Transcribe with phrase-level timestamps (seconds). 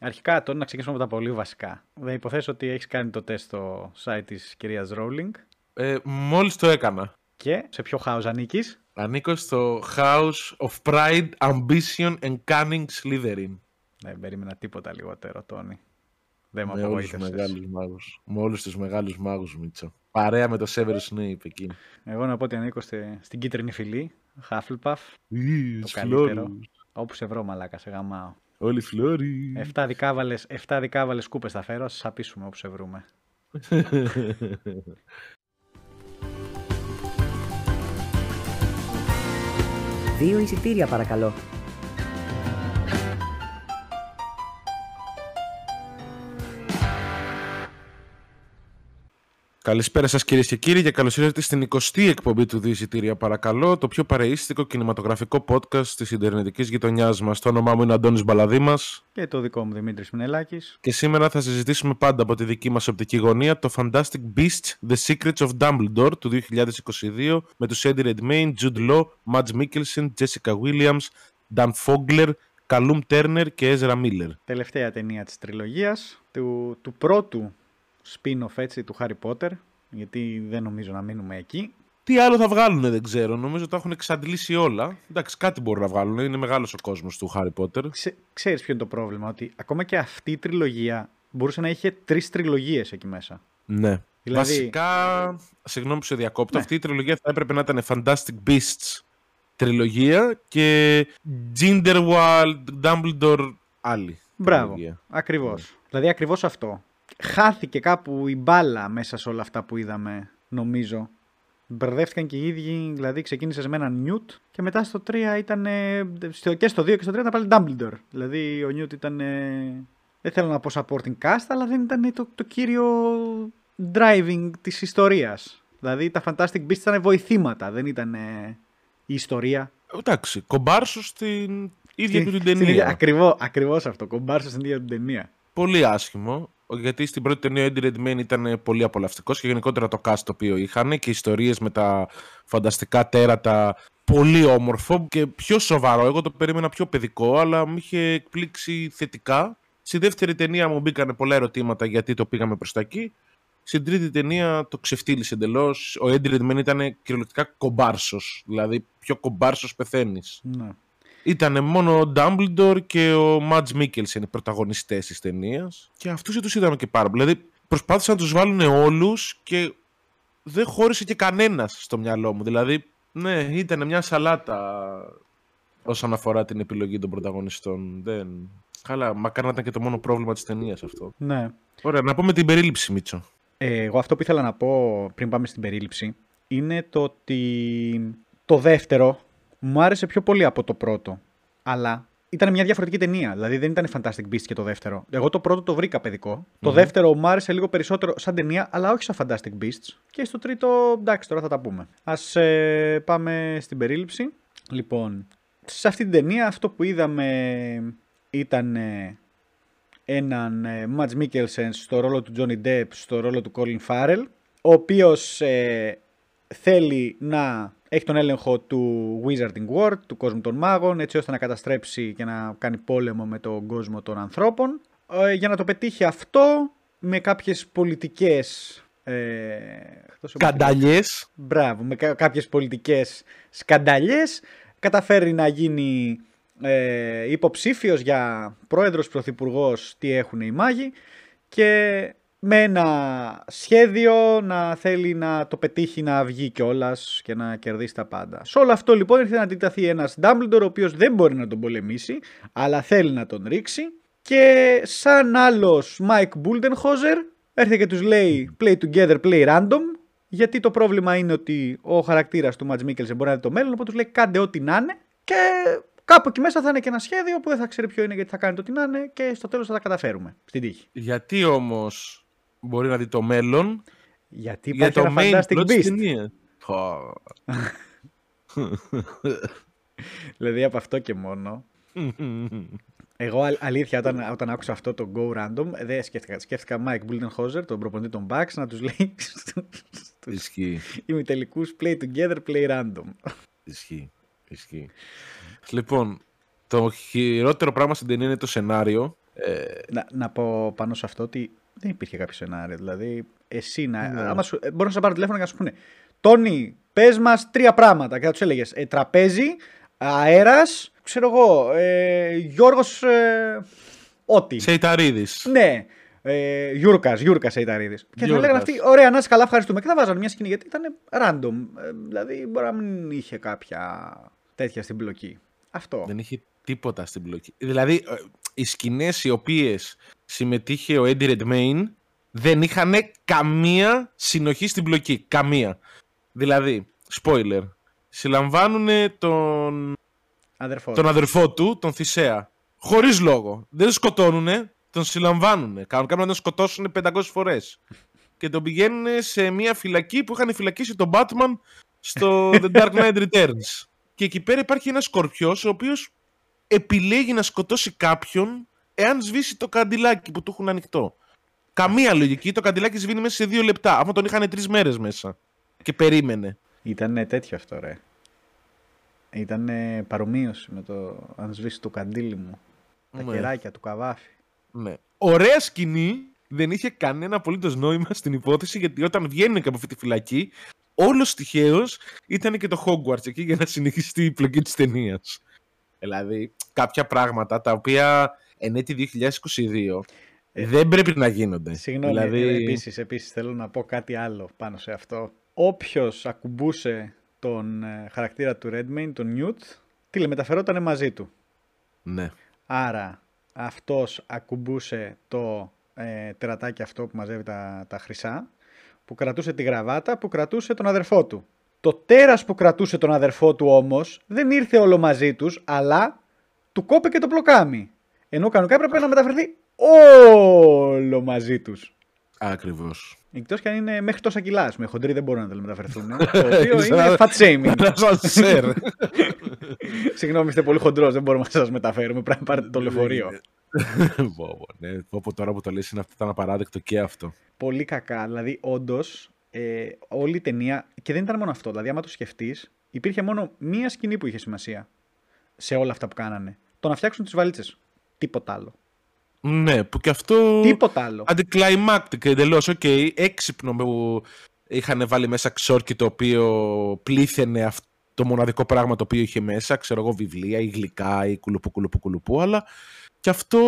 [0.00, 1.84] Αρχικά τώρα να ξεκινήσουμε από τα πολύ βασικά.
[1.94, 5.30] Δεν υποθέσω ότι έχεις κάνει το τεστ στο site της κυρίας Rowling.
[5.74, 7.12] Ε, Μόλις το έκανα.
[7.36, 13.58] Και σε ποιο house ανήκεις; Ανήκω στο House of Pride, Ambition and Cunning Slytherin.
[14.02, 15.78] Δεν περίμενα τίποτα λιγότερο, Τόνι.
[16.50, 18.20] Δεν με Με όλους τους μεγάλους μάγους.
[18.24, 19.92] Με όλους τους μεγάλους μάγους, Μίτσο.
[20.10, 21.70] Παρέα με το Severus Snape εκεί.
[22.04, 24.10] Εγώ να πω ότι ανήκω στη- στην κίτρινη φυλή,
[24.50, 24.96] Hufflepuff.
[25.28, 26.24] Ι, Το τους καλύτερο.
[26.32, 26.70] φλόρους.
[26.92, 28.32] Όπου σε βρω, μαλάκα, σε γαμάω.
[28.60, 29.52] Όλοι φλόροι.
[29.56, 33.04] Εφτά δικάβαλες, εφτά δικάβαλες κούπες θα φέρω, σας απίσουμε όπου σε βρούμε.
[40.18, 41.32] Δύο εισιτήρια παρακαλώ.
[49.68, 53.88] Καλησπέρα σας κυρίες και κύριοι και καλώς ήρθατε στην 20η εκπομπή του Διεισιτήρια παρακαλώ, το
[53.88, 57.40] πιο παρεΐστικο κινηματογραφικό podcast της Ιντερνετικής γειτονιάς μας.
[57.40, 60.78] Το όνομά μου είναι Αντώνης Μπαλαδήμας Και το δικό μου Δημήτρης Μινελάκης.
[60.80, 64.96] και σήμερα θα συζητήσουμε πάντα από τη δική μας οπτική γωνία το Fantastic Beasts The
[65.06, 71.06] Secrets of Dumbledore του 2022 με τους Eddie Redmayne, Jude Law, Mads Mikkelsen, Jessica Williams,
[71.54, 72.30] Dan Fogler,
[72.66, 74.30] Callum Turner και Ezra Miller.
[74.44, 77.52] Τελευταία ταινία της τριλογίας, του, του πρώτου
[78.14, 79.50] spin-off έτσι, του Harry Potter,
[79.90, 81.74] γιατί δεν νομίζω να μείνουμε εκεί.
[82.04, 83.36] Τι άλλο θα βγάλουν, δεν ξέρω.
[83.36, 84.96] Νομίζω τα έχουν εξαντλήσει όλα.
[85.10, 86.18] Εντάξει, κάτι μπορούν να βγάλουν.
[86.18, 87.90] Είναι μεγάλος ο κόσμος του Harry Potter.
[87.90, 91.90] Ξε, ξέρεις ποιο είναι το πρόβλημα, ότι ακόμα και αυτή η τριλογία μπορούσε να είχε
[92.04, 93.40] τρεις τριλογίες εκεί μέσα.
[93.64, 94.02] Ναι.
[94.22, 96.62] Δηλαδή- Βασικά, συγγνώμη που σε διακόπτω, Ναι.
[96.62, 99.00] αυτή η τριλογία θα έπρεπε να ήταν Fantastic Beasts
[99.56, 101.06] τριλογία και
[101.60, 104.18] Grindelwald, Dumbledore άλλη.
[104.36, 105.00] Μπράβο, τριλογία.
[105.08, 105.78] ακριβώς.
[105.90, 106.82] Δηλαδή ακριβώς αυτό.
[107.22, 111.08] Χάθηκε κάπου η μπάλα μέσα σε όλα αυτά που είδαμε, νομίζω.
[111.66, 115.66] Μπερδεύτηκαν και οι ίδιοι, δηλαδή ξεκίνησες με έναν Νιούτ και μετά στο 3 ήταν.
[115.66, 117.98] ε, στο- και στο 2 και στο 3 ήταν πάλι Dumbledore.
[118.10, 119.20] Δηλαδή ο Νιούτ ήταν.
[119.20, 119.84] ε,
[120.20, 122.84] δεν θέλω να πω supporting cast, αλλά δεν ήταν το, το κύριο
[123.94, 125.62] driving της ιστορίας.
[125.80, 128.56] Δηλαδή τα Fantastic Beasts ήταν βοηθήματα, δεν ήταν ε,
[129.06, 129.70] η ιστορία.
[129.98, 132.86] Εντάξει, κομπάρσο στην ίδια του την Στην ίδια- ταινία.
[132.86, 135.30] Ακριβώς, ακριβώς αυτό, κομπάρσο στην ίδια την ταινία.
[135.52, 136.50] Πολύ άσχημο.
[136.70, 140.32] Γιατί στην πρώτη ταινία ο Eddie Redmayne ήταν πολύ απολαυστικός και γενικότερα το cast το
[140.32, 142.08] οποίο είχαν και ιστορίες με τα
[142.44, 143.76] φανταστικά τέρατα.
[144.04, 146.06] Πολύ όμορφο και πιο σοβαρό.
[146.06, 149.58] Εγώ το περίμενα πιο παιδικό, αλλά με είχε εκπλήξει θετικά.
[149.82, 153.12] Στη δεύτερη ταινία μου μπήκανε πολλά ερωτήματα γιατί το πήγαμε προς τα εκεί.
[153.62, 155.98] Στην τρίτη ταινία το ξεφτύλισε εντελώς.
[156.00, 158.42] Ο Eddie Redmayne ήταν κυριολεκτικά κομπάρσος.
[158.46, 160.40] Δηλαδή, πιο κομπάρσος πεθαίνεις.
[160.42, 160.68] Ναι.
[161.22, 165.90] Ήταν μόνο ο Dumbledore και ο Mads Mikkelsen οι πρωταγωνιστές της ταινίας.
[165.96, 167.22] Και αυτούς δεν τους είδαμε και πάρα πολύ.
[167.24, 169.72] Δηλαδή προσπάθησαν να τους βάλουν όλους και
[170.42, 172.44] δεν χώρισε και κανένας στο μυαλό μου.
[172.44, 174.90] Δηλαδή, ναι, ήταν μια σαλάτα
[175.82, 178.00] όσον αφορά την επιλογή των πρωταγωνιστών.
[178.02, 178.28] Δεν...
[178.82, 181.12] Καλά, μακάρι να ήταν και το μόνο πρόβλημα της ταινίας αυτό.
[181.16, 181.50] ναι.
[181.82, 183.22] Ωραία, να πούμε την περίληψη, Μίτσο.
[183.58, 186.16] Ε, εγώ αυτό που ήθελα να πω πριν πάμε στην περίληψη
[186.48, 188.14] είναι το ότι
[188.44, 189.20] το δεύτερο
[189.58, 191.20] μου άρεσε πιο πολύ από το πρώτο.
[191.62, 193.32] Αλλά ήταν μια διαφορετική ταινία.
[193.32, 195.04] Δηλαδή δεν ήταν Fantastic Beasts και το δεύτερο.
[195.10, 196.46] Εγώ το πρώτο το βρήκα παιδικό.
[196.60, 199.96] Το δεύτερο μου άρεσε λίγο περισσότερο σαν ταινία, αλλά όχι σαν Fantastic Beasts.
[200.10, 201.88] Και στο τρίτο, εντάξει, τώρα θα τα πούμε.
[202.04, 204.32] Α ε, πάμε στην περίληψη.
[204.70, 205.26] Λοιπόν,
[205.64, 207.94] σε αυτή την ταινία αυτό που είδαμε
[208.30, 209.18] ήταν ε,
[210.04, 214.22] έναν ε, Mads Mikkelsen στο ρόλο του Johnny Depp, στο ρόλο του Colin Farrell,
[214.62, 215.98] ο οποίος ε,
[216.54, 221.38] θέλει να έχει τον έλεγχο του Wizarding World, του κόσμου των μάγων, έτσι ώστε να
[221.38, 224.80] καταστρέψει και να κάνει πόλεμο με τον κόσμο των ανθρώπων.
[225.12, 228.82] Ε, για να το πετύχει αυτό, με κάποιες πολιτικές...
[229.04, 229.12] Ε,
[230.12, 231.28] εκτός από- Κανταλιές.
[231.34, 234.42] Μπράβο, με κα- κάποιες πολιτικές σκανταλιές
[234.78, 236.18] καταφέρει να γίνει
[236.62, 240.92] ε, υποψήφιος για πρόεδρος πρωθυπουργός τι έχουν οι μάγοι
[241.48, 247.94] και με ένα σχέδιο να θέλει να το πετύχει να βγει κιόλας και να κερδίσει
[247.94, 248.44] τα πάντα.
[248.44, 251.60] Σε όλο αυτό λοιπόν ήρθε να αντιταθεί ένας Dumbledore ο οποίος δεν μπορεί να τον
[251.60, 252.18] πολεμήσει
[252.52, 253.82] αλλά θέλει να τον ρίξει
[254.22, 257.16] και σαν άλλος Mike Buldenhauser
[257.54, 259.80] έρχεται και τους λέει play together, play random
[260.28, 263.72] γιατί το πρόβλημα είναι ότι ο χαρακτήρας του Mads Mikkelsen μπορεί να είναι το μέλλον
[263.72, 264.94] οπότε τους λέει κάντε ό,τι να είναι
[265.24, 265.34] και
[266.04, 268.30] κάπου εκεί μέσα θα είναι και ένα σχέδιο που δεν θα ξέρει ποιο είναι γιατί
[268.30, 270.88] θα κάνετε ό,τι να είναι και στο τέλος θα τα καταφέρουμε στην τύχη.
[270.92, 272.27] Γιατί όμως
[272.60, 273.82] μπορεί να δει το μέλλον
[274.28, 275.82] Γιατί για υπάρχει το ένα main Fantastic plot της Beast.
[275.84, 276.30] ταινίας.
[276.62, 277.12] Χω.
[280.38, 281.64] Δηλαδή από αυτό και μόνο.
[283.16, 286.38] Εγώ αλ- αλήθεια όταν, όταν άκουσα αυτό το Go Random δεν σκέφτηκα.
[286.38, 289.54] Σκέφτηκα Mike Bullenhauser, τον προπονητή των Bucks, να τους λέει στους
[290.26, 290.78] Ισχύει.
[291.06, 293.04] ημιτελικούς play together, play random.
[293.64, 294.10] Ισχύει.
[294.48, 294.88] Ισχύει.
[295.70, 296.20] Λοιπόν,
[296.66, 299.16] το χειρότερο πράγμα στην ταινία είναι το σενάριο.
[299.34, 302.76] Ε, Να, να πω πάνω σε αυτό ότι δεν υπήρχε κάποιο σενάριο.
[302.76, 304.08] Δηλαδή, εσύ να.
[304.08, 304.20] Ναι.
[304.20, 305.72] Άμα σου, ε, μπορώ να σε πάρω τηλέφωνο και να σου πούνε
[306.20, 308.18] Τόνι, πες μας τρία πράγματα.
[308.18, 309.56] Και θα τους έλεγες ε, Τραπέζι,
[309.96, 313.02] αέρας, ξέρω εγώ, ε, Γιώργος.
[313.02, 313.64] Ε,
[314.24, 314.58] ό,τι.
[314.58, 315.46] Σεϊταρίδης.
[315.50, 315.86] Ναι.
[316.22, 318.02] Ε, Γιούρκας, Γιούρκας Σεϊταρίδης.
[318.02, 318.40] Και θα Γιούρκας.
[318.40, 319.80] λέγανε αυτοί, ωραία, να είσαι καλά, ευχαριστούμε.
[319.80, 321.82] Και θα βάζανε μια σκηνή γιατί ήταν random.
[321.84, 324.12] Ε, δηλαδή, μπορεί να μην είχε κάποια
[324.54, 325.38] τέτοια στην μπλοκή.
[325.70, 326.04] Αυτό.
[326.06, 327.54] Δεν είχε τίποτα στην μπλοκή.
[327.58, 328.14] Δηλαδή, ε,
[328.54, 329.96] οι σκηνές οι οποίες
[330.30, 331.82] συμμετείχε ο Eddie Redmayne
[332.30, 332.94] δεν είχαν
[333.24, 335.18] καμία συνοχή στην μπλοκή.
[335.28, 335.78] Καμία.
[336.32, 336.88] Δηλαδή,
[337.22, 337.68] spoiler.
[338.08, 339.96] Συλλαμβάνουν τον,
[340.56, 340.92] Αδερφό.
[340.92, 342.50] τον αδερφό του, τον Θησέα.
[342.76, 343.66] Χωρίς λόγο.
[343.68, 345.86] Δεν τον σκοτώνουνε, τον συλλαμβάνουν.
[345.86, 347.80] Κάνουν να τον σκοτώσουν 500 φορές.
[348.36, 351.58] και τον πηγαίνουν σε μια φυλακή που είχαν φυλακίσει τον Batman
[352.00, 353.86] στο The Dark Knight Returns.
[354.14, 356.08] Και εκεί πέρα υπάρχει ένας σκορπιός ο οποίος
[356.66, 358.67] επιλέγει να σκοτώσει κάποιον
[358.98, 361.16] εάν σβήσει το καντιλάκι που του έχουν ανοιχτό.
[361.72, 362.52] Καμία λογική.
[362.52, 363.98] Το καντιλάκι σβήνει μέσα σε δύο λεπτά.
[363.98, 365.36] Αφού τον είχαν τρεις μέρες μέσα.
[365.82, 366.56] Και περίμενε.
[366.82, 367.98] Ήταν τέτοιο αυτό, ρε.
[369.30, 369.70] Ήταν
[370.06, 372.58] παρομοίωση με το αν σβήσει το καντήλι μου.
[373.16, 373.32] Τα Ναι.
[373.32, 374.30] κεράκια του καβάφι.
[374.70, 374.94] Ναι.
[375.18, 376.18] Ωραία σκηνή.
[376.48, 380.50] Δεν είχε κανένα απολύτως νόημα στην υπόθεση γιατί όταν βγαίνουν και από αυτή τη φυλακή,
[380.94, 385.38] όλος τυχαίως ήταν και το Hogwarts εκεί για να συνεχιστεί η πλοκή της ταινίας.
[385.98, 390.00] Δηλαδή, κάποια πράγματα τα οποία εν έτη 2022
[390.52, 391.70] δεν πρέπει να γίνονται.
[391.70, 392.42] Ε, Συγγνώμη, δηλαδή...
[392.42, 395.32] ε, επίσης, επίσης θέλω να πω κάτι άλλο πάνω σε αυτό.
[395.54, 399.78] Όποιος ακουμπούσε τον ε, χαρακτήρα του Redmayne, τον Newt,
[400.10, 401.30] τηλεμεταφερόταν μαζί του.
[402.02, 402.30] Ναι.
[402.66, 403.22] Άρα
[403.52, 408.50] αυτός ακουμπούσε το ε, τερατάκι αυτό που μαζεύει τα, τα χρυσά,
[409.04, 411.46] που κρατούσε τη γραβάτα, που κρατούσε τον αδερφό του.
[411.80, 416.20] Το τέρας που κρατούσε τον αδερφό του όμως δεν ήρθε όλο μαζί τους, αλλά
[416.72, 417.90] του κόπηκε το πλοκάμι.
[418.28, 421.96] Ενώ κανονικά έπρεπε να μεταφερθεί όλο μαζί τους.
[422.38, 423.18] Ακριβώς.
[423.32, 424.86] Εκτός και αν είναι μέχρι τόσα κιλά, ας πούμε.
[424.86, 426.08] Χοντροί δεν μπορούν να τα μεταφερθούν.
[426.32, 427.72] το οποίο είναι fat shaming.
[427.78, 428.64] Ένα σανσέρ.
[430.14, 432.22] Συγγνώμη, είστε πολύ χοντρός, δεν μπορούμε να σας μεταφέρουμε.
[432.22, 433.30] Πρέπει να πάρετε το λεωφορείο.
[434.16, 435.02] Πω, πω, ναι.
[435.02, 437.34] Πω, πω, τώρα που το λες είναι αυτό ήταν απαράδεκτο και αυτό.
[437.56, 438.26] πολύ κακά.
[438.26, 440.88] Δηλαδή, όντως, ε, όλη η ταινία.
[441.02, 441.70] Και δεν ήταν μόνο αυτό.
[441.70, 444.88] Δηλαδή, άμα το σκεφτείς, υπήρχε μόνο μία σκηνή που είχε σημασία
[445.56, 446.58] σε όλα αυτά που κάνανε.
[446.80, 447.78] Το να φτιάξουν τις βαλίτσες.
[448.18, 448.72] Τίποτα άλλο.
[449.40, 450.60] Ναι, που και αυτό.
[450.62, 451.24] Τίποτα άλλο.
[451.28, 452.68] Anticlimactic εντελώς.
[452.68, 452.84] Οκ,
[453.14, 454.22] έξυπνο που
[454.68, 459.76] είχαν βάλει μέσα ξόρκι το οποίο πλήθαινε αυτό το μοναδικό πράγμα το οποίο είχε μέσα.
[459.76, 462.40] Ξέρω εγώ, βιβλία ή γλυκά ή κουλουπού κουλουπού κουλουπού.
[462.40, 462.64] Αλλά
[463.20, 463.58] και αυτό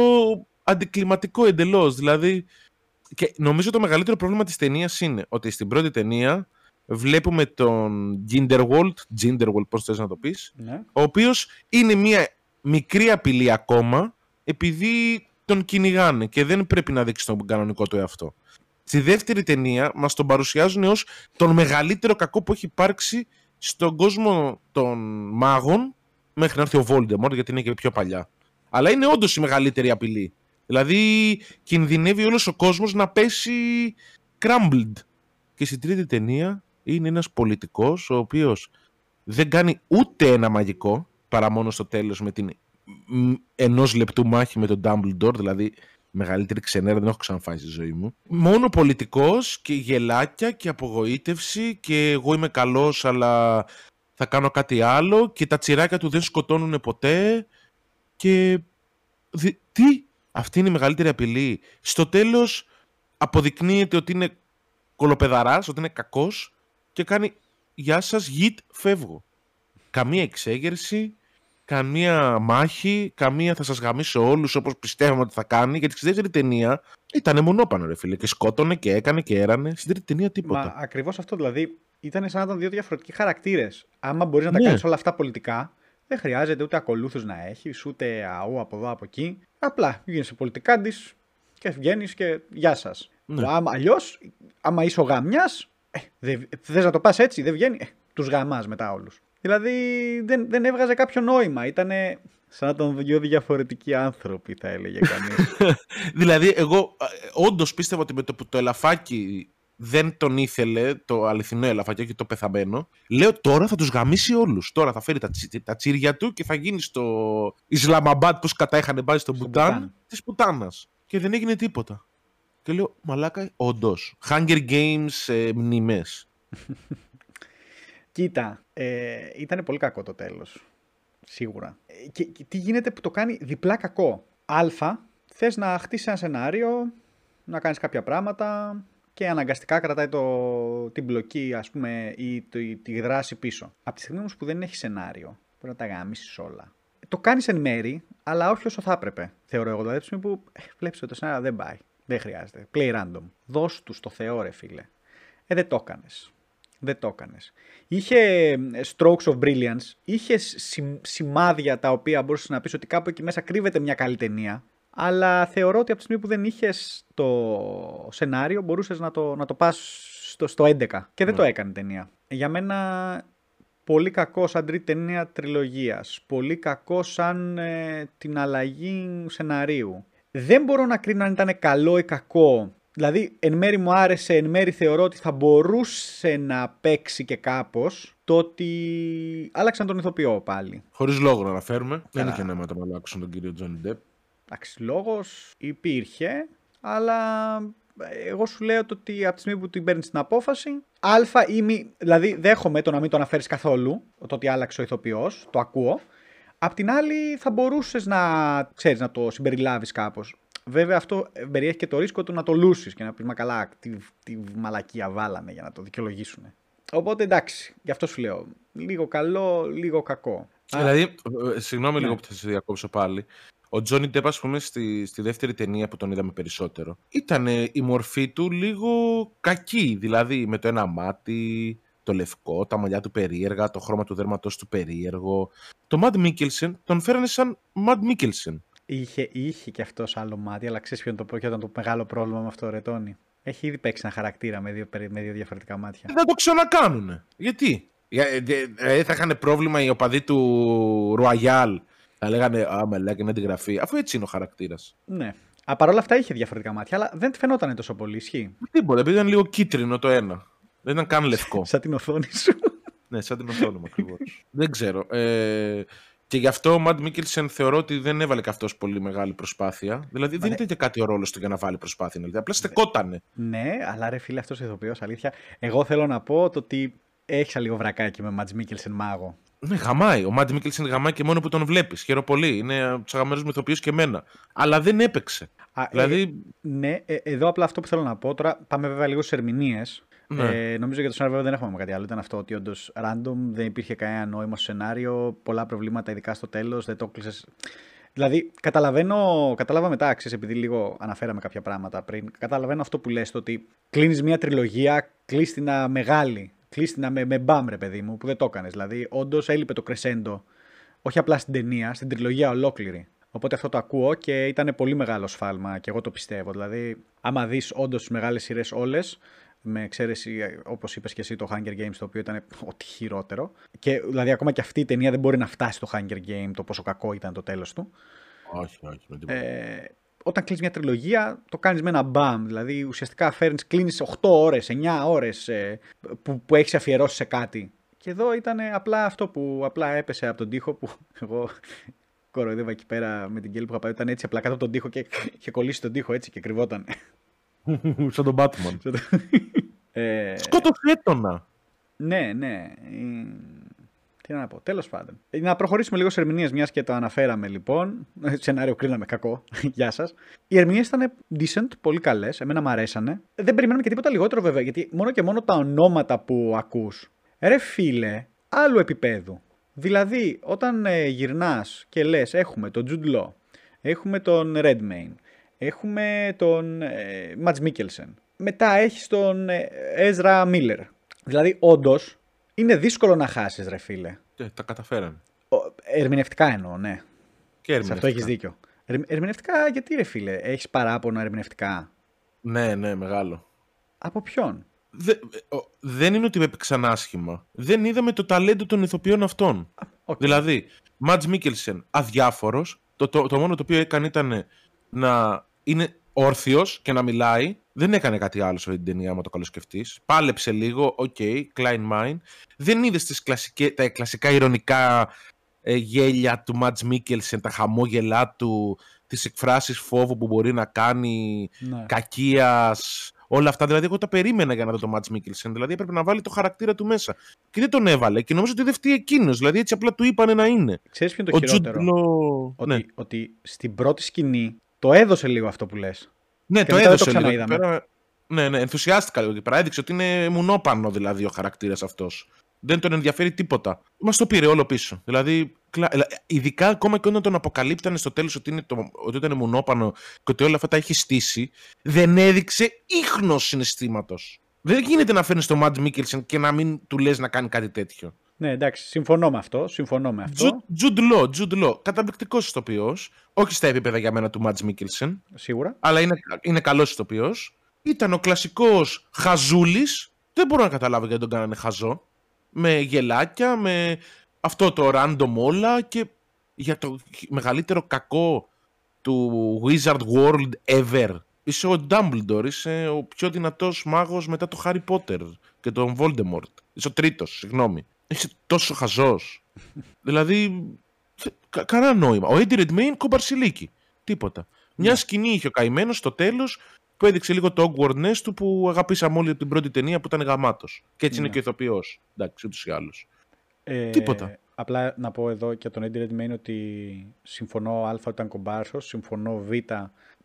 [0.65, 1.95] αντικλιματικό εντελώς.
[1.95, 2.45] Δηλαδή.
[3.15, 6.49] Και νομίζω το μεγαλύτερο πρόβλημα της ταινίας είναι ότι στην πρώτη ταινία
[6.87, 8.93] βλέπουμε τον Grindelwald,
[9.23, 10.83] Ginderwald πώς θες να το πεις, Ναι.
[10.93, 12.29] ο οποίος είναι μια
[12.61, 14.15] μικρή απειλή ακόμα
[14.45, 18.35] επειδή τον κυνηγάνε και δεν πρέπει να δείξει τον κανονικό του εαυτό.
[18.85, 21.07] Στη δεύτερη ταινία μας τον παρουσιάζουν ως
[21.37, 23.27] τον μεγαλύτερο κακό που έχει υπάρξει
[23.59, 24.99] στον κόσμο των
[25.33, 25.95] μάγων
[26.35, 28.29] μέχρι να έρθει ο Voldemort γιατί είναι και πιο παλιά.
[28.71, 30.33] Αλλά είναι όντως η μεγαλύτερη απειλή.
[30.67, 33.51] Δηλαδή κινδυνεύει όλος ο κόσμος να πέσει
[34.39, 34.93] crumbled.
[35.55, 38.71] Και στην τρίτη ταινία είναι ένας πολιτικός ο οποίος
[39.25, 42.51] δεν κάνει ούτε ένα μαγικό παρά μόνο στο τέλος με την
[43.07, 45.73] μ, ενός λεπτού μάχη με τον Dumbledore, δηλαδή
[46.11, 48.15] μεγαλύτερη ξενέρα δεν έχω ξαναφάει στη ζωή μου.
[48.29, 53.65] Μόνο πολιτικός και γελάκια και απογοήτευση και εγώ είμαι καλός αλλά
[54.15, 57.47] θα κάνω κάτι άλλο και τα τσιράκια του δεν σκοτώνουν ποτέ
[58.17, 58.61] και
[59.31, 59.85] δι- τι,
[60.31, 61.61] αυτή είναι η μεγαλύτερη απειλή.
[61.81, 62.67] Στο τέλος
[63.17, 64.37] αποδεικνύεται ότι είναι
[64.97, 66.55] κολοπεδαράς, ότι είναι κακός
[66.93, 67.33] και κάνει
[67.75, 69.25] «Γεια σας, γιτ, φεύγω».
[69.91, 71.15] Καμία εξέγερση,
[71.71, 76.31] καμία μάχη, καμία θα σας γαμίσω όλους όπως πιστεύαμε ότι θα κάνει, γιατί στη δεύτερη
[76.31, 76.83] ταινία
[77.15, 79.73] ήταν μονόπανο ρε φίλε και σκότωνε και έκανε και έρανε.
[79.77, 80.61] Στην τρίτη ταινία τίποτα.
[80.65, 81.37] Μα ακριβώς αυτό.
[81.37, 83.87] Δηλαδή, ήταν σαν να ήταν δύο διαφορετικοί χαρακτήρες.
[84.01, 84.65] Άμα μπορείς να τα Ναι.
[84.65, 85.73] κάνεις όλα αυτά πολιτικά,
[86.07, 89.39] δεν χρειάζεται ούτε ακολούθους να έχεις, ούτε αού από εδώ από εκεί.
[89.59, 90.91] Απλά γίνεσαι πολιτικά τη
[91.59, 93.11] και βγαίνεις και γεια σας.
[93.25, 93.43] Ναι.
[93.47, 94.21] Άμα αλλιώς,
[94.61, 95.69] άμα είσαι ο γαμιάς,
[96.21, 97.77] ε, θες να το πας έτσι, δεν βγαίνει.
[97.81, 99.21] Ε, τους γαμάς μετά όλους.
[99.41, 99.75] Δηλαδή
[100.25, 101.67] δεν, δεν έβγαζε κάποιο νόημα.
[101.67, 101.91] Ήταν
[102.49, 105.57] σαν να ήταν δύο διαφορετικοί άνθρωποι, θα έλεγε κανείς.
[106.21, 106.97] δηλαδή, εγώ
[107.33, 109.51] όντως πίστευα ότι με το που το ελαφάκι
[109.83, 114.73] δεν τον ήθελε, το αληθινό ελαφάκι, όχι το πεθαμένο, λέω τώρα θα τους γαμίσει όλους.
[114.73, 118.79] Τώρα θα φέρει τα, τσι- τα τσίρια του και θα γίνει στο Ισλαμαμπάτ που κατά
[118.79, 119.95] είχαν πάει στο, Στο Μπουτάν Μπουτάν.
[120.07, 120.89] της Πουτάνας.
[121.07, 122.07] Και δεν έγινε τίποτα.
[122.63, 124.15] Και λέω, μαλάκα, όντως.
[124.29, 126.29] Hunger Games ε, μνήμες.
[128.13, 130.65] Κοίτα, ε, ήταν πολύ κακό το τέλος.
[131.25, 131.79] Σίγουρα.
[131.87, 134.27] Ε, Και, και τι γίνεται που το κάνει διπλά κακό.
[134.45, 134.67] Α,
[135.27, 136.93] θες να χτίσεις ένα σενάριο,
[137.45, 138.77] να κάνεις κάποια πράγματα
[139.15, 143.75] και αναγκαστικά κρατάει το, την μπλοκή ας πούμε ή το, τη δράση πίσω.
[143.83, 146.73] Από τη στιγμή όμως που δεν έχει σενάριο, μπορεί να τα γάμισεις όλα.
[147.09, 149.79] Το κάνεις εν μέρη, αλλά όχι όσο θα έπρεπε, θεωρώ εγώ.
[149.79, 152.69] Δηλαδή, από τη στιγμή που ε, βλέπεις ότι το σενάριο δεν πάει, δεν χρειάζεται.
[152.75, 153.23] Play random.
[153.47, 154.85] Δώσ' του το Θεό, ρε φίλε.
[155.47, 156.33] Ε, δεν το έκανες.
[156.83, 157.53] Δεν το έκανες.
[157.89, 158.19] Είχε
[158.51, 160.37] ε, strokes of brilliance, είχε
[161.01, 164.65] σημάδια τα οποία μπορούσες να πεις ότι κάπου εκεί μέσα κρύβεται μια καλή ταινία.
[164.91, 169.45] Αλλά θεωρώ ότι από τη στιγμή που δεν είχες το σενάριο, μπορούσες να το, να
[169.45, 169.79] το πας
[170.31, 170.87] στο, στο 11.
[171.15, 171.49] Και δεν το ναι.
[171.49, 172.11] έκανε η ταινία.
[172.29, 173.25] Για μένα
[173.85, 176.21] πολύ κακό σαν τρίτη ταινία τριλογίας.
[176.27, 180.05] Πολύ κακό σαν ε, την αλλαγή σεναρίου.
[180.31, 182.75] Δεν μπορώ να κρίνω αν ήταν καλό ή κακό.
[183.01, 188.15] Δηλαδή, εν μέρη μου άρεσε, εν μέρη θεωρώ ότι θα μπορούσε να παίξει και κάπως
[188.25, 190.83] το ότι άλλαξαν τον ηθοποιό πάλι.
[190.91, 192.03] Χωρίς λόγο να αναφέρουμε.
[192.11, 193.99] Δεν είχε νόημα να αλλάξουν τον κύριο Τζόνι Ντεπ.
[194.45, 196.49] Εντάξει, λόγος υπήρχε,
[196.81, 197.17] αλλά
[198.27, 201.17] εγώ σου λέω το ότι από τη στιγμή που την παίρνεις την απόφαση, Α
[201.47, 205.49] ή μη, δηλαδή δέχομαι το να μην το αναφέρεις καθόλου, το ότι άλλαξε ο ηθοποιός,
[205.51, 206.01] το ακούω.
[206.59, 210.40] Απ' την άλλη, θα μπορούσες να, ξέρεις, να το συμπεριλάβεις κάπως.
[210.71, 213.69] Βέβαια, αυτό περιέχει και το ρίσκο του να το λούσεις και να πεις Μα καλά,
[213.81, 216.45] τι, τι μαλακία βάλανε για να το δικαιολογήσουν.
[216.93, 218.47] Οπότε εντάξει, γι' αυτό σου λέω.
[218.73, 220.49] Λίγο καλό, λίγο κακό.
[220.67, 221.15] Δηλαδή,
[221.57, 222.01] ε, συγγνώμη ναι.
[222.01, 223.25] λίγο που θα σε διακόψω πάλι.
[223.69, 227.81] Ο Τζόνι Ντεπ, ας πούμε, στη, στη δεύτερη ταινία που τον είδαμε περισσότερο, ήταν η
[227.81, 228.91] μορφή του λίγο
[229.41, 229.97] κακή.
[230.01, 234.57] Δηλαδή, με το ένα μάτι, το λευκό, τα μαλλιά του περίεργα, το χρώμα του δέρματος
[234.57, 235.51] του περίεργο.
[235.87, 238.65] Το Μαντ Μίκελσεν τον φέρανε σαν Μαντ Μίκελσεν.
[238.93, 242.41] Είχε, είχε και αυτός άλλο μάτι, αλλά ξέρεις ποιο είναι το, ήταν το μεγάλο πρόβλημα
[242.41, 246.11] με αυτό, ρε Τόνι; Έχει ήδη παίξει ένα χαρακτήρα με δύο, με δύο διαφορετικά μάτια.
[246.15, 247.25] Δεν το ξανακάνουνε.
[247.37, 251.81] Γιατί; Ε, θα είχαν πρόβλημα οι οπαδοί του Ρουαγιάλ
[252.19, 253.79] θα λέγανε Α, μελέκ είναι αντιγραφή.
[253.79, 254.97] Αφού έτσι είναι ο χαρακτήρας.
[255.05, 255.35] Ναι.
[255.65, 258.17] Α, παρ' όλα αυτά είχε διαφορετικά μάτια, αλλά δεν φαινόταν τόσο πολύ.
[258.17, 258.57] Ισχύει.
[258.71, 260.47] Τίποτα, επειδή ήταν λίγο κίτρινο το ένα.
[260.83, 261.65] Δεν ήταν καν λευκό.
[261.65, 262.53] σαν την οθόνη σου.
[263.09, 264.19] ναι, σαν την οθόνη μου ακριβώς.
[264.61, 265.07] δεν ξέρω.
[265.11, 265.85] Ε,
[266.31, 270.03] και γι' αυτό ο Μαντ Μίκελσεν θεωρώ ότι δεν έβαλε και αυτός πολύ μεγάλη προσπάθεια.
[270.11, 272.21] Δηλαδή δεν ήταν και κάτι ο ρόλος του για να βάλει προσπάθεια.
[272.21, 273.23] Δηλαδή, απλά στεκότανε.
[273.35, 275.33] Ναι, αλλά ρε φίλε, αυτός ο ηθοποιό, αλήθεια.
[275.59, 279.39] Εγώ θέλω να πω το ότι έχει λίγο βρακάκι με Μαντ Μίκελσεν μάγο.
[279.59, 280.25] Ναι, γαμάει.
[280.25, 282.03] Ο Μάντι Μίκελσεν γαμάει και μόνο που τον βλέπεις.
[282.03, 282.59] Χαίρομαι πολύ.
[282.59, 284.25] Είναι από τους αγαπημένους μυθοποιού και εμένα.
[284.53, 285.51] Αλλά δεν έπαιξε.
[285.73, 286.23] Α, δηλαδή...
[286.23, 286.29] Ε,
[286.61, 288.35] ναι, ε, εδώ απλά αυτό που θέλω να πω.
[288.35, 290.05] Τώρα πάμε βέβαια λίγο στις ερμηνείες.
[290.35, 290.73] Ναι.
[290.73, 292.05] Ε, νομίζω για το σενάριο δεν έχουμε κάτι άλλο.
[292.05, 295.39] Ήταν αυτό ότι όντως random δεν υπήρχε κανένα νόημα στο σενάριο.
[295.43, 296.85] Πολλά προβλήματα, ειδικά στο τέλος.
[296.85, 297.47] Δεν το κλείσες.
[298.13, 303.31] Δηλαδή, καταλαβαίνω, κατάλαβα μετά, ξέρεις, επειδή λίγο αναφέραμε κάποια πράγματα πριν, καταλαβαίνω αυτό που λες,
[303.31, 308.17] το ότι κλείνεις μια τριλογία, κλείσει την μεγάλη κλείστηνα με, με μπαμ, ρε παιδί μου,
[308.19, 308.71] που δεν το έκανες.
[308.73, 310.45] Δηλαδή, όντως έλειπε το κρεσέντο,
[311.03, 313.07] όχι απλά στην ταινία, στην τριλογία ολόκληρη.
[313.31, 316.51] Οπότε αυτό το ακούω και ήταν πολύ μεγάλο σφάλμα και εγώ το πιστεύω.
[316.51, 319.19] Δηλαδή, άμα δεις όντως τις μεγάλες σειρές όλες,
[319.61, 323.53] με εξαίρεση, όπως είπες και εσύ, το Hunger Games, το οποίο ήταν ό,τι χειρότερο.
[323.79, 326.65] Και δηλαδή, ακόμα και αυτή η ταινία δεν μπορεί να φτάσει στο Hunger Game, το
[326.65, 327.91] πόσο κακό ήταν το τέλος του.
[328.53, 329.07] Όχι, όχι.
[329.27, 329.85] Ε,
[330.25, 332.47] όταν κλείνεις μια τριλογία, το κάνεις με ένα μπαμ.
[332.47, 335.79] Δηλαδή, ουσιαστικά φέρνεις, κλείνεις 8 ώρες, 9 ώρες ε,
[336.23, 337.73] που, που έχεις αφιερώσει σε κάτι.
[337.97, 340.89] Και εδώ ήταν απλά αυτό που απλά έπεσε από τον τοίχο που
[341.21, 341.49] εγώ
[342.31, 343.93] κοροϊδεύα εκεί πέρα με την κέλη που είχα πάει.
[343.93, 345.07] Ήταν έτσι απλά κάτω από τον τοίχο και
[345.39, 346.85] είχε κολλήσει τον τοίχο έτσι και κρυβόταν.
[348.15, 348.77] Σαν τον Batman.
[349.93, 350.35] ε...
[350.37, 351.03] Σκότωσε
[351.97, 352.75] Ναι, ναι.
[354.31, 355.21] Τι να πω, τέλος πάντων.
[355.31, 358.07] Να προχωρήσουμε λίγο σε ερμηνείες, μιας και το αναφέραμε λοιπόν.
[358.41, 359.45] Σενάριο κρίναμε κακό.
[359.75, 360.15] Γεια σας.
[360.47, 362.41] Οι ερμηνείες ήταν decent, πολύ καλές.
[362.41, 363.21] Εμένα μου αρέσανε.
[363.35, 367.11] Δεν περιμέναμε και τίποτα λιγότερο βέβαια, γιατί μόνο και μόνο τα ονόματα που ακούς.
[367.39, 369.41] Ρε φίλε, άλλου επίπεδου.
[369.73, 373.33] Δηλαδή, όταν ε, γυρνάς και λες, έχουμε τον Jude Law,
[373.81, 375.15] έχουμε τον Redmayne,
[375.63, 380.79] έχουμε τον ε, Mads Mikkelsen, μετά έχεις τον ε, Ezra Miller.
[381.25, 382.19] Δηλαδή, όντως,
[382.55, 384.19] είναι δύσκολο να χάσεις, ρε φίλε.
[384.37, 385.23] Ε, τα καταφέρανε.
[385.85, 387.03] ερμηνευτικά εννοώ, ναι.
[387.61, 387.85] Και ερμηνευτικά.
[387.85, 388.57] Σε αυτό έχεις δίκιο.
[389.07, 391.91] ερμηνευτικά, γιατί ρε φίλε, έχεις παράπονο ερμηνευτικά;
[392.41, 393.47] Ναι, ναι, μεγάλο.
[393.99, 395.13] Από ποιον; Δε,
[395.81, 397.47] δεν είναι ότι έπαιξαν άσχημα.
[397.53, 399.73] Δεν είδαμε το ταλέντο των ηθοποιών αυτών.
[400.05, 400.19] Okay.
[400.19, 402.83] Δηλαδή, Μαντς Μίκελσεν, αδιάφορος.
[402.97, 404.47] Το, το, το, μόνο το οποίο έκανε ήταν
[404.91, 407.57] να είναι όρθιος και να μιλάει.
[407.73, 409.99] Δεν έκανε κάτι άλλο σε αυτή την ταινία, άμα το καλοσκεφτείς.
[410.05, 412.17] Πάλεψε λίγο, OK, okay, κλάιν μάιν.
[412.57, 413.23] Δεν είδες
[413.75, 415.09] τα κλασικά ηρωνικά
[415.63, 421.49] ε, γέλια του Μάτζ Μίκελσεν, τα χαμόγελά του, τις εκφράσεις φόβου που μπορεί να κάνει,
[421.59, 421.85] ναι.
[421.89, 423.67] κακίας, όλα αυτά.
[423.67, 425.53] Δηλαδή, εγώ τα περίμενα για να δω το Μάτζ Μίκελσεν.
[425.53, 427.17] Δηλαδή, έπρεπε να βάλει το χαρακτήρα του μέσα.
[427.51, 428.23] Και δεν τον έβαλε.
[428.23, 429.39] Και νομίζω ότι δεν φταίει εκείνος.
[429.39, 430.81] Δηλαδή, έτσι απλά του είπανε να είναι.
[430.91, 432.81] Ξέρεις ποιο είναι το Ο χειρότερο; Ότι, ναι.
[432.95, 436.11] ότι στην πρώτη σκηνή το έδωσε λίγο αυτό που λες.
[436.47, 437.29] Ναι, Και το μετά δεν το έδωσε λίγο.
[437.29, 437.69] εκεί ξαναείδαμε.
[437.69, 437.87] Πέρα,
[438.27, 439.59] ναι, ναι, ενθουσιάστηκα λίγο εκεί πέρα.
[439.59, 442.29] Έδειξε ότι είναι μουνόπανο δηλαδή ο χαρακτήρας αυτός.
[442.61, 443.83] Δεν τον ενδιαφέρει τίποτα.
[443.99, 445.03] Μας το πήρε όλο πίσω.
[445.05, 445.89] Δηλαδή, κλα...
[445.91, 448.89] ελα- ειδικά ακόμα και όταν τον αποκαλύπτανε στο τέλος ότι, είναι το...
[448.93, 451.51] ότι ήταν μουνόπανο και ότι όλα αυτά τα έχει στήσει,
[451.83, 454.41] δεν έδειξε ίχνος συναισθήματος.
[454.61, 457.71] Δεν γίνεται να φέρνεις τον Μάτ Μίκελσεν και να μην του λες να κάνει κάτι
[457.71, 458.15] τέτοιο.
[458.41, 459.69] Ναι, εντάξει, συμφωνώ με αυτό.
[459.69, 460.65] Συμφωνώ με αυτό.
[460.75, 461.81] Τζουντ Λό, Τζουντ Λό.
[461.85, 463.11] Καταπληκτικός ηθοποιός.
[463.33, 465.23] Όχι στα επίπεδα για μένα του Μάτ Μίκελσεν.
[465.35, 465.77] Σίγουρα.
[465.81, 467.59] αλλά είναι, είναι καλός ηθοποιός.
[467.83, 470.13] Ήταν ο κλασικός χαζούλης.
[470.33, 472.03] Δεν μπορώ να καταλάβω γιατί τον κάνανε χαζό.
[472.51, 473.99] Με γελάκια, με
[474.41, 476.07] αυτό το random όλα και
[476.55, 478.49] για το μεγαλύτερο κακό
[479.01, 481.17] του Wizard World ever.
[481.43, 485.21] Είσαι ο Dumbledore, είσαι ο πιο δυνατός μάγος μετά το Harry Potter
[485.61, 486.53] και τον Voldemort.
[486.73, 487.87] Είσαι ο τρίτος, συγγνώμη.
[488.11, 489.45] Είσαι τόσο χαζός.
[490.01, 490.65] δηλαδή,
[491.51, 492.29] κα, κανένα νόημα.
[492.29, 493.71] Ο Eddie Redmayne κομπαρσιλίκι.
[494.05, 494.47] Τίποτα.
[494.77, 496.59] Μια σκηνή είχε ο καημένος στο τέλος
[496.97, 500.23] που έδειξε λίγο το awkwardness του που αγαπήσαμε όλοι από την πρώτη ταινία που ήταν
[500.27, 500.85] γαμάτος.
[500.97, 501.33] Και έτσι είναι Ναι.
[501.33, 502.01] και ο ηθοποιός.
[502.17, 503.09] Εντάξει, ούτως ή άλλως.
[503.65, 504.39] Ε, Τίποτα.
[504.55, 509.39] Απλά να πω εδώ και τον Eddie Redmayne ότι συμφωνώ Α ότι ήταν κομπάρσος, συμφωνώ
[509.39, 509.51] Β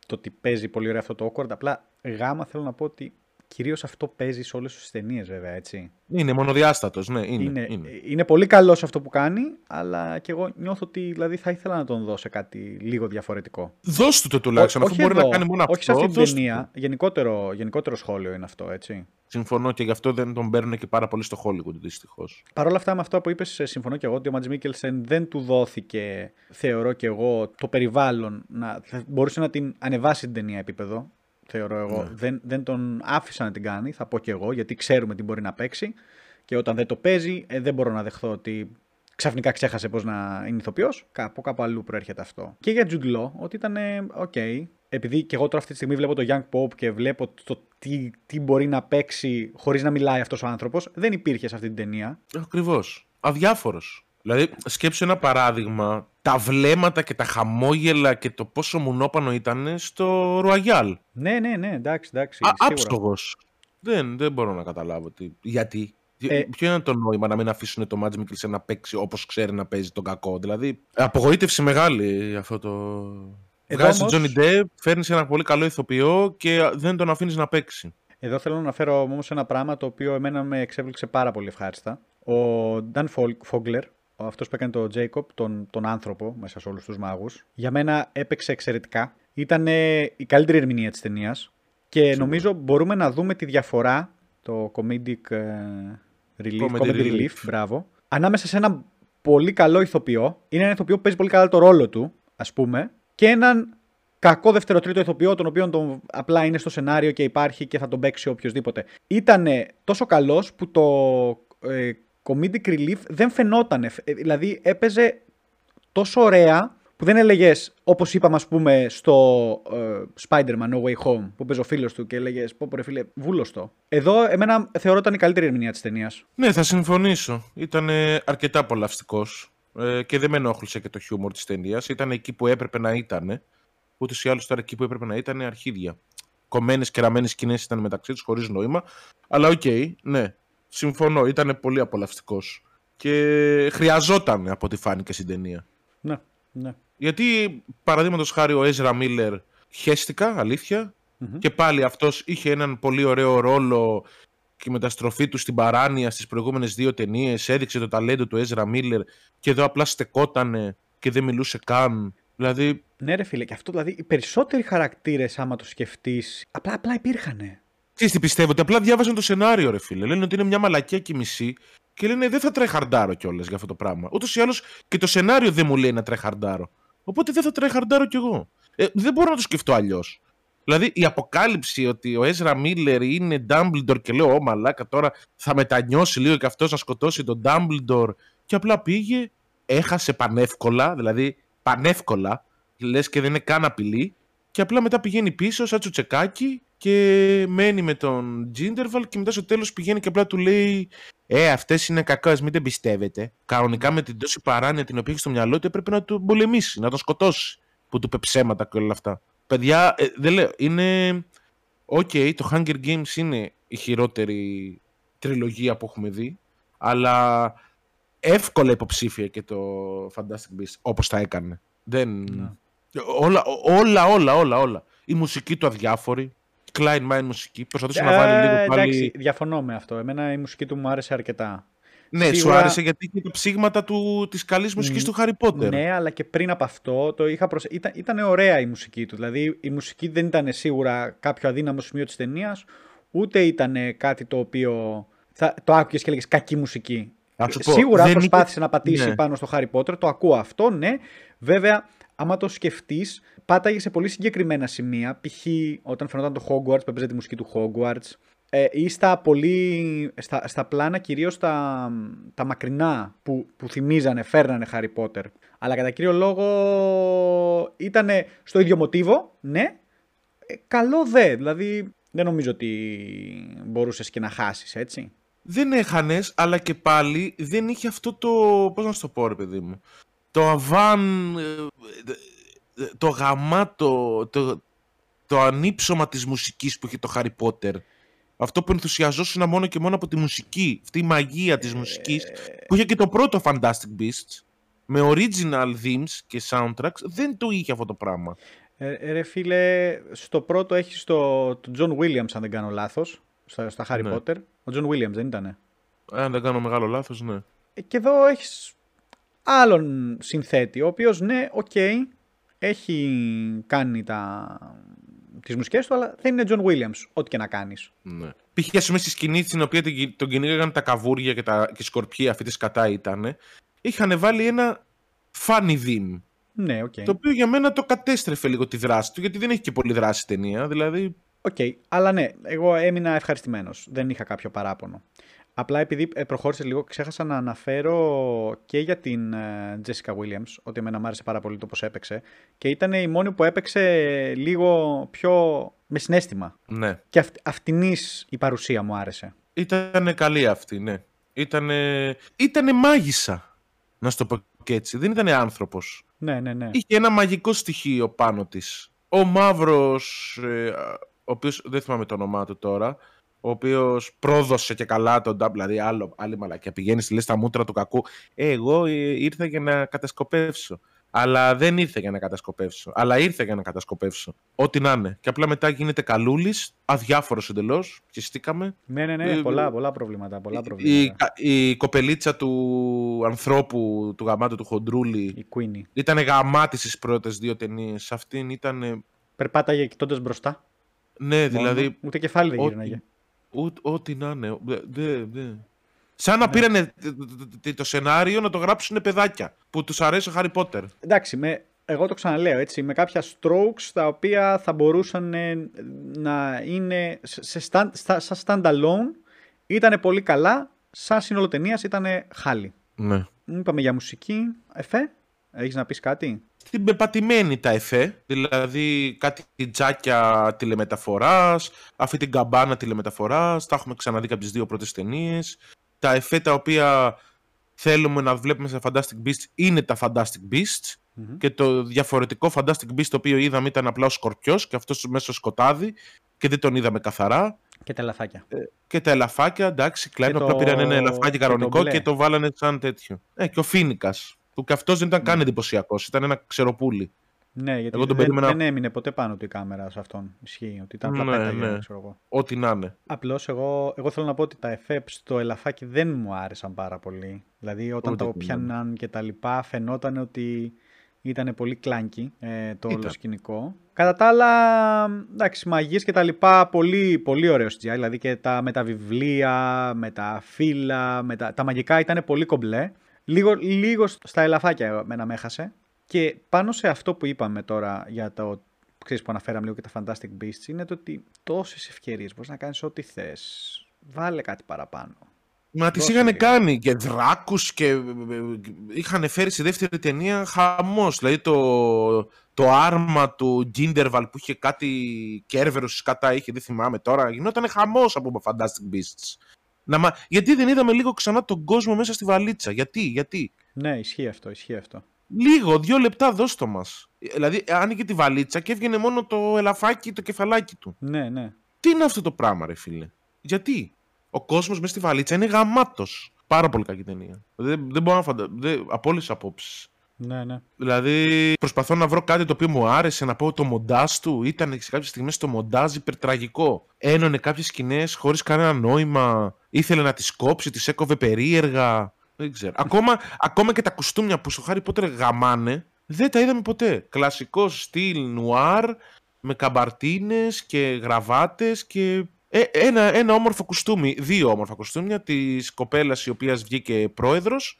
[0.07, 1.49] το ότι παίζει πολύ ωραία αυτό το awkward.
[1.49, 3.13] Απλά Γ θέλω να πω ότι
[3.47, 5.91] κυρίως αυτό παίζει σε όλες τις ταινίες, βέβαια, έτσι.
[6.07, 7.43] Είναι μονοδιάστατος, ναι, είναι.
[7.43, 7.89] Είναι, είναι.
[8.03, 11.75] είναι πολύ καλός σε αυτό που κάνει, αλλά και εγώ νιώθω ότι δηλαδή, θα ήθελα
[11.75, 13.73] να τον δω σε κάτι λίγο διαφορετικό.
[13.81, 16.03] Δώσ' του το τουλάχιστον, Ό- αφού μπορεί εδώ, να κάνει μόνο όχι σε αυτό.
[16.03, 16.69] αυτή την δώσ' του ταινία.
[16.73, 16.79] το.
[16.79, 19.05] Γενικότερο, γενικότερο σχόλιο είναι αυτό, έτσι.
[19.27, 22.43] Συμφωνώ και γι' αυτό δεν τον παίρνουν και πάρα πολύ στο Hollywood, δυστυχώς.
[22.53, 25.27] Παρ' όλα αυτά, με αυτό που είπες, συμφωνώ και εγώ ότι ο Μαντς Μίκελσεν δεν
[25.27, 30.57] του δόθηκε, θεωρώ και εγώ, το περιβάλλον να θα μπορούσε να την ανεβάσει την ταινία
[30.59, 31.11] επίπεδο.
[31.47, 32.03] Θεωρώ εγώ.
[32.03, 32.09] Ναι.
[32.13, 35.41] Δεν, δεν τον άφησαν να την κάνει, θα πω και εγώ, γιατί ξέρουμε τι μπορεί
[35.41, 35.93] να παίξει.
[36.45, 38.71] Και όταν δεν το παίζει, ε, δεν μπορώ να δεχθώ ότι
[39.15, 41.07] ξαφνικά ξέχασε πώς να είναι ηθοποιός.
[41.11, 42.55] Κάπου, κάπου αλλού προέρχεται αυτό.
[42.59, 44.35] Και για Jude Law, ότι ήταν ε, οκ.
[44.89, 48.09] Επειδή και εγώ τώρα αυτή τη στιγμή βλέπω το Young Pope και βλέπω το τι,
[48.25, 51.75] τι μπορεί να παίξει χωρίς να μιλάει αυτός ο άνθρωπος, δεν υπήρχε σε αυτή την
[51.75, 52.19] ταινία.
[52.37, 53.07] Ακριβώς.
[53.19, 54.04] Αδιάφορος.
[54.25, 56.07] Δηλαδή, σκέψου ένα παράδειγμα.
[56.21, 60.93] Τα βλέμματα και τα χαμόγελα και το πόσο μουνόπανο ήταν στο Royal.
[61.11, 62.39] Ναι, ναι, ναι, εντάξει, εντάξει.
[62.43, 62.73] Α, σίγουρα.
[62.83, 63.37] άψογος.
[63.79, 65.93] Δεν, δεν μπορώ να καταλάβω τι, γιατί.
[66.27, 69.51] Ε, Ποιο είναι το νόημα να μην αφήσουν το Μάτζ Μικλσεν να παίξει όπως ξέρει
[69.53, 70.39] να παίζει τον κακό.
[70.39, 72.69] Δηλαδή, απογοήτευση μεγάλη αυτό το.
[73.67, 77.35] Εδώ Βγάζει όμως- τον Johnny Depp, φέρνεις ένα πολύ καλό ηθοποιό και δεν τον αφήνεις
[77.35, 77.93] να παίξει.
[78.19, 81.99] Εδώ θέλω να αναφέρω όμως ένα πράγμα το οποίο εμένα με εξέπληξε πάρα πολύ ευχάριστα.
[82.25, 82.33] Ο
[82.93, 83.05] Dan
[83.51, 83.81] Fogler,
[84.15, 88.09] αυτός που έκανε τον Jacob, τον, τον άνθρωπο μέσα σε όλους τους μάγους, για μένα
[88.11, 89.15] έπαιξε εξαιρετικά.
[89.33, 89.67] Ήταν
[90.15, 91.51] η καλύτερη ερμηνεία της ταινίας
[91.89, 95.39] και νομίζω μπορούμε να δούμε τη διαφορά, το comedic ε,
[96.43, 97.31] relief, Comedy comedy, relief, relief.
[97.45, 98.85] μπράβο, ανάμεσα σε έναν
[99.21, 102.91] πολύ καλό ηθοποιό, είναι ένα ηθοποιό που παίζει πολύ καλά το ρόλο του, ας πούμε,
[103.15, 103.77] και έναν
[104.19, 107.99] κακό δεύτερο-τρίτο ηθοποιό, τον οποίο τον, απλά είναι στο σενάριο και υπάρχει και θα τον
[107.99, 108.85] παίξει οποιοδήποτε.
[109.07, 109.47] Ήταν
[109.83, 110.81] τόσο καλός που το
[111.59, 111.91] ε,
[112.29, 113.89] comedic relief δεν φαινόταν.
[114.05, 115.21] Δηλαδή έπαιζε
[115.91, 121.31] τόσο ωραία που δεν έλεγες, όπως είπαμε, ας πούμε, στο ε, Spider-Man No Way Home,
[121.35, 123.71] που παίζει ο φίλος του και έλεγες, Πω, πω, ρε φίλε, βούλωστο.
[123.89, 126.25] Εδώ, εμένα θεωρώ ήταν η καλύτερη ερμηνεία της ταινίας.
[126.35, 127.51] Ναι, θα συμφωνήσω.
[127.53, 127.89] Ήταν
[128.25, 131.87] αρκετά απολαυστικός ε, και δεν με ενόχλησε και το χιούμορ της ταινίας.
[131.87, 133.41] Ήταν εκεί που έπρεπε να ήταν.
[133.97, 135.97] Ούτως ή άλλως τώρα εκεί που έπρεπε να ήταν αρχίδια.
[136.47, 138.83] Κομμένες και ραμμένες σκηνές ήταν μεταξύ τους χωρίς νόημα.
[139.27, 139.63] Αλλά οκ,
[140.01, 140.35] ναι.
[140.75, 141.25] Συμφωνώ.
[141.25, 142.63] Ήταν πολύ απολαυστικός.
[142.97, 145.65] Και χρειαζόταν από ό,τι φάνηκε στην ταινία.
[146.01, 146.19] Ναι,
[146.51, 146.75] ναι.
[146.97, 149.33] Γιατί, παραδείγματος χάρη, ο Έζρα Μίλλερ
[149.69, 150.93] χέστηκα, αλήθεια.
[151.39, 154.05] Και πάλι αυτός είχε έναν πολύ ωραίο ρόλο
[154.57, 158.65] και η μεταστροφή του στην παράνοια στις προηγούμενες δύο ταινίες έδειξε το ταλέντο του Έζρα
[158.65, 159.01] Μίλλερ
[159.39, 162.13] και εδώ απλά στεκότανε και δεν μιλούσε καν.
[162.35, 166.93] Δηλαδή, Ναι, ρε φίλε, και αυτό δηλαδή οι περισσότεροι χαρακτήρες, άμα το σκεφτείς, απλά, απλά
[166.93, 167.61] υπήρχανε.
[167.95, 170.05] Ξέρεις τι πιστεύω, ότι απλά διάβαζαν το σενάριο, ρε φίλε.
[170.05, 171.55] Λένε ότι είναι μια μαλακία και μισή
[171.93, 174.09] και λένε δεν θα τρεχαρντάρω κιόλας για αυτό το πράγμα.
[174.11, 176.69] Ούτως ή άλλως και το σενάριο δεν μου λέει να τρεχαρντάρω.
[177.03, 178.47] Οπότε δεν θα τρεχαρντάρω κι εγώ.
[178.75, 180.21] Ε, δεν μπορώ να το σκεφτώ αλλιώς.
[180.63, 185.55] Δηλαδή η αποκάλυψη ότι ο Έζρα Μίλλερ είναι Dumbledore και λέω, Ω μαλάκα τώρα θα
[185.55, 188.09] μετανιώσει λίγο και αυτός να σκοτώσει τον Dumbledore.
[188.45, 189.31] Και απλά πήγε,
[189.65, 192.45] έχασε πανεύκολα, δηλαδή πανεύκολα,
[192.77, 194.13] λες και δεν είναι καν απειλή.
[194.51, 199.45] Και απλά μετά πηγαίνει πίσω σαν τσουτσεκάκι και μένει με τον Τζίντερβαλ και μετά στο
[199.45, 200.89] τέλος πηγαίνει και απλά του λέει
[201.27, 203.33] «Ε, αυτές είναι κακές, μην δεν πιστεύετε».
[203.45, 206.79] Κανονικά με την τόση παράνοια την οποία έχει στο μυαλό του έπρεπε να τον πολεμήσει,
[206.79, 207.59] να τον σκοτώσει
[207.89, 209.21] που του είπε ψέματα και όλα αυτά.
[209.47, 211.11] Παιδιά, ε, δεν λέω, είναι...
[211.85, 214.81] Οκ, το Hunger Games είναι η χειρότερη
[215.19, 216.39] τριλογία που έχουμε δει,
[216.77, 217.53] αλλά
[218.19, 219.57] εύκολα υποψήφια και το
[220.15, 221.61] Fantastic Beasts όπως τα έκανε.
[221.83, 222.09] Δεν...
[222.09, 222.51] Ναι.
[223.19, 224.83] Όλα, όλα, όλα, όλα, όλα.
[225.05, 226.33] Η μουσική του αδιάφορη.
[226.79, 227.65] κλάιν μάιν μουσική.
[227.65, 228.81] Προσπαθούσε να βάλει λίγο Ε, πάλι.
[228.81, 229.95] Εντάξει, διαφωνώ με αυτό.
[229.95, 231.67] Εμένα η μουσική του μου άρεσε αρκετά.
[232.09, 235.69] Ναι, σίγουρα- σου άρεσε γιατί είχε τα ψήγματα του, της καλής μουσικής του Harry Potter.
[235.69, 237.67] Ναι, αλλά και πριν από αυτό το είχα προσε...
[237.71, 239.15] ήταν, ήταν ωραία η μουσική του.
[239.15, 242.65] Δηλαδή η μουσική δεν ήταν σίγουρα κάποιο αδύναμο σημείο της ταινίας,
[243.11, 247.11] ούτε ήταν κάτι το οποίο θα, το άκουγες και έλεγες κακή μουσική.
[247.35, 249.15] Να σου πω, Σίγουρα δεν προσπάθησε είχε- να πατήσει Ναι.
[249.15, 250.97] πάνω στο Harry Potter, το ακούω αυτό, ναι.
[251.39, 255.19] Βέβαια, άμα το σκεφτείς, πάταγε σε πολύ συγκεκριμένα σημεία.
[255.21, 255.45] Π.χ.
[255.81, 258.11] όταν φαινόταν το Hogwarts, που έπαιζε τη μουσική του Hogwarts,
[258.49, 260.11] ε, ή στα πολύ.
[260.17, 261.91] στα, στα πλάνα κυρίως τα,
[262.33, 265.23] τα μακρινά που, που θυμίζανε, φέρνανε Harry Potter.
[265.59, 268.09] Αλλά κατά κύριο λόγο ήταν
[268.43, 269.75] στο ίδιο μοτίβο, ναι.
[270.45, 271.35] Ε, καλό δε.
[271.35, 272.99] Δηλαδή δεν νομίζω ότι
[273.65, 275.11] μπορούσες και να χάσεις, έτσι.
[275.41, 278.29] Δεν έχανες, αλλά και πάλι δεν είχε αυτό το.
[278.75, 279.81] Πώς να σου το πω, ρε παιδί μου.
[280.31, 281.35] Το αβάν.
[282.77, 284.27] Ε, ε, Το γαμάτο.
[284.31, 284.61] Το,
[285.27, 287.73] το ανύψωμα της μουσικής που είχε το Harry Potter.
[288.37, 290.79] Αυτό που ενθουσιαζόσουν μόνο και μόνο από τη μουσική.
[290.83, 292.25] Αυτή η μαγεία της μουσικής
[292.67, 294.43] που είχε και το πρώτο Fantastic Beasts
[294.85, 298.35] με original themes και soundtracks δεν το είχε αυτό το πράγμα.
[298.77, 303.69] Ε, ρε φίλε, στο πρώτο έχεις το, το John Williams, αν δεν κάνω λάθος, στα,
[303.69, 304.15] στα Harry Ναι.
[304.15, 304.35] Potter.
[304.63, 305.57] Ο John Williams δεν ήτανε.
[306.11, 307.41] Αν δεν κάνω μεγάλο λάθος, ναι.
[307.73, 308.73] Ε, Και εδώ έχεις
[309.43, 311.71] άλλον συνθέτη, ο οποίος ναι, οκ,
[312.67, 314.57] έχει κάνει τα...
[315.45, 317.91] τις μουσικές του, αλλά δεν είναι John Williams, ό,τι και να κάνεις.
[318.01, 318.29] ναι.
[318.53, 318.75] Π.χ.
[318.75, 321.77] ας πούμε στη σκηνή στην οποία την κυ- τον κυνήγαγαν τα καβούρια και, τα, και
[321.79, 323.35] οι σκορπιοί αυτή τη σκατά ήταν,
[323.81, 324.85] είχαν βάλει ένα
[325.45, 326.21] funny theme.
[326.53, 326.93] Ναι, οκ.
[326.93, 329.93] Το οποίο για μένα το κατέστρεφε λίγο τη δράση του, γιατί δεν έχει και πολύ
[329.93, 330.67] δράση η ταινία.
[330.67, 331.55] Δηλαδή, Οκ,
[331.87, 333.87] αλλά ναι, εγώ έμεινα ευχαριστημένος.
[333.91, 335.03] Δεν είχα κάποιο παράπονο.
[335.57, 340.79] Απλά επειδή ε, προχώρησε λίγο, ξέχασα να αναφέρω και για την ε, Jessica Williams, ότι
[340.79, 342.21] εμένα μου άρεσε πάρα πολύ το πώς έπαιξε.
[342.57, 345.33] Και ήταν η μόνη που έπαιξε λίγο πιο
[345.87, 346.59] με συναίσθημα.
[346.67, 346.99] ναι.
[347.09, 349.33] Και αυ, αυτινής η παρουσία μου άρεσε.
[349.53, 351.03] Ήταν καλή αυτή, ναι.
[351.33, 353.57] Ήτανε, ήτανε μάγισσα,
[353.99, 354.97] να σου το πω και έτσι.
[354.97, 356.05] Δεν ήταν άνθρωπος.
[356.17, 356.69] Ναι, ναι, ναι.
[356.71, 358.89] Είχε ένα μαγικό στοιχείο πάνω της.
[359.09, 360.69] Ο Μαύρος, ε,
[361.23, 362.97] ο οποίος δεν θυμάμαι το όνομά του τώρα,
[363.45, 366.71] ο οποίος πρόδωσε και καλά τον Νταμπ, δηλαδή άλλο, άλλη μαλακιά.
[366.71, 368.03] Πηγαίνεις στη λίστα μούτρα του κακού.
[368.35, 368.91] Ε, εγώ ε,
[369.23, 370.79] ήρθα για να κατασκοπεύσω.
[371.17, 372.91] Αλλά δεν ήρθε για να κατασκοπεύσω.
[372.95, 374.35] Αλλά ήρθε για να κατασκοπεύσω.
[374.55, 375.17] Ό,τι να είναι.
[375.21, 377.99] Και απλά μετά γίνεται καλούλης, αδιάφορος εντελώς.
[378.11, 378.75] Πιεστήκαμε.
[378.85, 380.41] Ναι, ναι, ναι, Ε, πολλά, πολλά προβλήματα.
[380.41, 381.33] Πολλά Η, προβλήματα.
[381.35, 385.81] η κοπελίτσα του ανθρώπου, του γαμάτου του Χοντρούλη, Η Queenie.
[385.93, 388.11] ήταν γαμάτη στις πρώτες δύο ταινίες.
[388.11, 389.03] Αυτήν ήταν.
[389.35, 390.65] Περπάταγε κοιτώντας μπροστά.
[391.19, 391.49] Ναι, μόνο.
[391.57, 391.97] δηλαδή.
[392.03, 392.93] Ούτε κεφάλι δεν ό,τι- γύρναγε.
[392.93, 393.03] Ό,τι,
[393.81, 394.57] ό,τι να είναι.
[394.65, 395.43] Δε, δε, δε.
[396.15, 400.29] Σαν να πήρανε τ- τ- τ- το σενάριο να το γράψουν παιδάκια που τους αρέσει
[400.29, 400.83] ο Χάρι Πότερ.
[400.99, 405.69] Εντάξει, με, εγώ το ξαναλέω έτσι, με κάποια strokes τα οποία θα μπορούσαν ε,
[406.15, 409.27] να είναι σε, σε stand, στα, σαν standalone,
[409.65, 412.73] ήταν πολύ καλά, σαν σύνολο ταινίας ήταν χάλι.
[412.95, 413.25] Ναι.
[413.45, 414.41] Μου είπαμε για μουσική,
[414.73, 415.11] εφέ,
[415.51, 422.77] έχεις να πεις κάτι; Την πεπατημένη τα εφέ, δηλαδή κάτι τζάκια τηλεμεταφοράς, αυτή την καμπάνα
[422.77, 425.57] τηλεμεταφοράς, τα έχουμε ξαναδεί και από τις δύο πρώτες ταινίες.
[425.99, 427.15] Τα εφέ τα οποία
[427.73, 431.37] θέλουμε να βλέπουμε σε Fantastic Beasts είναι τα Fantastic Beasts Μμμ.
[431.37, 435.23] και το διαφορετικό Fantastic Beast το οποίο είδαμε ήταν απλά ο Σκορπιός και αυτός μέσα
[435.23, 435.93] στο σκοτάδι
[436.37, 437.57] και δεν τον είδαμε καθαρά.
[437.83, 438.45] Και τα λαθάκια.
[438.87, 441.91] Και τα ελαφάκια, εντάξει, κλαίνω, Και απλά το- πήραν ένα ελαφάκι και το κανονικό μπλε.
[441.91, 443.21] και το βάλανε σαν τέτοιο.
[443.35, 444.35] Ε, και ο Φίνικας.
[444.55, 447.11] Που και αυτός δεν ήταν καν εντυπωσιακός, ήταν ένα ξεροπούλι.
[447.57, 450.35] Ναι, γιατί Εγώ τον δεν, περίμενα- δεν έμεινε ποτέ πάνω του η κάμερα σε αυτόν.
[450.43, 451.77] Ισχύει, ότι ήταν απλά Ναι, πέταγε, ναι.
[451.79, 452.19] ξέρω εγώ.
[452.29, 452.95] Ό,τι να είναι.
[453.05, 456.99] Απλώς εγώ, εγώ θέλω να πω ότι τα εφέ στο ελαφάκι δεν μου άρεσαν πάρα
[456.99, 457.43] πολύ.
[457.59, 460.73] Δηλαδή όταν Ούτε το και πιάναν και τα λοιπά φαινόταν ότι
[461.21, 463.11] ήταν πολύ κλάνκι ε, το όλο Ήταν.
[463.11, 463.75] σκηνικό.
[463.93, 464.45] Κατά τα άλλα,
[465.33, 467.77] εντάξει, μαγείες και τα λοιπά, πολύ, πολύ ωραίο CGI.
[467.91, 472.45] Δηλαδή και τα, με τα βιβλία, με τα φύλλα, με τα, τα μαγικά ήταν πολύ
[472.45, 472.91] κομπλέ.
[473.25, 475.73] Λίγο, λίγο στα ελαφάκια εμένα με έχασε.
[476.05, 478.61] Και πάνω σε αυτό που είπαμε τώρα για το
[479.05, 482.57] ξέρεις που αναφέραμε λίγο και τα Fantastic Beasts είναι το ότι τόσες ευκαιρίες μπορείς να
[482.57, 483.79] κάνεις ό,τι θες.
[483.99, 485.15] Βάλε κάτι παραπάνω.
[485.71, 486.37] Μα τις Δώσε είχαν λίγο.
[486.37, 488.01] κάνει και δράκους και ε,
[488.87, 491.17] είχαν φέρει στη δεύτερη ταινία χαμός.
[491.17, 494.89] Δηλαδή το, το άρμα του Γκίντερβαλ που είχε κάτι
[495.45, 497.29] κέρβερος κατά είχε, δεν θυμάμαι τώρα.
[497.29, 499.35] Γινόταν χαμός από Fantastic Beasts.
[499.87, 502.71] Να, μα, γιατί δεν είδαμε λίγο ξανά τον κόσμο μέσα στη βαλίτσα.
[502.71, 505.03] Γιατί, γιατί; Ναι, ισχύει αυτό, ισχύει αυτό.
[505.27, 507.09] Λίγο, δύο λεπτά δώστο μας.
[507.33, 510.95] Δηλαδή άνοιγε τη βαλίτσα και έβγαινε μόνο το ελαφάκι, το κεφαλάκι του.
[510.99, 511.53] Ναι, ναι.
[511.79, 513.09] Τι είναι αυτό το πράγμα, ρε φίλε;
[513.41, 513.93] Γιατί;
[514.29, 516.33] Ο κόσμος μέσα στη βαλίτσα είναι γαμάτος.
[516.47, 517.43] Πάρα πολύ κακή ταινία.
[517.55, 518.53] Δεν, δεν μπορώ να φανταστώ.
[518.89, 519.87] Από όλες τις απόψεις.
[520.17, 520.61] Ναι, ναι.
[520.75, 524.43] Δηλαδή, προσπαθώ να βρω κάτι το οποίο μου άρεσε, να πω το μοντάζ του.
[524.43, 526.85] Ήταν σε κάποιες στιγμές το μοντάζ υπερτραγικό.
[526.97, 529.55] Ένωνε κάποιες σκηνές χωρίς κανένα νόημα.
[529.69, 532.13] Ήθελε να τις κόψει, τις έκοβε περίεργα.
[532.35, 532.73] Δεν ξέρω.
[532.75, 537.05] ακόμα, ακόμα και τα κουστούμια που στο Harry Potter γαμάνε, δεν τα είδαμε ποτέ.
[537.09, 538.95] Κλασικό στυλ νουάρ,
[539.39, 546.25] με καμπαρτίνες και γραβάτες και ε, ένα, ένα όμορφο κουστούμι, δύο όμορφα κουστούμια της κοπέλας
[546.25, 547.79] η οποίας βγήκε πρόεδρος,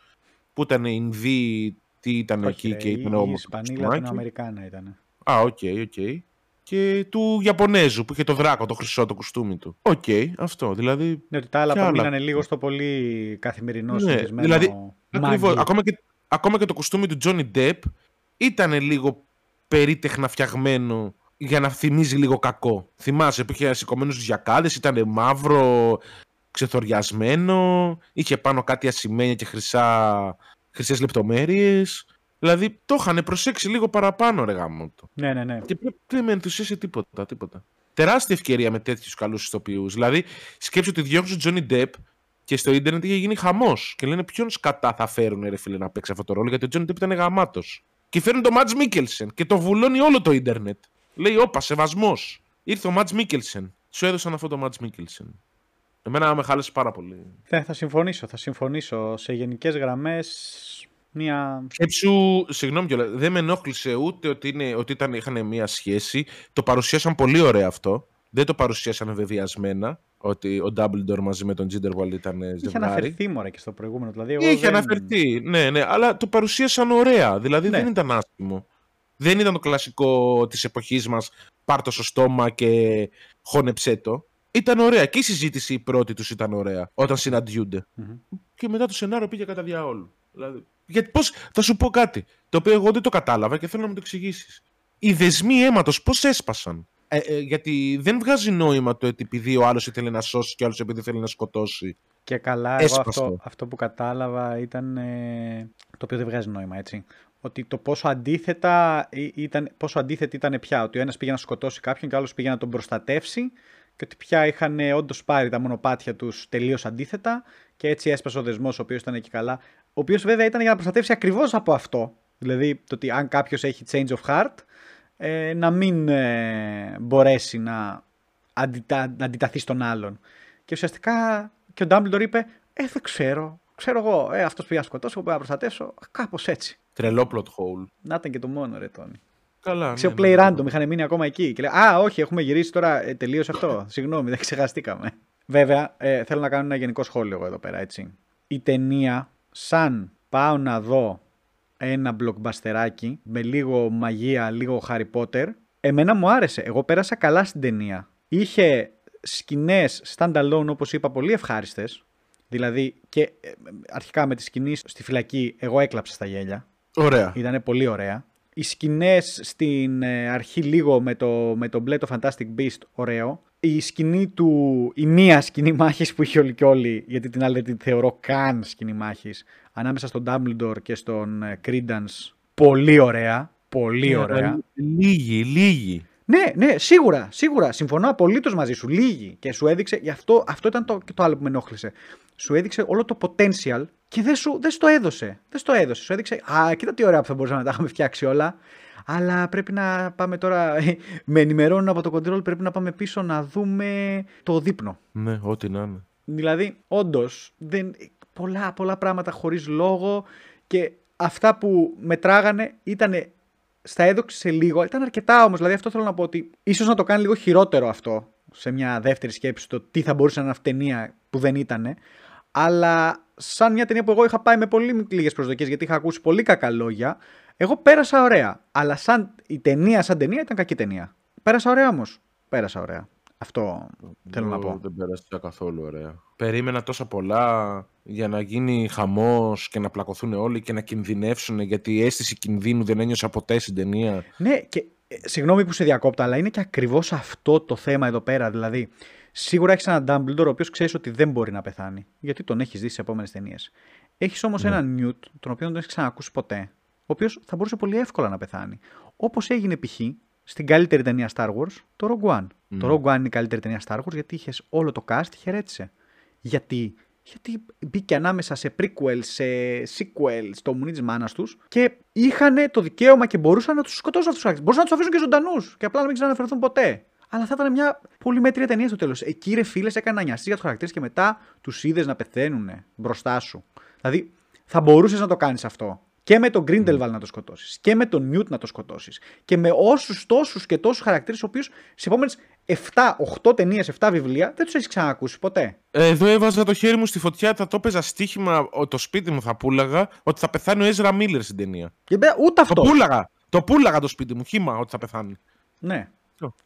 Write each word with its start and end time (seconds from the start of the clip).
που 0.53 0.61
ήταν 0.61 0.85
Ινδί, 0.85 1.75
τι 2.05 2.17
ήταν 2.17 2.43
Όχι, 2.43 2.49
εκεί 2.53 2.69
ρε, 2.69 2.75
και 2.75 2.89
η- 2.89 2.91
ήταν 2.91 3.11
η 3.11 3.15
όμορφο 3.15 3.33
Ισπανή 3.33 3.67
κουστούμάκι. 3.67 3.93
Λατινοαμερικάνα 3.93 4.65
ήταν. 4.65 4.97
Α, 5.23 5.39
OK, 5.41 5.57
OK. 5.81 6.23
Και 6.63 7.05
του 7.09 7.39
Ιαπωνέζου 7.43 8.05
που 8.05 8.13
είχε 8.13 8.23
το 8.23 8.33
δράκο, 8.33 8.65
το 8.65 8.73
χρυσό 8.73 9.05
το 9.05 9.13
κουστούμι 9.13 9.57
του. 9.57 9.77
Οκ, 9.81 10.03
αυτό. 10.37 10.73
Δηλαδή. 10.73 11.23
Ναι, 11.29 11.37
ότι 11.37 11.47
τα 11.47 11.59
άλλα 11.59 11.73
Ποια 11.73 11.81
που 11.81 11.87
άλλα 11.87 11.97
μείνανε 11.97 12.19
λίγο 12.19 12.41
στο 12.41 12.57
πολύ 12.57 13.37
καθημερινό 13.41 13.93
Ναι, 13.93 13.99
συνηθισμένο 13.99 14.41
δηλαδή, 14.41 14.73
Ακριβώς. 15.11 15.41
μάγι. 15.49 15.59
Ακόμα 15.59 15.81
και, 15.83 15.97
ακόμα 16.27 16.57
και 16.57 16.65
το 16.65 16.73
κουστούμι 16.73 17.07
του 17.07 17.17
Johnny 17.23 17.45
Depp 17.55 17.79
ήταν 18.37 18.73
λίγο 18.81 19.23
περίτεχνα 19.67 20.27
φτιαγμένο 20.27 21.13
για 21.37 21.59
να 21.59 21.69
θυμίζει 21.69 22.15
λίγο 22.17 22.39
κακό. 22.39 22.89
Θυμάσαι 22.95 23.43
που 23.43 23.51
είχε 23.51 23.73
σηκωμένους 23.73 24.25
διακάδες, 24.25 24.75
ήταν 24.75 25.03
μαύρο, 25.07 25.97
ξεθοριασμένο, 26.51 27.97
είχε 28.13 28.37
πάνω 28.37 28.63
κάτι 28.63 28.87
ασημένια 28.87 29.35
και 29.35 29.45
χρυσά, 29.45 30.35
χρυσές 30.75 30.99
λεπτομέρειες. 30.99 32.05
Δηλαδή 32.39 32.79
το 32.85 32.95
είχαν 32.99 33.21
προσέξει 33.25 33.69
λίγο 33.69 33.89
παραπάνω 33.89 34.43
ρε 34.45 34.51
γάμο 34.53 34.91
το. 34.95 35.09
Ναι, 35.13 35.33
ναι, 35.33 35.43
ναι. 35.43 35.59
Και 35.65 35.77
δεν- 35.81 35.95
δεν 36.07 36.23
με 36.23 36.31
ενθουσίασε 36.31 36.75
τίποτα, 36.75 37.25
τίποτα. 37.25 37.63
Τεράστια 37.93 38.35
ευκαιρία 38.35 38.71
με 38.71 38.79
τέτοιους 38.79 39.13
καλούς 39.13 39.45
ηθοποιούς. 39.45 39.93
Δηλαδή, 39.93 40.23
σκέψου 40.57 40.89
ότι 40.97 41.01
διώχνουν 41.01 41.39
τον 41.41 41.53
Johnny 41.55 41.71
Depp 41.71 41.89
και 42.43 42.57
στο 42.57 42.71
ίντερνετ 42.73 43.03
είχε 43.03 43.15
γίνει 43.15 43.35
χαμός. 43.35 43.93
Και 43.97 44.07
λένε 44.07 44.23
ποιον 44.23 44.49
σκατά 44.49 44.93
θα 44.93 45.07
φέρουν, 45.07 45.43
ρε 45.49 45.57
φίλε, 45.57 45.77
να 45.77 45.89
παίξει 45.89 46.11
αυτό 46.11 46.23
το 46.23 46.33
ρόλο, 46.33 46.49
γιατί 46.49 46.65
ο 46.65 46.69
Johnny 46.73 46.83
Depp 46.83 46.95
ήταν 46.95 47.11
γαμάτος. 47.11 47.83
Και 48.09 48.21
φέρνουν 48.21 48.43
τον 48.43 48.53
Ματ 48.53 48.71
Μίκελσεν 48.71 49.29
και 49.33 49.45
το 49.45 49.57
βουλώνει 49.59 49.99
όλο 49.99 50.21
το 50.21 50.31
ίντερνετ. 50.31 50.77
Λέει, 51.15 51.37
όπα, 51.37 51.59
σεβασμός. 51.59 52.41
Ήρθε 52.63 52.87
ο 52.87 52.91
Ματ 52.91 53.11
Μίκελσεν. 53.11 53.73
Σου 53.89 54.05
έδωσαν 54.05 54.33
αυτό 54.33 54.47
το 54.47 54.57
Ματ 54.57 54.75
Μίκελσεν. 54.81 55.39
Εμένα 56.07 56.35
με 56.35 56.43
χάλεσε 56.43 56.71
πάρα 56.71 56.91
πολύ. 56.91 57.25
Ναι, 57.49 57.61
θα 57.63 57.73
συμφωνήσω, 57.73 58.27
θα 58.27 58.37
συμφωνήσω. 58.37 59.17
Σε 59.17 59.33
γενικές 59.33 59.77
γραμμές, 59.77 60.87
μια... 61.11 61.67
Σκέψου, 61.71 62.45
συγγνώμη 62.49 62.87
κιόλας, 62.87 63.09
δεν 63.11 63.31
με 63.31 63.39
ενόχλησε 63.39 63.95
ούτε 63.95 64.27
ότι, 64.27 64.47
είναι, 64.47 64.75
ότι 64.75 64.91
ήταν, 64.91 65.13
είχαν 65.13 65.45
μία 65.45 65.67
σχέση. 65.67 66.25
Το 66.53 66.63
παρουσίασαν 66.63 67.15
πολύ 67.15 67.39
ωραία 67.39 67.67
αυτό. 67.67 68.07
Δεν 68.29 68.45
το 68.45 68.53
παρουσίασαν 68.53 69.13
βεβαιασμένα 69.15 69.99
ότι 70.17 70.59
ο 70.59 70.73
Dumbledore 70.77 71.19
μαζί 71.19 71.45
με 71.45 71.53
τον 71.53 71.67
Ginderwald 71.71 72.11
ήταν 72.13 72.41
Είχε 72.41 72.57
ζευγάρι. 72.57 72.85
αναφερθεί 72.85 73.27
μωρέ 73.27 73.49
και 73.49 73.59
στο 73.59 73.71
προηγούμενο. 73.71 74.11
Δηλαδή, 74.11 74.33
εγώ 74.33 74.45
Είχε 74.45 74.55
δεν... 74.59 74.75
αναφερθεί, 74.75 75.39
ναι, 75.39 75.69
ναι, 75.69 75.83
αλλά 75.87 76.17
το 76.17 76.27
παρουσίασαν 76.27 76.91
ωραία. 76.91 77.39
Δηλαδή 77.39 77.69
Ναι. 77.69 77.77
δεν 77.77 77.87
ήταν 77.87 78.11
άσχημο. 78.11 78.65
Δεν 79.15 79.39
ήταν 79.39 79.53
το 79.53 79.59
κλασικό 79.59 80.47
της 80.47 80.63
εποχής 80.63 81.07
μας 81.07 81.29
πάρ' 81.65 81.81
το 81.81 81.91
στο 81.91 82.03
στόμα 82.03 82.49
και 82.49 82.69
χώνεψέ 83.41 83.95
το. 83.97 84.25
Ήταν 84.55 84.79
ωραία. 84.79 85.05
Και 85.05 85.19
η 85.19 85.21
συζήτηση 85.21 85.73
η 85.73 85.79
πρώτη 85.79 86.13
τους 86.13 86.29
ήταν 86.29 86.53
ωραία 86.53 86.89
όταν 86.93 87.17
συναντιούνται. 87.17 87.85
Μμμ. 87.93 88.15
Και 88.55 88.69
μετά 88.69 88.85
το 88.85 88.93
σενάριο 88.93 89.27
πήγε 89.27 89.45
κατά 89.45 89.63
διαόλου. 89.63 90.13
Δηλαδή, 90.31 90.65
γιατί 90.85 91.09
πώς, 91.09 91.31
θα 91.53 91.61
σου 91.61 91.75
πω 91.77 91.89
κάτι, 91.89 92.25
το 92.49 92.57
οποίο 92.57 92.73
εγώ 92.73 92.91
δεν 92.91 93.01
το 93.01 93.09
κατάλαβα 93.09 93.57
και 93.57 93.67
θέλω 93.67 93.81
να 93.81 93.87
μου 93.87 93.93
το 93.93 94.01
εξηγήσεις. 94.03 94.63
Οι 94.99 95.13
δεσμοί 95.13 95.55
αίματος 95.55 96.01
πώς 96.03 96.23
έσπασαν; 96.23 96.87
Ε, 97.07 97.17
ε, 97.17 97.39
γιατί 97.39 97.97
δεν 98.01 98.19
βγάζει 98.19 98.51
νόημα 98.51 98.97
το 98.97 99.07
ότι 99.07 99.23
επειδή 99.23 99.57
ο 99.57 99.67
άλλος 99.67 99.87
ήθελε 99.87 100.09
να 100.09 100.21
σώσει 100.21 100.55
και 100.55 100.63
ο 100.63 100.65
άλλος 100.65 100.79
επειδή 100.79 101.01
θέλει 101.01 101.19
να 101.19 101.27
σκοτώσει. 101.27 101.97
Και 102.23 102.37
καλά, 102.37 102.75
εγώ 102.75 102.83
Έσπασε 102.83 103.09
αυτό, 103.09 103.21
το. 103.29 103.37
αυτό 103.43 103.67
που 103.67 103.75
κατάλαβα 103.75 104.57
ήταν 104.59 104.97
ε, 104.97 105.69
το 105.91 105.97
οποίο 106.05 106.17
δεν 106.17 106.25
βγάζει 106.27 106.49
νόημα, 106.49 106.77
έτσι. 106.77 107.03
Ότι 107.41 107.65
το 107.65 107.77
πόσο 107.77 108.07
αντίθετα 108.07 109.07
ή- 109.11 109.31
ήταν, 109.35 109.71
πόσο 109.77 109.99
αντίθετη 109.99 110.35
ήταν 110.35 110.57
πια. 110.59 110.83
Ότι 110.83 110.97
ο 110.97 111.01
ένας 111.01 111.17
πήγε 111.17 111.31
να 111.31 111.37
σκοτώσει 111.37 111.79
κάποιον 111.79 112.09
και 112.09 112.15
ο 112.15 112.17
άλλος 112.19 112.33
πήγε 112.33 112.49
να 112.49 112.57
τον 112.57 112.69
προστατεύσει 112.69 113.51
και 113.95 114.05
ότι 114.05 114.15
πια 114.15 114.47
είχαν 114.47 114.79
όντως 114.95 115.23
πάρει 115.23 115.49
τα 115.49 115.59
μονοπάτια 115.59 116.15
τους 116.15 116.49
τελείως 116.49 116.85
αντίθετα 116.85 117.43
και 117.77 117.87
έτσι 117.87 118.09
έσπασε 118.09 118.39
ο 118.39 118.41
δεσμός 118.41 118.79
ο 118.79 118.81
οποίος 118.81 119.01
ήταν 119.01 119.13
εκεί 119.13 119.29
καλά. 119.29 119.59
Ο 119.83 120.01
οποίος 120.01 120.23
βέβαια 120.23 120.45
ήταν 120.45 120.61
για 120.61 120.69
να 120.69 120.75
προστατεύσει 120.75 121.11
ακριβώς 121.11 121.53
από 121.53 121.73
αυτό. 121.73 122.17
Δηλαδή 122.37 122.75
το 122.75 122.95
ότι 122.95 123.11
αν 123.11 123.27
κάποιος 123.27 123.63
έχει 123.63 123.83
change 123.91 124.07
of 124.07 124.21
heart 124.27 124.55
ε, 125.17 125.53
να 125.53 125.71
μην 125.71 126.07
ε, 126.07 126.97
μπορέσει 126.99 127.57
να, 127.57 128.03
αντιτα, 128.53 129.13
να 129.17 129.25
αντιταθεί 129.25 129.59
στον 129.59 129.81
άλλον. 129.81 130.19
Και 130.65 130.73
ουσιαστικά 130.73 131.51
και 131.73 131.83
ο 131.83 131.87
Dumbledore 131.89 132.21
είπε, 132.21 132.47
Ε, 132.73 132.87
δεν 132.93 133.01
ξέρω. 133.01 133.59
Ξέρω 133.75 133.99
εγώ, 133.99 134.33
ε, 134.33 134.43
αυτός 134.43 134.65
πήγα 134.65 134.79
να 134.79 134.85
σκοτώσω, 134.85 135.13
εγώ 135.19 135.23
πήγα 135.23 135.37
να 135.37 135.43
προστατεύσω. 135.43 135.93
Κάπως 136.11 136.47
έτσι. 136.47 136.79
Τρελό 136.93 137.29
plot 137.31 137.37
hole. 137.37 137.85
Να 138.01 138.15
ήταν 138.15 138.31
και 138.31 138.39
το 138.39 138.47
μόνο, 138.47 138.77
ρε 138.77 138.87
Τόνι. 138.87 139.21
Καλά. 139.65 139.93
Ξέρω, 139.93 140.13
ναι, 140.13 140.21
play 140.21 140.35
ναι. 140.35 140.47
random, 140.47 140.65
είχαν 140.67 140.87
μείνει 140.87 141.03
ακόμα 141.03 141.25
εκεί. 141.25 141.53
Και 141.53 141.61
λέει, 141.61 141.71
Α, 141.71 141.99
όχι, 141.99 142.21
έχουμε 142.21 142.41
γυρίσει 142.41 142.71
τώρα. 142.71 143.03
Ε, 143.03 143.13
τελείωσε 143.13 143.51
αυτό. 143.51 143.85
Συγγνώμη, 143.89 144.29
δεν 144.29 144.39
ξεχαστήκαμε. 144.39 145.11
Βέβαια, 145.45 145.95
ε, 145.97 146.23
θέλω 146.23 146.41
να 146.41 146.49
κάνω 146.49 146.63
ένα 146.63 146.75
γενικό 146.75 147.03
σχόλιο 147.03 147.35
εγώ 147.35 147.45
εδώ 147.45 147.59
πέρα, 147.59 147.79
έτσι. 147.79 148.13
Η 148.47 148.59
ταινία, 148.59 149.29
σαν 149.51 150.11
πάω 150.29 150.57
να 150.57 150.81
δω 150.81 151.21
ένα 151.77 152.11
μπλοκμπαστεράκι 152.11 153.19
με 153.23 153.41
λίγο 153.41 153.89
μαγεία, 153.89 154.51
λίγο 154.51 154.83
Harry 154.89 155.05
Potter, 155.13 155.47
εμένα 155.79 156.15
μου 156.15 156.29
άρεσε. 156.29 156.61
Εγώ 156.61 156.83
πέρασα 156.83 157.15
καλά 157.15 157.43
στην 157.43 157.61
ταινία. 157.61 158.09
Είχε 158.27 158.91
σκηνές 159.21 160.15
standalone, 160.17 160.67
όπως 160.67 160.93
είπα, 160.93 161.11
πολύ 161.11 161.31
ευχάριστες. 161.31 162.03
Δηλαδή, 162.47 162.95
και 163.09 163.21
ε, 163.21 163.51
αρχικά 163.89 164.25
με 164.25 164.35
τη 164.35 164.43
σκηνή 164.43 164.75
στη 164.75 165.03
φυλακή, 165.03 165.55
εγώ 165.59 165.79
έκλαψα 165.79 166.13
στα 166.13 166.25
γέλια. 166.25 166.67
Ωραία. 166.95 167.33
Ήταν 167.35 167.63
πολύ 167.63 167.87
ωραία. 167.87 168.25
Οι 168.57 168.63
σκηνές 168.63 169.39
στην 169.43 170.01
ε, 170.01 170.29
αρχή 170.29 170.61
λίγο 170.61 171.01
με 171.01 171.15
το, 171.15 171.53
με 171.57 171.69
το 171.69 171.79
μπλε 171.79 171.97
το 171.97 172.07
Fantastic 172.09 172.47
Beast, 172.59 172.77
ωραίο. 172.91 173.41
Η 173.59 173.79
σκηνή 173.79 174.27
του, 174.27 174.91
η 174.95 175.05
μία 175.05 175.41
σκηνή 175.41 175.71
μάχης 175.71 176.13
που 176.13 176.23
είχε 176.23 176.39
όλοι 176.39 176.53
και 176.53 176.65
όλοι, 176.65 177.03
γιατί 177.07 177.29
την 177.29 177.43
άλλη 177.43 177.53
δεν 177.53 177.63
την 177.63 177.77
θεωρώ 177.77 178.17
καν 178.19 178.63
σκηνή 178.63 178.93
μάχης, 178.93 179.43
ανάμεσα 179.73 180.07
στον 180.07 180.23
Dumbledore 180.27 180.81
και 180.81 180.95
στον 180.95 181.43
ε, 181.43 181.59
Credence, 181.67 182.33
πολύ 182.53 182.99
ωραία. 182.99 183.51
Πολύ 183.69 184.09
Ναι, 184.09 184.17
ωραία. 184.17 184.37
αλλά 184.37 184.59
Λίγοι, 184.73 185.43
λίγοι. 185.43 186.05
Ναι, 186.25 186.43
ναι, 186.55 186.77
σίγουρα, 186.77 187.27
σίγουρα. 187.31 187.71
Συμφωνώ 187.71 188.09
απολύτως 188.09 188.55
μαζί 188.55 188.73
σου. 188.73 188.87
Λίγη. 188.87 189.35
Και 189.39 189.53
σου 189.53 189.67
έδειξε, 189.67 189.99
γι' 190.01 190.09
αυτό, 190.09 190.43
αυτό 190.47 190.67
ήταν 190.67 190.85
το, 190.85 190.97
και 191.05 191.13
το 191.13 191.23
άλλο 191.23 191.35
που 191.35 191.43
με 191.43 191.49
ενόχλησε. 191.49 191.91
Σου 192.35 192.55
έδειξε 192.55 192.83
όλο 192.87 193.05
το 193.05 193.17
potential 193.21 193.83
και 194.07 194.21
δεν 194.21 194.35
σου 194.35 194.59
δεν 194.61 194.71
στο 194.71 194.87
έδωσε. 194.87 195.39
Δεν 195.49 195.59
στο 195.59 195.73
έδωσε. 195.73 196.03
Σου 196.03 196.13
έδειξε, 196.13 196.41
Α, 196.53 196.73
κοίτα 196.75 196.93
τι 196.93 197.05
ωραία 197.05 197.21
που 197.21 197.27
θα 197.27 197.33
μπορούσαμε 197.33 197.59
να 197.59 197.65
τα 197.65 197.71
είχαμε 197.71 197.87
φτιάξει 197.87 198.25
όλα. 198.25 198.57
Αλλά 199.05 199.47
πρέπει 199.49 199.71
να 199.71 200.11
πάμε 200.11 200.37
τώρα. 200.37 200.75
με 201.25 201.39
ενημερώνουν 201.39 201.89
από 201.89 202.01
το 202.01 202.11
control, 202.13 202.43
πρέπει 202.43 202.61
να 202.61 202.71
πάμε 202.71 202.91
πίσω 202.91 203.21
να 203.21 203.43
δούμε 203.43 204.23
το 204.43 204.59
δείπνο. 204.59 204.97
Ναι, 205.11 205.39
ό,τι 205.43 205.69
να 205.69 205.81
είναι. 205.81 206.03
Δηλαδή, 206.25 206.77
όντως, 206.87 207.53
πολλά, 208.33 208.73
πολλά 208.73 208.97
πράγματα 208.97 209.31
χωρίς 209.31 209.67
λόγο 209.67 210.23
και 210.67 210.91
αυτά 211.15 211.57
που 211.57 211.95
μετράγανε 211.99 212.73
ήταν 212.83 213.13
στα 213.87 214.03
έδοξε 214.03 214.37
σε 214.37 214.51
λίγο. 214.51 214.83
Ήταν 214.83 215.01
αρκετά 215.01 215.45
όμως. 215.45 215.57
Δηλαδή, 215.57 215.75
αυτό 215.75 215.89
θέλω 215.89 216.03
να 216.03 216.13
πω 216.13 216.23
ότι 216.23 216.51
ίσως 216.63 216.87
να 216.87 216.93
το 216.93 217.03
κάνει 217.03 217.21
λίγο 217.21 217.35
χειρότερο 217.35 217.87
αυτό 217.87 218.33
σε 218.51 218.71
μια 218.71 218.99
δεύτερη 218.99 219.31
σκέψη 219.31 219.69
το 219.69 219.81
τι 219.81 220.01
θα 220.01 220.13
μπορούσε 220.13 220.39
να 220.39 220.41
είναι 220.41 220.51
αυτή 220.51 220.69
η 220.69 220.71
ταινία 220.71 221.15
που 221.29 221.39
δεν 221.39 221.55
ήταν. 221.55 221.95
Αλλά 222.51 223.23
σαν 223.35 223.73
μια 223.73 223.85
ταινία 223.85 224.03
που 224.03 224.11
εγώ 224.11 224.25
είχα 224.25 224.39
πάει 224.41 224.57
με 224.57 224.67
πολύ 224.67 225.07
λίγες 225.09 225.33
προσδοκίες 225.33 225.67
γιατί 225.67 225.83
είχα 225.83 225.95
ακούσει 225.95 226.21
πολύ 226.21 226.43
κακά 226.43 226.69
λόγια, 226.69 227.17
εγώ 227.57 227.77
πέρασα 227.77 228.23
ωραία. 228.23 228.61
Αλλά 228.71 228.95
σαν 228.95 229.35
η 229.47 229.59
ταινία, 229.59 230.01
σαν 230.01 230.17
ταινία 230.17 230.41
ήταν 230.41 230.57
κακή 230.57 230.75
ταινία. 230.75 231.15
Πέρασα 231.43 231.71
ωραία 231.71 231.87
όμως. 231.89 232.19
Πέρασα 232.49 232.81
ωραία. 232.81 233.07
Αυτό 233.37 233.87
θέλω 234.29 234.47
να 234.47 234.55
Εγώ 234.55 234.63
πω. 234.63 234.79
Δεν 234.81 234.93
πέρασε 234.97 235.23
καθόλου 235.41 235.83
ωραία. 235.83 236.21
Περίμενα 236.35 236.83
τόσα 236.83 237.05
πολλά 237.05 237.87
για 238.03 238.27
να 238.27 238.41
γίνει 238.41 238.87
χαμός 238.87 239.69
και 239.69 239.79
να 239.79 239.89
πλακωθούν 239.89 240.33
όλοι 240.33 240.61
και 240.61 240.73
να 240.73 240.81
κινδυνεύσουν 240.81 241.59
γιατί 241.59 241.95
η 241.95 242.03
αίσθηση 242.03 242.35
κινδύνου 242.35 242.83
δεν 242.83 242.99
ένιωσα 242.99 243.29
ποτέ 243.29 243.59
στην 243.59 243.75
ταινία. 243.75 244.23
Ναι, 244.37 244.59
και 244.59 244.85
ε, 245.07 245.15
συγγνώμη 245.27 245.65
που 245.65 245.71
σε 245.71 245.83
διακόπτω, 245.83 246.23
αλλά 246.23 246.37
είναι 246.37 246.49
και 246.49 246.59
ακριβώς 246.59 247.13
αυτό 247.13 247.59
το 247.59 247.75
θέμα 247.75 248.07
εδώ 248.07 248.21
πέρα. 248.21 248.51
Δηλαδή, 248.51 248.89
σίγουρα 249.31 249.71
έχεις 249.71 249.87
έναν 249.87 250.05
Dumbledore 250.07 250.45
ο 250.45 250.49
οποίος 250.49 250.69
ξέρεις 250.69 250.93
ότι 250.93 251.09
δεν 251.09 251.31
μπορεί 251.31 251.51
να 251.51 251.61
πεθάνει. 251.61 252.05
Γιατί 252.19 252.43
τον 252.43 252.59
έχεις 252.59 252.81
δει 252.81 252.89
σε 252.89 253.01
επόμενες 253.01 253.31
ταινίες. 253.31 253.71
Έχεις 254.17 254.43
όμως 254.43 254.63
έναν 254.63 254.97
Newt, 254.99 255.19
τον 255.39 255.51
οποίο 255.51 255.65
δεν 255.65 255.67
τον 255.67 255.75
έχεις 255.75 255.87
ξανακούσει 255.87 256.31
ποτέ, 256.31 256.71
ο 256.99 257.03
οποίος 257.05 257.41
θα 257.45 257.55
μπορούσε 257.55 257.75
πολύ 257.75 257.97
εύκολα 257.97 258.29
να 258.29 258.37
πεθάνει. 258.37 258.79
Όπως 259.15 259.49
έγινε 259.49 259.77
π.χ. 259.77 259.99
στην 260.47 260.65
καλύτερη 260.65 261.03
ταινία 261.03 261.29
Star 261.35 261.47
Wars, 261.47 261.75
το 261.95 262.19
Rogue 262.21 262.29
One. 262.29 262.47
Το 262.77 262.87
Rogue 262.93 263.11
One 263.11 263.15
είναι 263.15 263.27
η 263.27 263.29
καλύτερη 263.29 263.61
ταινία 263.61 263.81
Star 263.87 263.97
Wars 263.97 264.13
γιατί 264.13 264.35
είχες 264.35 264.61
όλο 264.69 264.91
το 264.91 265.05
cast 265.07 265.29
χαιρέτησε. 265.37 265.91
Γιατί; 266.41 266.93
Γιατί 267.23 267.65
μπήκε 267.79 268.15
ανάμεσα 268.15 268.55
σε 268.55 268.75
prequel, 268.79 269.19
σε 269.19 269.43
sequel, 269.97 270.49
στο 270.51 270.73
μουνί 270.73 270.91
τη 270.91 271.01
μάνας 271.01 271.33
τους 271.33 271.57
και 271.67 271.91
είχαν 272.11 272.55
το 272.71 272.81
δικαίωμα 272.81 273.25
και 273.25 273.37
μπορούσαν 273.37 273.75
να 273.75 273.81
τους 273.81 273.95
σκοτώσουν 273.95 274.29
αυτούς 274.29 274.43
τους 274.43 274.43
χαρακτήρε. 274.43 274.65
Μπορούσαν 274.65 274.83
να 274.83 274.89
τους 274.89 274.99
αφήσουν 274.99 275.11
και 275.11 275.35
ζωντανούς 275.35 275.75
και 275.77 275.85
απλά 275.85 275.99
να 275.99 276.05
μην 276.05 276.15
ξαναναφερθούν 276.15 276.59
ποτέ. 276.59 277.05
Αλλά 277.29 277.45
θα 277.45 277.53
ήταν 277.57 277.71
μια 277.71 278.01
πολύ 278.17 278.39
μέτρια 278.39 278.67
ταινία 278.67 278.87
στο 278.87 278.97
τέλος. 278.97 279.21
Εκεί 279.21 279.53
ρε 279.53 279.63
φίλε 279.63 279.89
έκανε 279.93 280.17
να 280.17 280.23
νοιαστείς 280.23 280.45
για 280.45 280.53
τους 280.53 280.63
χαρακτήρες 280.63 280.93
και 280.93 280.99
μετά 280.99 281.41
τους 281.61 281.83
είδες 281.83 282.05
να 282.05 282.15
πεθαίνουν 282.15 282.69
μπροστά 282.95 283.39
σου. 283.39 283.63
Δηλαδή 284.01 284.33
θα 284.65 284.81
μπορούσες 284.81 285.19
να 285.19 285.27
το 285.27 285.37
κάνεις 285.37 285.65
αυτό. 285.65 286.04
Και 286.25 286.39
με 286.39 286.49
τον 286.49 286.63
Grindelwald 286.67 287.09
να 287.11 287.19
το 287.19 287.25
σκοτώσεις. 287.25 287.77
Και 287.81 287.95
με 287.95 288.05
τον 288.05 288.31
Newt 288.33 288.45
να 288.47 288.57
το 288.57 288.67
σκοτώσεις. 288.67 289.19
Και 289.45 289.57
με 289.57 289.69
όσους 289.75 290.25
τόσους 290.25 290.65
και 290.65 290.77
τόσους 290.77 291.01
χαρακτήρες, 291.03 291.43
ο 291.43 291.45
οποίου 291.45 291.63
σε 291.95 292.09
επόμενες 292.09 292.37
7, 292.65 293.15
8 293.19 293.55
ταινίες, 293.55 293.87
7 293.87 294.09
βιβλία 294.11 294.53
δεν 294.55 294.65
τους 294.65 294.73
έχεις 294.75 294.87
ξανακούσει 294.87 295.39
ποτέ. 295.39 295.77
Εδώ 295.91 296.25
έβαζα 296.27 296.63
το 296.63 296.73
χέρι 296.73 296.95
μου 296.97 297.05
στη 297.05 297.19
φωτιά, 297.19 297.53
θα 297.53 297.67
το 297.67 297.75
έπαιζα 297.75 298.01
στοίχημα, 298.01 298.67
ο- 298.71 298.87
το 298.87 298.97
σπίτι 298.97 299.31
μου 299.31 299.41
θα 299.41 299.55
πούλαγα, 299.55 300.09
ότι 300.23 300.39
θα 300.39 300.49
πεθάνει 300.49 300.83
ο 300.83 300.85
Έζρα 300.85 301.13
Μίλλερ 301.13 301.41
στην 301.41 301.55
ταινία. 301.55 301.93
Και 302.03 302.17
μπε- 302.17 302.35
ούτε 302.39 302.61
αυτός. 302.61 302.75
Το 302.83 302.89
πούλαγα. 302.91 303.29
Το 303.49 303.61
πούλαγα 303.61 303.99
το 303.99 304.07
σπίτι 304.07 304.35
μου, 304.35 304.43
χήμα 304.43 304.77
ότι 304.77 304.91
θα 304.91 304.97
πεθάνει. 304.97 305.37
Ναι. 305.79 306.09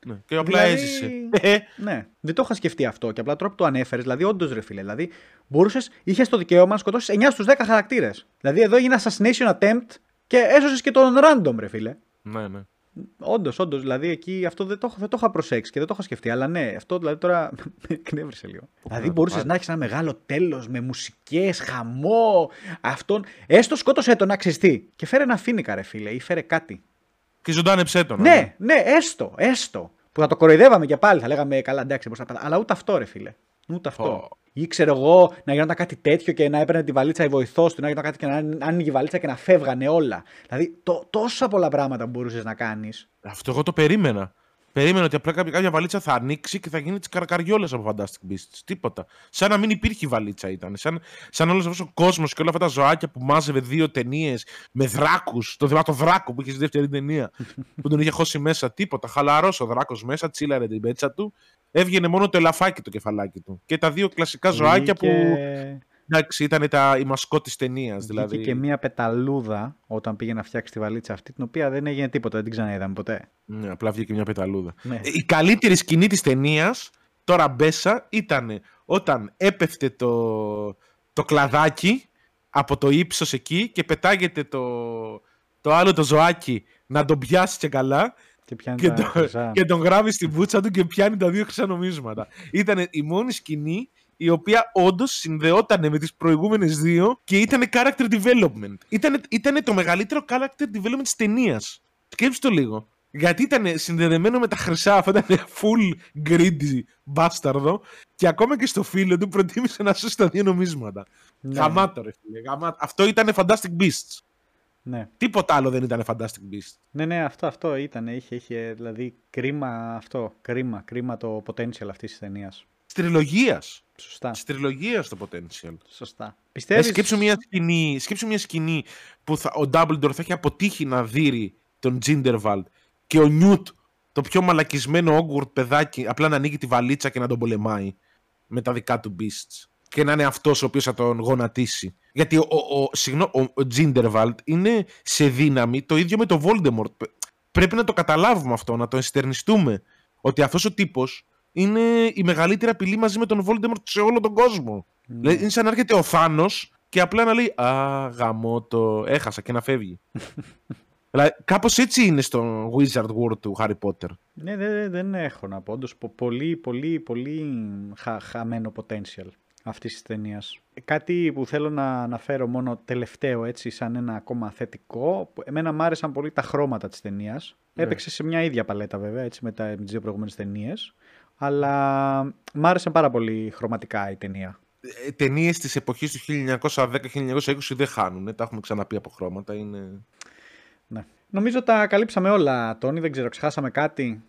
Ναι. 0.05 0.21
Και 0.25 0.35
απλά 0.35 0.63
Δηλαδή, 0.63 0.81
έζησε. 0.81 1.11
Ε, 1.41 1.57
Ναι, 1.83 2.07
δεν 2.19 2.35
το 2.35 2.41
είχα 2.45 2.53
σκεφτεί 2.53 2.85
αυτό 2.85 3.11
και 3.11 3.21
απλά 3.21 3.35
τώρα 3.35 3.49
που 3.51 3.57
το 3.57 3.65
ανέφερες, 3.65 4.03
δηλαδή 4.03 4.23
όντως 4.23 4.51
ρε 4.53 4.61
φίλε. 4.61 4.81
Δηλαδή, 4.81 5.09
μπορούσες, 5.47 5.89
είχες 6.03 6.29
το 6.29 6.37
δικαίωμα 6.37 6.71
να 6.71 6.77
σκοτώσεις 6.77 7.15
9 7.19 7.31
στους 7.31 7.45
10 7.47 7.53
χαρακτήρες. 7.65 8.27
Δηλαδή, 8.41 8.61
εδώ 8.61 8.75
έγινε 8.75 8.95
assassination 9.03 9.49
attempt 9.59 9.95
και 10.27 10.37
έσωσες 10.37 10.81
και 10.81 10.91
τον 10.91 11.15
random, 11.23 11.55
ρε 11.59 11.67
φίλε. 11.67 11.95
ναι, 12.21 12.47
ναι. 12.47 12.59
Όντως, 13.19 13.59
όντως. 13.59 13.81
Δηλαδή, 13.81 14.07
εκεί 14.09 14.45
αυτό 14.45 14.65
δεν 14.65 14.77
το, 14.77 14.87
έχω- 14.87 14.99
δεν 14.99 15.09
το 15.09 15.17
είχα 15.19 15.31
προσέξει 15.31 15.71
και 15.71 15.79
δεν 15.79 15.87
το 15.87 15.93
είχα 15.93 16.03
σκεφτεί. 16.03 16.29
Αλλά 16.29 16.47
ναι, 16.47 16.73
αυτό 16.77 16.97
δηλαδή 16.97 17.17
τώρα 17.17 17.51
με 17.87 17.95
εκνεύρισε 17.95 18.47
λίγο. 18.47 18.69
δηλαδή, 18.83 19.09
μπορούσες 19.09 19.37
πάρα. 19.37 19.47
να 19.49 19.55
έχεις 19.55 19.67
ένα 19.67 19.77
μεγάλο 19.77 20.15
τέλος 20.25 20.67
με 20.67 20.81
μουσικές, 20.81 21.59
χαμό. 21.59 22.51
Αυτόν. 22.81 23.23
Έστω 23.47 23.75
σκότωσε 23.75 24.15
τον 24.15 24.31
αξιστή. 24.31 24.89
Και 24.95 25.05
φέρε 25.05 25.23
ένα 25.23 25.37
φίνικα, 25.37 25.75
ρε 25.75 25.81
φίλε, 25.81 26.09
ή 26.09 26.19
φέρε 26.19 26.41
κάτι. 26.41 26.83
Και 27.41 27.51
ζωντάνεψέ 27.51 28.03
τον. 28.03 28.21
Ναι, 28.21 28.55
ναι, 28.57 28.83
έστω, 28.85 29.33
έστω. 29.37 29.91
Που 30.11 30.21
θα 30.21 30.27
το 30.27 30.35
κοροϊδεύαμε 30.35 30.85
και 30.85 30.97
πάλι, 30.97 31.19
θα 31.19 31.27
λέγαμε 31.27 31.61
καλά, 31.61 31.81
εντάξει, 31.81 32.07
μπορούσα 32.07 32.25
να 32.27 32.33
πεθάνω. 32.33 32.53
Αλλά 32.53 32.61
ούτε 32.61 32.73
αυτό, 32.73 32.97
ρε 32.97 33.05
φίλε. 33.05 33.33
Ούτε 33.67 33.89
αυτό. 33.89 34.03
Πω. 34.03 34.37
Ή 34.53 34.67
ξέρω 34.67 34.95
εγώ 34.95 35.33
να 35.43 35.53
γινόταν 35.53 35.75
κάτι 35.75 35.95
τέτοιο 35.95 36.33
και 36.33 36.49
να 36.49 36.59
έπαιρνε 36.59 36.83
τη 36.83 36.91
βαλίτσα 36.91 37.23
η 37.23 37.27
βοηθός 37.27 37.73
του, 37.73 37.81
να 37.81 37.87
γινόταν 37.89 38.11
κάτι 38.11 38.25
και 38.25 38.31
να 38.31 38.65
άνοιγε 38.65 38.89
η 38.89 38.91
βαλίτσα 38.91 39.17
και 39.17 39.27
να 39.27 39.35
φεύγανε 39.35 39.87
όλα. 39.87 40.23
Δηλαδή, 40.47 40.79
το, 40.83 41.07
τόσα 41.09 41.47
πολλά 41.47 41.67
πράγματα 41.67 42.03
που 42.03 42.09
μπορούσες 42.09 42.43
να 42.43 42.53
κάνεις. 42.53 43.09
Αυτό 43.23 43.51
εγώ 43.51 43.63
το 43.63 43.73
περίμενα. 43.73 44.33
Περίμενα 44.71 45.05
ότι 45.05 45.15
απλά 45.15 45.31
κάποια, 45.31 45.51
κάποια 45.51 45.71
βαλίτσα 45.71 45.99
θα 45.99 46.13
ανοίξει 46.13 46.59
και 46.59 46.69
θα 46.69 46.77
γίνει 46.77 46.99
τη 46.99 47.09
καρκαριόλα 47.09 47.67
από 47.71 47.93
Fantastic 47.95 48.31
Beasts. 48.31 48.59
Τίποτα. 48.65 49.05
Σαν 49.29 49.49
να 49.49 49.57
μην 49.57 49.69
υπήρχε 49.69 50.05
η 50.05 50.07
βαλίτσα 50.07 50.49
ήταν. 50.49 50.75
Σαν, 50.77 51.01
σαν 51.29 51.49
όλος 51.49 51.65
αυτός 51.65 51.87
ο 51.87 51.91
κόσμος 51.93 52.33
και 52.33 52.41
όλα 52.41 52.51
αυτά 52.53 52.65
τα 52.65 52.71
ζωάκια 52.71 53.09
που 53.09 53.19
μάζευε 53.23 53.59
δύο 53.59 53.91
ταινίες 53.91 54.45
με 54.71 54.85
δράκους. 54.85 55.55
Το 55.57 55.67
θυμάμαι 55.67 55.83
το 55.85 55.93
δράκο 55.93 56.33
που 56.33 56.41
είχε 56.41 56.49
στη 56.49 56.59
δεύτερη 56.59 56.89
ταινία. 56.89 57.31
που 57.81 57.89
τον 57.89 57.99
είχε 57.99 58.09
χώσει 58.09 58.39
μέσα. 58.39 58.73
Τίποτα. 58.73 59.07
Χαλαρός 59.07 59.59
ο 59.59 59.65
δράκος 59.65 60.03
μέσα, 60.03 60.29
τσίλαρε 60.29 60.67
την 60.67 60.81
πέτσα 60.81 61.11
του. 61.11 61.33
Έβγαινε 61.71 62.07
μόνο 62.07 62.29
το 62.29 62.37
ελαφάκι 62.37 62.81
το 62.81 62.89
κεφαλάκι 62.89 63.39
του. 63.39 63.61
Και 63.65 63.77
τα 63.77 63.91
δύο 63.91 64.09
κλασικά 64.09 64.51
ζωάκια 64.51 64.95
που. 64.95 65.07
Εντάξει, 66.11 66.43
ήταν 66.43 66.67
τα, 66.69 66.97
η 66.99 67.03
μασκό 67.05 67.41
της 67.41 67.55
ταινίας. 67.55 68.05
Δηλαδή... 68.05 68.27
Δηλαδή. 68.29 68.47
και 68.49 68.55
μία 68.55 68.77
πεταλούδα 68.77 69.77
όταν 69.87 70.15
πήγε 70.15 70.33
να 70.33 70.43
φτιάξει 70.43 70.73
τη 70.73 70.79
βαλίτσα 70.79 71.13
αυτή, 71.13 71.33
την 71.33 71.43
οποία 71.43 71.69
δεν 71.69 71.87
έγινε 71.87 72.09
τίποτα, 72.09 72.35
δεν 72.35 72.43
την 72.45 72.53
ξαναείδαμε 72.53 72.93
ποτέ. 72.93 73.29
Ναι, 73.45 73.69
απλά 73.69 73.91
βγήκε 73.91 74.13
μια 74.13 74.23
πεταλούδα. 74.23 74.73
Ναι. 74.81 74.95
Ε, 74.95 74.99
Η 75.13 75.23
καλύτερη 75.23 75.75
σκηνή 75.75 76.07
της 76.07 76.21
ταινίας, 76.21 76.89
τώρα 77.23 77.47
μπέσα, 77.47 78.07
ήταν 78.09 78.61
όταν 78.85 79.33
έπεφτε 79.37 79.89
το, 79.89 80.67
το 81.13 81.23
κλαδάκι 81.25 82.03
από 82.49 82.77
το 82.77 82.89
ύψος 82.89 83.33
εκεί 83.33 83.69
και 83.69 83.83
πετάγεται 83.83 84.43
το, 84.43 84.61
το 85.61 85.73
άλλο 85.73 85.93
το 85.93 86.03
ζωάκι 86.03 86.63
να 86.85 87.05
τον 87.05 87.17
πιάσει 87.19 87.57
και 87.57 87.69
καλά 87.69 88.13
Και 88.45 88.55
πιάνει 88.55 88.79
και, 88.79 88.87
τα 88.87 88.93
το, 88.93 89.03
χρυσά. 89.03 89.51
και 89.53 89.65
τον 89.65 89.81
γράφει 89.81 90.11
στην 90.11 90.29
μπούτσα 90.29 90.61
του 90.61 90.69
και 90.69 90.85
πιάνει 90.85 91.17
τα 91.17 91.29
δύο 91.29 91.43
χρυσά 91.43 91.65
νομίσματα. 91.65 92.27
Ήταν 92.51 92.87
η 92.89 93.01
μόνη 93.01 93.31
σκηνή 93.31 93.89
η 94.21 94.29
οποία 94.29 94.71
όντως 94.73 95.11
συνδεόταν 95.11 95.89
με 95.89 95.97
τις 95.99 96.13
προηγούμενες 96.13 96.79
δύο 96.79 97.19
και 97.23 97.39
ήταν 97.39 97.63
character 97.71 98.07
development. 98.11 98.75
Ήταν, 98.89 99.21
ήταν 99.29 99.63
το 99.63 99.73
μεγαλύτερο 99.73 100.25
character 100.29 100.63
development 100.75 101.01
της 101.03 101.15
ταινίας. 101.15 101.81
Σκέψτε 102.09 102.47
το 102.47 102.53
λίγο. 102.53 102.87
Γιατί 103.11 103.43
ήταν 103.43 103.77
συνδεδεμένο 103.77 104.39
με 104.39 104.47
τα 104.47 104.55
χρυσά, 104.55 104.95
αυτό 104.95 105.09
ήταν 105.09 105.25
full 105.27 105.93
greedy 106.29 106.79
μπάσταρδο 107.03 107.81
και 108.15 108.27
ακόμα 108.27 108.57
και 108.57 108.65
στο 108.65 108.83
φίλο 108.83 109.17
του 109.17 109.27
προτίμησε 109.27 109.83
να 109.83 109.93
σώσει 109.93 110.17
τα 110.17 110.27
δύο 110.27 110.43
νομίσματα. 110.43 111.05
Ναι. 111.39 111.59
Γαμάτο 111.59 112.01
ρε 112.01 112.11
φίλε, 112.21 112.39
γαμάτο. 112.39 112.77
Αυτό 112.79 113.07
ήταν 113.07 113.29
Fantastic 113.35 113.75
Beasts. 113.79 114.19
Ναι. 114.81 115.09
Τίποτα 115.17 115.55
άλλο 115.55 115.69
δεν 115.69 115.83
ήταν 115.83 116.03
Fantastic 116.05 116.53
Beasts. 116.53 116.77
ναι, 116.91 117.05
ναι, 117.05 117.23
αυτό, 117.23 117.47
αυτό 117.47 117.75
ήταν. 117.75 118.07
Είχε, 118.07 118.35
είχε 118.35 118.73
δηλαδή 118.75 119.15
κρίμα 119.29 119.95
αυτό. 119.95 120.33
Κρίμα, 120.41 120.81
κρίμα 120.85 121.17
το 121.17 121.43
potential 121.45 121.87
αυτής 121.89 122.09
της 122.09 122.19
ταινίας. 122.19 122.65
Της 122.85 122.93
τριλογίας. 122.93 123.83
Σωστά. 123.99 124.31
Της 124.31 124.43
τριλογίας 124.43 125.07
το 125.07 125.17
potential. 125.19 125.77
Σωστά. 125.89 126.25
Ε, 126.25 126.49
Πιστεύεις... 126.51 126.87
σκέψου, 126.87 127.17
μια 127.17 127.37
σκηνή, 127.41 127.99
σκέψου 127.99 128.27
μια 128.27 128.37
σκηνή 128.37 128.83
που 129.23 129.37
θα, 129.37 129.51
ο 129.55 129.69
Dumbledore 129.73 130.11
θα 130.13 130.21
έχει 130.21 130.33
αποτύχει 130.33 130.85
να 130.85 131.03
δείρει 131.03 131.53
τον 131.79 131.99
Grindelwald 132.05 132.63
και 133.07 133.19
ο 133.19 133.27
Newt, 133.41 133.63
το 134.11 134.21
πιο 134.21 134.41
μαλακισμένο 134.41 135.17
Hogwarts 135.17 135.53
παιδάκι, 135.53 136.07
απλά 136.07 136.27
να 136.29 136.35
ανοίγει 136.35 136.57
τη 136.57 136.65
βαλίτσα 136.65 137.09
και 137.09 137.19
να 137.19 137.27
τον 137.27 137.39
πολεμάει 137.39 137.95
με 138.47 138.61
τα 138.61 138.73
δικά 138.73 138.99
του 138.99 139.15
beasts. 139.19 139.63
Και 139.87 140.03
να 140.03 140.11
είναι 140.11 140.23
αυτός 140.25 140.61
ο 140.61 140.65
οποίος 140.65 140.83
θα 140.83 140.93
τον 140.93 141.19
γονατίσει. 141.19 141.95
Γιατί 142.13 142.37
ο, 142.37 142.47
ο, 142.49 142.83
ο, 142.83 142.89
συγγνώ- 142.91 143.35
ο, 143.35 143.41
ο 143.41 143.67
Grindelwald 143.75 144.33
είναι 144.43 144.85
σε 145.03 145.27
δύναμη 145.27 145.81
το 145.81 145.97
ίδιο 145.97 146.17
με 146.17 146.25
το 146.25 146.41
Voldemort. 146.43 146.91
Π- 146.97 147.11
Πρέπει 147.51 147.75
να 147.75 147.83
το 147.83 147.93
καταλάβουμε 147.93 148.53
αυτό, 148.53 148.75
να 148.75 148.87
το 148.87 148.95
ενστερνιστούμε. 148.95 149.81
Ότι 150.21 150.41
αυτός 150.41 150.65
ο 150.65 150.73
τύπος 150.73 151.25
είναι 151.51 151.79
η 152.13 152.21
μεγαλύτερη 152.23 152.71
απειλή 152.71 152.97
μαζί 152.97 153.19
με 153.19 153.25
τον 153.25 153.45
Voldemort 153.47 153.81
σε 153.83 153.99
όλο 154.01 154.19
τον 154.19 154.33
κόσμο. 154.33 154.85
Ναι. 155.07 155.19
Δηλαδή, 155.19 155.39
είναι 155.39 155.49
σαν 155.49 155.63
να 155.63 155.69
έρχεται 155.69 155.95
ο 155.95 156.03
Θάνος 156.03 156.73
και 156.89 157.01
απλά 157.01 157.23
να 157.23 157.33
λέει 157.33 157.53
Α, 157.55 158.07
γαμώ 158.07 158.61
το. 158.61 159.03
Έχασα 159.07 159.41
και 159.41 159.51
να 159.51 159.61
φεύγει. 159.61 159.99
δηλαδή, 161.11 161.29
κάπως 161.45 161.77
έτσι 161.77 162.05
είναι 162.05 162.21
στο 162.21 162.69
Wizard 162.77 163.09
World 163.09 163.39
του 163.39 163.55
Harry 163.59 163.77
Potter. 163.81 164.09
Ναι, 164.33 164.55
δεν, 164.55 164.91
δεν 164.91 165.15
έχω 165.15 165.47
να 165.47 165.61
πω. 165.61 165.73
Όντως, 165.73 165.95
πο- 165.95 166.09
πολύ, 166.15 166.55
πολύ, 166.55 166.99
πολύ 166.99 167.45
χα, 167.97 168.19
χαμένο 168.19 168.71
potential 168.75 169.27
αυτής 169.63 169.93
της 169.93 170.01
ταινίας. 170.01 170.59
Κάτι 170.85 171.31
που 171.33 171.45
θέλω 171.45 171.69
να 171.69 172.01
αναφέρω 172.03 172.47
μόνο 172.47 172.81
τελευταίο, 172.85 173.45
έτσι, 173.45 173.69
σαν 173.69 173.95
ένα 173.95 174.15
ακόμα 174.15 174.51
θετικό. 174.51 175.31
που 175.33 175.43
Εμένα 175.45 175.73
μου 175.73 175.83
άρεσαν 175.83 176.11
πολύ 176.11 176.31
τα 176.31 176.41
χρώματα 176.41 176.87
της 176.87 177.01
ταινίας. 177.01 177.55
Ναι. 177.73 177.83
Έπαιξε 177.83 178.09
σε 178.09 178.23
μια 178.23 178.43
ίδια 178.43 178.65
παλέτα 178.65 178.97
βέβαια, 178.97 179.23
έτσι, 179.23 179.39
με, 179.43 179.51
τα, 179.51 179.63
με 179.63 179.75
τις 179.75 179.91
δύο 179.91 179.99
προηγούμενες 179.99 180.35
ταινίες. 180.35 180.93
Αλλά 181.41 182.21
μ' 182.53 182.65
άρεσε 182.65 182.89
πάρα 182.89 183.09
πολύ 183.09 183.51
χρωματικά 183.55 184.11
η 184.11 184.15
ταινία. 184.15 184.59
Ε, 185.05 185.11
Ταινίες 185.11 185.59
της 185.59 185.75
εποχής 185.75 186.11
του 186.11 186.33
1910-1920 186.65 187.53
δεν 187.69 187.87
χάνουν. 187.87 188.35
Τα 188.35 188.43
έχουμε 188.43 188.59
ξαναπεί 188.59 188.95
από 188.95 189.09
χρώματα. 189.09 189.53
Είναι... 189.53 190.01
Ναι. 190.87 191.05
Νομίζω 191.29 191.63
τα 191.63 191.87
καλύψαμε 191.87 192.29
όλα, 192.29 192.77
Τόνι. 192.77 192.99
Δεν 192.99 193.11
ξέρω, 193.11 193.29
ξεχάσαμε 193.29 193.69
κάτι. 193.69 194.23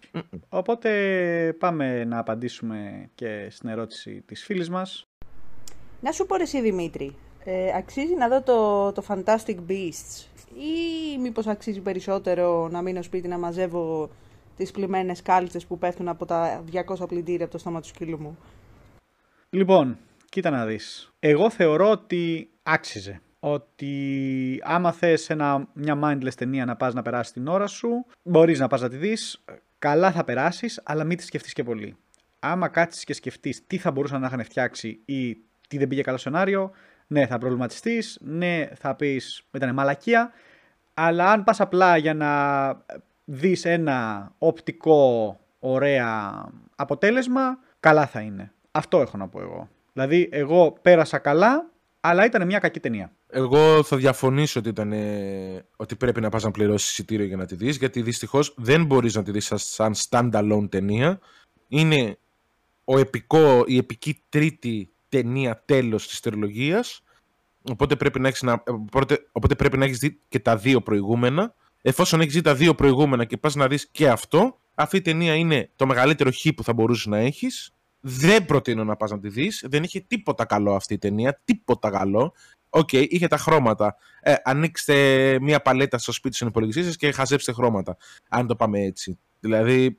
Οπότε 0.48 1.56
πάμε 1.58 2.04
να 2.04 2.18
απαντήσουμε 2.18 3.10
και 3.14 3.46
στην 3.50 3.68
ερώτηση 3.68 4.22
της 4.26 4.44
φίλης 4.44 4.70
μας. 4.70 5.08
Να 6.00 6.12
σου 6.12 6.26
πω 6.26 6.36
ρε 6.36 6.42
εσύ 6.42 6.60
Δημήτρη, 6.60 7.16
ε, 7.44 7.76
αξίζει 7.76 8.14
να 8.14 8.28
δω 8.28 8.42
το, 8.42 8.92
το 8.92 9.04
Fantastic 9.08 9.56
Beasts 9.68 10.26
ή 10.54 11.18
μήπως 11.18 11.46
αξίζει 11.46 11.80
περισσότερο 11.80 12.68
να 12.68 12.82
μείνω 12.82 13.02
σπίτι 13.02 13.28
να 13.28 13.38
μαζεύω 13.38 14.10
τις 14.56 14.70
πλημμένες 14.70 15.22
κάλτσες 15.22 15.66
που 15.66 15.78
πέφτουν 15.78 16.08
από 16.08 16.24
τα 16.24 16.64
200 16.98 17.08
πλυντήρια 17.08 17.44
από 17.44 17.52
το 17.52 17.58
στόμα 17.58 17.80
του 17.80 17.86
σκύλου 17.86 18.20
μου. 18.20 18.38
Λοιπόν, 19.50 19.98
κοίτα 20.28 20.50
να 20.50 20.66
δεις. 20.66 21.12
Εγώ 21.18 21.50
θεωρώ 21.50 21.90
ότι 21.90 22.50
άξιζε. 22.62 23.20
Ότι 23.40 24.60
άμα 24.62 24.92
θες 24.92 25.30
ένα, 25.30 25.68
μια 25.72 25.98
mindless 26.04 26.34
ταινία 26.36 26.64
να 26.64 26.76
πας 26.76 26.94
να 26.94 27.02
περάσεις 27.02 27.32
την 27.32 27.46
ώρα 27.46 27.66
σου, 27.66 28.06
μπορείς 28.22 28.58
να 28.58 28.66
πας 28.66 28.80
να 28.80 28.88
τη 28.88 28.96
δεις, 28.96 29.44
καλά 29.78 30.12
θα 30.12 30.24
περάσεις, 30.24 30.80
αλλά 30.84 31.04
μην 31.04 31.16
τη 31.16 31.22
σκεφτείς 31.22 31.52
και 31.52 31.62
πολύ. 31.62 31.96
Άμα 32.38 32.68
κάτσεις 32.68 33.04
και 33.04 33.12
σκεφτείς 33.12 33.66
τι 33.66 33.78
θα 33.78 33.90
μπορούσαν 33.90 34.20
να 34.20 34.26
είχαν 34.26 34.44
φτιάξει 34.44 35.00
ή 35.04 35.36
τι 35.68 35.78
δεν 35.78 35.88
πήγε 35.88 36.02
καλό 36.02 36.16
σενάριο, 36.16 36.70
ναι 37.06 37.26
θα 37.26 37.38
προβληματιστείς, 37.38 38.18
ναι 38.20 38.68
θα 38.74 38.94
πεις 38.94 39.42
ήταν 39.52 39.74
μαλακία, 39.74 40.30
αλλά 40.94 41.30
αν 41.30 41.44
πας 41.44 41.60
απλά 41.60 41.96
για 41.96 42.14
να 42.14 42.68
δεις 43.32 43.64
ένα 43.64 44.30
οπτικό 44.38 45.36
ωραία 45.58 46.44
αποτέλεσμα, 46.76 47.58
καλά 47.80 48.06
θα 48.06 48.20
είναι. 48.20 48.52
Αυτό 48.70 49.00
έχω 49.00 49.16
να 49.16 49.28
πω 49.28 49.40
εγώ. 49.40 49.68
Δηλαδή, 49.92 50.28
εγώ 50.32 50.78
πέρασα 50.82 51.18
καλά, 51.18 51.70
αλλά 52.00 52.24
ήταν 52.24 52.46
μια 52.46 52.58
κακή 52.58 52.80
ταινία. 52.80 53.12
Εγώ 53.26 53.82
θα 53.82 53.96
διαφωνήσω 53.96 54.60
ότι, 54.60 54.68
ήταν, 54.68 54.92
ε, 54.92 55.64
ότι 55.76 55.96
πρέπει 55.96 56.20
να 56.20 56.28
πας 56.28 56.42
να 56.42 56.50
πληρώσεις 56.50 56.90
εισιτήριο 56.90 57.26
για 57.26 57.36
να 57.36 57.46
τη 57.46 57.54
δεις, 57.54 57.76
γιατί 57.76 58.02
δυστυχώς 58.02 58.54
δεν 58.56 58.84
μπορείς 58.84 59.14
να 59.14 59.22
τη 59.22 59.30
δεις 59.30 59.52
σαν 59.54 59.94
standalone 60.08 60.66
ταινία. 60.70 61.18
Είναι 61.68 62.18
ο 62.84 62.98
επικό, 62.98 63.64
η 63.66 63.76
επική 63.76 64.22
τρίτη 64.28 64.92
ταινία 65.08 65.62
τέλος 65.64 66.08
της 66.08 66.20
τριλογίας. 66.20 67.02
Οπότε 67.70 67.96
πρέπει 67.96 68.20
να 68.20 68.28
έχεις, 68.28 68.42
να, 68.42 68.62
οπότε, 68.66 69.26
οπότε 69.32 69.54
πρέπει 69.54 69.78
να 69.78 69.84
έχεις 69.84 69.98
δει 69.98 70.20
και 70.28 70.38
τα 70.38 70.56
δύο 70.56 70.80
προηγούμενα. 70.80 71.54
Εφόσον 71.82 72.20
έχεις 72.20 72.34
δει 72.34 72.40
τα 72.40 72.54
δύο 72.54 72.74
προηγούμενα 72.74 73.24
και 73.24 73.36
πας 73.36 73.54
να 73.54 73.68
δεις 73.68 73.88
και 73.90 74.08
αυτό, 74.08 74.60
αυτή 74.74 74.96
η 74.96 75.00
ταινία 75.00 75.34
είναι 75.34 75.70
το 75.76 75.86
μεγαλύτερο 75.86 76.30
χ 76.30 76.46
που 76.56 76.64
θα 76.64 76.72
μπορούσες 76.72 77.06
να 77.06 77.18
έχεις. 77.18 77.72
Δεν 78.00 78.44
προτείνω 78.44 78.84
να 78.84 78.96
πας 78.96 79.10
να 79.10 79.20
τη 79.20 79.28
δεις. 79.28 79.64
Δεν 79.68 79.82
είχε 79.82 80.00
τίποτα 80.00 80.44
καλό 80.44 80.74
αυτή 80.74 80.94
η 80.94 80.98
ταινία. 80.98 81.40
Τίποτα 81.44 81.90
καλό. 81.90 82.32
OK, 82.70 82.88
okay, 82.92 83.06
είχε 83.08 83.26
τα 83.26 83.36
χρώματα. 83.36 83.96
Ε, 84.20 84.34
ανοίξτε 84.44 85.36
μία 85.40 85.60
παλέτα 85.60 85.98
στο 85.98 86.12
σπίτι 86.12 86.36
στον 86.36 86.48
υπολογιστή 86.48 86.84
σας 86.84 86.90
και 86.90 87.12
χαζέψτε 87.12 87.52
χρώματα. 87.52 87.96
Αν 88.28 88.46
το 88.46 88.56
πάμε 88.56 88.80
έτσι. 88.80 89.18
Δηλαδή, 89.40 89.98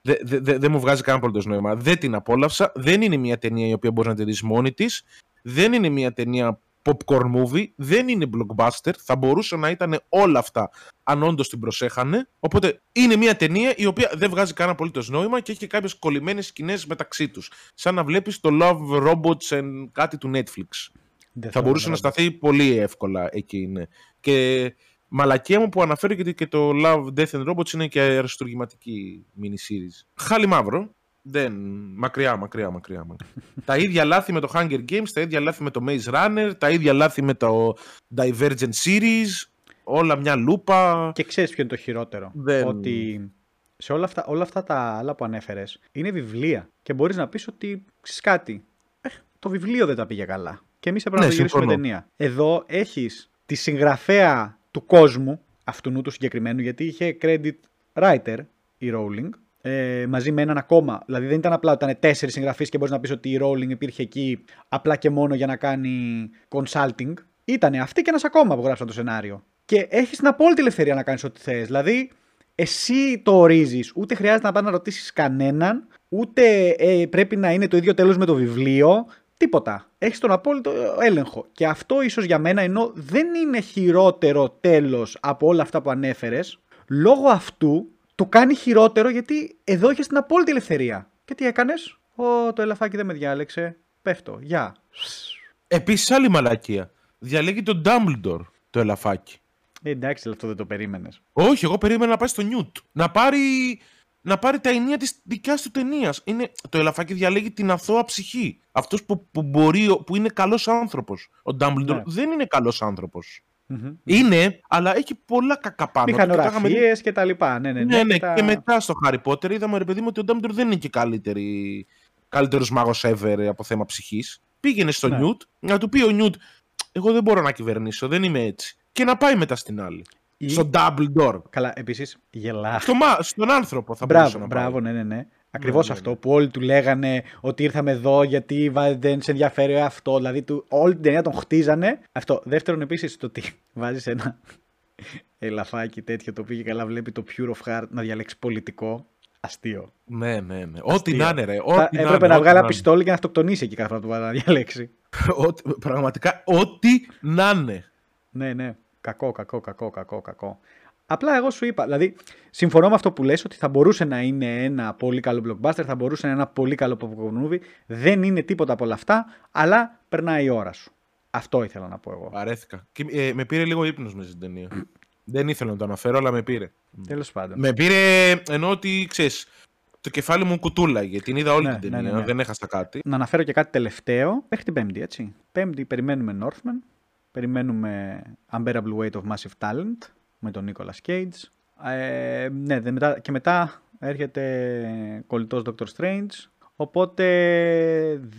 δεν 0.00 0.16
δε, 0.22 0.40
δε, 0.40 0.58
δε 0.58 0.68
μου 0.68 0.80
βγάζει 0.80 1.02
κανένα 1.02 1.30
πολύ 1.30 1.46
νόημα. 1.46 1.76
Δεν 1.76 1.98
την 1.98 2.14
απόλαυσα. 2.14 2.72
Δεν 2.74 3.02
είναι 3.02 3.16
μια 3.16 3.38
ταινία 3.38 3.66
η 3.66 3.72
οποία 3.72 3.90
μπορείς 3.90 4.10
να 4.10 4.16
τη 4.16 4.24
δεις 4.24 4.42
μόνη 4.42 4.72
της. 4.72 5.04
Δεν 5.42 5.72
είναι 5.72 5.88
μια 5.88 6.12
ταινία 6.12 6.60
popcorn 6.88 7.34
movie. 7.34 7.64
Δεν 7.76 8.08
είναι 8.08 8.26
blockbuster. 8.36 8.92
Θα 9.04 9.16
μπορούσε 9.16 9.56
να 9.56 9.70
ήταν 9.70 10.00
όλα 10.08 10.38
αυτά 10.38 10.70
αν 11.02 11.22
όντως 11.22 11.48
την 11.48 11.60
προσέχανε. 11.60 12.28
Οπότε 12.38 12.82
είναι 12.92 13.16
μια 13.16 13.36
ταινία 13.36 13.74
η 13.76 13.86
οποία 13.86 14.10
δεν 14.14 14.30
βγάζει 14.30 14.52
κανένα 14.52 14.74
απολύτως 14.74 15.08
νόημα 15.08 15.40
και 15.40 15.50
έχει 15.50 15.60
και 15.60 15.66
κάποιες 15.66 15.94
κολλημένες 15.94 16.46
σκηνές 16.46 16.86
μεταξύ 16.86 17.28
τους. 17.28 17.50
Σαν 17.74 17.94
να 17.94 18.04
βλέπεις 18.04 18.40
το 18.40 18.48
Love 18.52 19.08
Robots 19.08 19.58
and 19.58 19.86
κάτι 19.92 20.18
του 20.18 20.30
Netflix. 20.34 20.92
Δεν 21.32 21.50
θα 21.50 21.62
μπορούσε 21.62 21.90
να 21.90 21.96
σταθεί 21.96 22.30
πολύ 22.30 22.78
εύκολα 22.78 23.28
εκεί. 23.32 23.66
Ναι. 23.66 23.82
Και 24.20 24.74
μαλακία 25.08 25.60
μου 25.60 25.68
που 25.68 25.82
αναφέρει 25.82 26.16
και, 26.16 26.32
και 26.32 26.46
το 26.46 26.70
Love, 26.84 27.06
Death 27.16 27.30
and 27.30 27.48
Robots 27.50 27.72
είναι 27.72 27.86
και 27.86 28.00
αριστουργηματική 28.00 29.26
mini-series. 29.42 30.06
Χάλι 30.14 30.46
μαύρο. 30.46 30.94
Δεν. 31.22 31.52
Μακριά, 31.94 32.36
μακριά, 32.36 32.70
μακριά. 32.70 33.04
μακριά. 33.04 33.28
τα 33.64 33.76
ίδια 33.76 34.04
λάθη 34.04 34.32
με 34.32 34.40
το 34.40 34.50
Hunger 34.54 34.84
Games, 34.88 35.08
τα 35.12 35.20
ίδια 35.20 35.40
λάθη 35.40 35.62
με 35.62 35.70
το 35.70 35.84
Maze 35.88 36.14
Runner, 36.14 36.52
τα 36.58 36.70
ίδια 36.70 36.92
λάθη 36.92 37.22
με 37.22 37.34
το 37.34 37.76
Divergent 38.16 38.72
Series. 38.84 39.48
Όλα 39.84 40.16
μια 40.16 40.36
λούπα. 40.36 41.10
Και 41.14 41.24
ξέρεις 41.24 41.50
ποιο 41.50 41.62
είναι 41.62 41.72
το 41.72 41.76
χειρότερο; 41.76 42.30
Δεν... 42.34 42.66
Ότι 42.66 43.30
σε 43.76 43.92
όλα 43.92 44.04
αυτά, 44.04 44.24
όλα 44.26 44.42
αυτά 44.42 44.62
τα 44.62 44.74
άλλα 44.74 45.14
που 45.14 45.24
ανέφερες 45.24 45.80
είναι 45.92 46.10
βιβλία. 46.10 46.68
Και 46.82 46.92
μπορείς 46.92 47.16
να 47.16 47.28
πεις 47.28 47.48
ότι 47.48 47.84
ξέρεις 48.00 48.20
κάτι. 48.20 48.64
Ε, 49.00 49.08
το 49.38 49.48
βιβλίο 49.48 49.86
δεν 49.86 49.96
τα 49.96 50.06
πήγε 50.06 50.24
καλά. 50.24 50.60
Και 50.80 50.88
εμείς 50.88 51.04
έπρεπε 51.04 51.24
ναι, 51.24 51.30
να 51.30 51.36
το 51.36 51.42
γυρίσουμε 51.42 51.66
ταινία. 51.66 52.08
Εδώ 52.16 52.64
έχεις 52.66 53.30
τη 53.46 53.54
συγγραφέα 53.54 54.58
του 54.70 54.84
κόσμου, 54.84 55.40
αυτού 55.64 56.02
του 56.02 56.10
συγκεκριμένου, 56.10 56.60
γιατί 56.60 56.84
είχε 56.84 57.16
credit 57.22 57.54
writer 57.92 58.38
η 58.78 58.92
Rowling, 58.94 59.28
ε, 59.68 60.06
μαζί 60.06 60.32
με 60.32 60.42
έναν 60.42 60.58
ακόμα. 60.58 61.02
Δηλαδή 61.06 61.26
δεν 61.26 61.38
ήταν 61.38 61.52
απλά 61.52 61.72
ότι 61.72 61.84
ήταν 61.84 61.96
τέσσερις 62.00 62.34
συγγραφείς 62.34 62.68
και 62.68 62.78
μπορείς 62.78 62.92
να 62.92 63.00
πεις 63.00 63.10
ότι 63.10 63.28
η 63.28 63.40
Rowling 63.42 63.68
υπήρχε 63.68 64.02
εκεί 64.02 64.44
απλά 64.68 64.96
και 64.96 65.10
μόνο 65.10 65.34
για 65.34 65.46
να 65.46 65.56
κάνει 65.56 66.28
consulting. 66.48 67.12
Ήταν 67.44 67.74
αυτή 67.74 68.02
και 68.02 68.10
ένας 68.10 68.24
ακόμα 68.24 68.56
που 68.56 68.62
γράψαν 68.62 68.86
το 68.86 68.92
σενάριο. 68.92 69.44
Και 69.64 69.86
έχεις 69.90 70.18
την 70.18 70.26
απόλυτη 70.26 70.60
ελευθερία 70.60 70.94
να 70.94 71.02
κάνεις 71.02 71.24
ό,τι 71.24 71.40
θες. 71.40 71.66
Δηλαδή, 71.66 72.10
εσύ 72.54 73.18
το 73.18 73.38
ορίζεις. 73.38 73.92
Ούτε 73.94 74.14
χρειάζεται 74.14 74.46
να 74.46 74.52
πας 74.52 74.62
να 74.62 74.70
ρωτήσεις 74.70 75.12
κανέναν, 75.12 75.86
ούτε 76.08 76.68
ε, 76.68 77.06
πρέπει 77.10 77.36
να 77.36 77.52
είναι 77.52 77.68
το 77.68 77.76
ίδιο 77.76 77.94
τέλος 77.94 78.16
με 78.16 78.24
το 78.24 78.34
βιβλίο. 78.34 79.06
Τίποτα. 79.36 79.90
Έχεις 79.98 80.18
τον 80.18 80.30
απόλυτο 80.30 80.72
έλεγχο. 81.00 81.46
Και 81.52 81.66
αυτό 81.66 82.02
ίσως 82.02 82.24
για 82.24 82.38
μένα 82.38 82.62
ενώ 82.62 82.92
δεν 82.94 83.26
είναι 83.34 83.60
χειρότερο 83.60 84.50
τέλος 84.50 85.18
από 85.20 85.46
όλα 85.46 85.62
αυτά 85.62 85.82
που 85.82 85.90
ανέφερες, 85.90 86.58
λόγω 86.88 87.28
αυτού 87.28 87.88
το 88.18 88.26
κάνει 88.26 88.54
χειρότερο 88.54 89.08
γιατί 89.08 89.58
εδώ 89.64 89.88
έχει 89.88 90.02
την 90.02 90.16
απόλυτη 90.16 90.50
ελευθερία. 90.50 91.10
Και 91.24 91.34
τι 91.34 91.46
έκανες, 91.46 91.98
Ω, 92.14 92.52
το 92.52 92.62
ελαφάκι 92.62 92.96
δεν 92.96 93.06
με 93.06 93.12
διάλεξε. 93.12 93.76
Πέφτω. 94.02 94.38
Γεια. 94.42 94.76
Επίσης, 95.66 96.10
άλλη 96.10 96.28
μαλακία. 96.28 96.90
Διαλέγει 97.18 97.62
τον 97.62 97.82
Dumbledore 97.84 98.44
το 98.70 98.80
ελαφάκι. 98.80 99.38
Ε, 99.82 99.90
εντάξει, 99.90 100.28
αυτό 100.28 100.46
δεν 100.46 100.56
το 100.56 100.66
περίμενες. 100.66 101.20
Όχι, 101.32 101.64
εγώ 101.64 101.78
περίμενα 101.78 102.10
να 102.10 102.16
πάει 102.16 102.28
στο 102.28 102.42
Νιούτ. 102.42 102.76
Να 102.92 103.10
πάρει 103.10 103.38
να 104.20 104.38
πάρει 104.38 104.60
τα 104.60 104.70
ενία 104.70 104.96
της 104.96 105.20
δικιά 105.22 105.56
του 105.56 105.70
ταινίας. 105.70 106.24
Το 106.68 106.78
ελαφάκι 106.78 107.14
διαλέγει 107.14 107.50
την 107.50 107.70
αθώα 107.70 108.04
ψυχή. 108.04 108.60
Αυτός 108.72 109.04
που, 109.04 109.28
που, 109.30 109.42
μπορεί, 109.42 110.02
που 110.06 110.16
είναι 110.16 110.28
καλός 110.28 110.68
άνθρωπος. 110.68 111.30
Ο 111.42 111.54
Ντάμπλντορ 111.54 111.96
ναι. 111.96 112.02
δεν 112.06 112.30
είναι 112.30 112.44
καλός 112.44 112.82
άνθρωπος. 112.82 113.42
Mm-hmm. 113.70 113.94
Είναι, 114.04 114.60
αλλά 114.68 114.96
έχει 114.96 115.14
πολλά 115.14 115.56
κακά 115.56 115.90
πάνω. 115.90 116.12
Μηχανογραφίες 116.12 117.00
και 117.00 117.12
τα 117.12 117.24
λοιπά. 117.24 117.58
Ναι, 117.58 117.72
ναι, 117.72 117.84
ναι. 117.84 117.96
ναι, 117.96 118.02
ναι. 118.02 118.14
Και, 118.14 118.20
τα... 118.20 118.34
και, 118.34 118.42
μετά 118.42 118.80
στο 118.80 118.94
Harry 119.06 119.22
Potter 119.24 119.50
είδαμε, 119.50 119.78
ρε 119.78 119.84
παιδί 119.84 120.00
μου, 120.00 120.06
ότι 120.08 120.20
ο 120.20 120.24
Ντάμπλντορ 120.24 120.52
δεν 120.52 120.66
είναι 120.66 120.76
και 120.76 120.88
καλύτερη, 120.88 121.86
καλύτερος 122.28 122.70
μάγος 122.70 123.04
ever 123.06 123.46
από 123.48 123.64
θέμα 123.64 123.84
ψυχής. 123.84 124.40
Πήγαινε 124.60 124.90
στο 124.90 125.08
ναι. 125.08 125.18
Νιούτ, 125.18 125.42
να 125.58 125.78
του 125.78 125.88
πει 125.88 126.02
ο 126.02 126.10
Νιούτ, 126.10 126.34
εγώ 126.92 127.12
δεν 127.12 127.22
μπορώ 127.22 127.40
να 127.40 127.52
κυβερνήσω, 127.52 128.08
δεν 128.08 128.22
είμαι 128.22 128.40
έτσι. 128.42 128.76
Και 128.92 129.04
να 129.04 129.16
πάει 129.16 129.36
μετά 129.36 129.56
στην 129.56 129.80
άλλη. 129.80 130.04
Ή... 130.36 130.48
Στο 130.48 130.70
Dumbledore. 130.72 131.42
Καλά, 131.50 131.72
επίσης 131.76 132.18
γελά. 132.30 132.78
Στο, 132.78 132.94
στον 133.20 133.50
άνθρωπο 133.50 133.94
θα 133.94 134.06
μπράβο, 134.06 134.22
μπορούσε 134.22 134.38
να 134.38 134.46
Μπράβο, 134.46 134.82
πάει. 134.82 134.92
ναι, 134.92 135.02
ναι, 135.02 135.14
ναι. 135.14 135.26
Ακριβώς 135.50 135.88
ναι, 135.88 135.94
ναι, 135.94 135.98
αυτό 135.98 136.10
ναι. 136.10 136.16
που 136.16 136.30
όλοι 136.30 136.48
του 136.48 136.60
λέγανε 136.60 137.22
ότι 137.40 137.62
ήρθαμε 137.62 137.90
εδώ 137.90 138.22
γιατί 138.22 138.72
δεν 138.98 139.22
σε 139.22 139.30
ενδιαφέρει 139.30 139.80
αυτό. 139.80 140.16
Δηλαδή 140.16 140.42
του, 140.42 140.64
όλη 140.68 140.92
την 140.92 141.02
ταινία 141.02 141.22
τον 141.22 141.32
χτίζανε. 141.32 142.00
Αυτό. 142.12 142.42
Δεύτερον, 142.44 142.80
επίσης 142.80 143.16
το 143.16 143.26
ότι 143.26 143.42
βάζεις 143.72 144.06
ένα 144.06 144.38
ελαφάκι 145.38 146.02
τέτοιο 146.02 146.32
το 146.32 146.40
οποίο 146.40 146.62
καλά 146.64 146.86
βλέπει 146.86 147.12
το 147.12 147.24
Pure 147.36 147.50
of 147.50 147.66
Heart 147.66 147.86
να 147.90 148.02
διαλέξει 148.02 148.38
πολιτικό. 148.38 149.06
Αστείο. 149.40 149.92
Ναι, 150.04 150.40
ναι, 150.40 150.64
ναι. 150.64 150.78
Ό,τι 150.82 151.14
να 151.14 151.28
είναι, 151.28 151.44
ρε. 151.44 151.56
Θα, 151.74 151.88
έπρεπε 151.92 152.26
να, 152.26 152.34
να 152.34 152.40
βγάλει 152.40 152.58
ένα 152.58 152.66
πιστόλι 152.66 153.02
και 153.02 153.08
να 153.08 153.14
αυτοκτονήσει 153.14 153.64
εκεί 153.64 153.76
κάθε 153.76 153.88
φορά 153.88 154.00
που 154.00 154.08
να 154.08 154.30
διαλέξει. 154.30 154.90
πραγματικά, 155.80 156.42
ό,τι 156.44 156.88
να 157.20 157.50
είναι. 157.50 157.84
Ναι, 158.30 158.52
ναι. 158.52 158.76
Κακό, 159.00 159.32
κακό, 159.32 159.60
κακό, 159.60 159.90
κακό, 159.90 160.20
κακό. 160.20 160.60
Απλά 161.10 161.36
εγώ 161.36 161.50
σου 161.50 161.64
είπα, 161.64 161.84
δηλαδή 161.84 162.16
συμφωνώ 162.50 162.88
με 162.88 162.94
αυτό 162.94 163.12
που 163.12 163.22
λες 163.22 163.44
ότι 163.44 163.56
θα 163.56 163.68
μπορούσε 163.68 164.04
να 164.04 164.20
είναι 164.22 164.64
ένα 164.64 164.94
πολύ 164.94 165.20
καλό 165.20 165.42
blockbuster, 165.46 165.82
θα 165.84 165.94
μπορούσε 165.94 166.26
να 166.26 166.32
είναι 166.32 166.40
ένα 166.40 166.50
πολύ 166.50 166.74
καλό 166.74 166.96
popcorn 167.00 167.46
movie. 167.46 167.58
Δεν 167.86 168.22
είναι 168.22 168.42
τίποτα 168.42 168.72
από 168.72 168.84
όλα 168.84 168.94
αυτά, 168.94 169.26
αλλά 169.50 170.00
περνάει 170.08 170.44
η 170.44 170.48
ώρα 170.48 170.72
σου. 170.72 170.92
Αυτό 171.30 171.64
ήθελα 171.64 171.88
να 171.88 171.98
πω 171.98 172.12
εγώ. 172.12 172.30
Αρέθηκα. 172.34 172.86
Και, 172.92 173.06
ε, 173.10 173.32
με 173.32 173.44
πήρε 173.44 173.64
λίγο 173.64 173.84
ύπνος 173.84 174.14
μες 174.14 174.26
την 174.26 174.38
ταινία. 174.40 174.68
Δεν 175.24 175.48
ήθελα 175.48 175.70
να 175.70 175.76
το 175.76 175.84
αναφέρω, 175.84 176.18
αλλά 176.18 176.30
με 176.30 176.42
πήρε. 176.42 176.70
Τέλος 177.06 177.32
πάντων. 177.32 177.58
Με 177.58 177.72
πήρε 177.72 178.30
ενώ 178.48 178.70
ότι 178.70 179.06
ξέρεις. 179.08 179.46
Το 180.00 180.10
κεφάλι 180.10 180.44
μου 180.44 180.58
κουτούλαγε. 180.58 181.20
Την 181.20 181.36
είδα 181.36 181.54
όλη 181.54 181.66
ναι, 181.66 181.78
την 181.78 181.90
ναι, 181.90 181.96
ταινία. 181.96 182.12
Ναι, 182.12 182.18
ναι, 182.18 182.24
δεν 182.24 182.40
έχασα 182.40 182.66
κάτι. 182.66 183.00
Να 183.04 183.14
αναφέρω 183.14 183.42
και 183.42 183.52
κάτι 183.52 183.70
τελευταίο. 183.70 184.44
Μέχρι 184.48 184.64
την 184.64 184.74
Πέμπτη, 184.74 185.00
έτσι. 185.00 185.34
Πέμπτη 185.52 185.84
περιμένουμε 185.84 186.38
Northman. 186.42 186.86
Περιμένουμε 187.30 188.22
Unbearable 188.52 188.96
Weight 188.98 189.10
of 189.10 189.22
Massive 189.32 189.68
Talent 189.68 190.10
με 190.38 190.50
τον 190.50 190.72
Nicolas 190.72 191.08
Cage. 191.08 191.42
Ε, 191.84 192.48
ναι, 192.52 192.80
και 193.22 193.30
μετά 193.30 193.82
έρχεται 193.98 195.24
κολλητός 195.26 195.62
Doctor 195.66 195.86
Strange. 195.96 196.48
Οπότε 196.76 197.24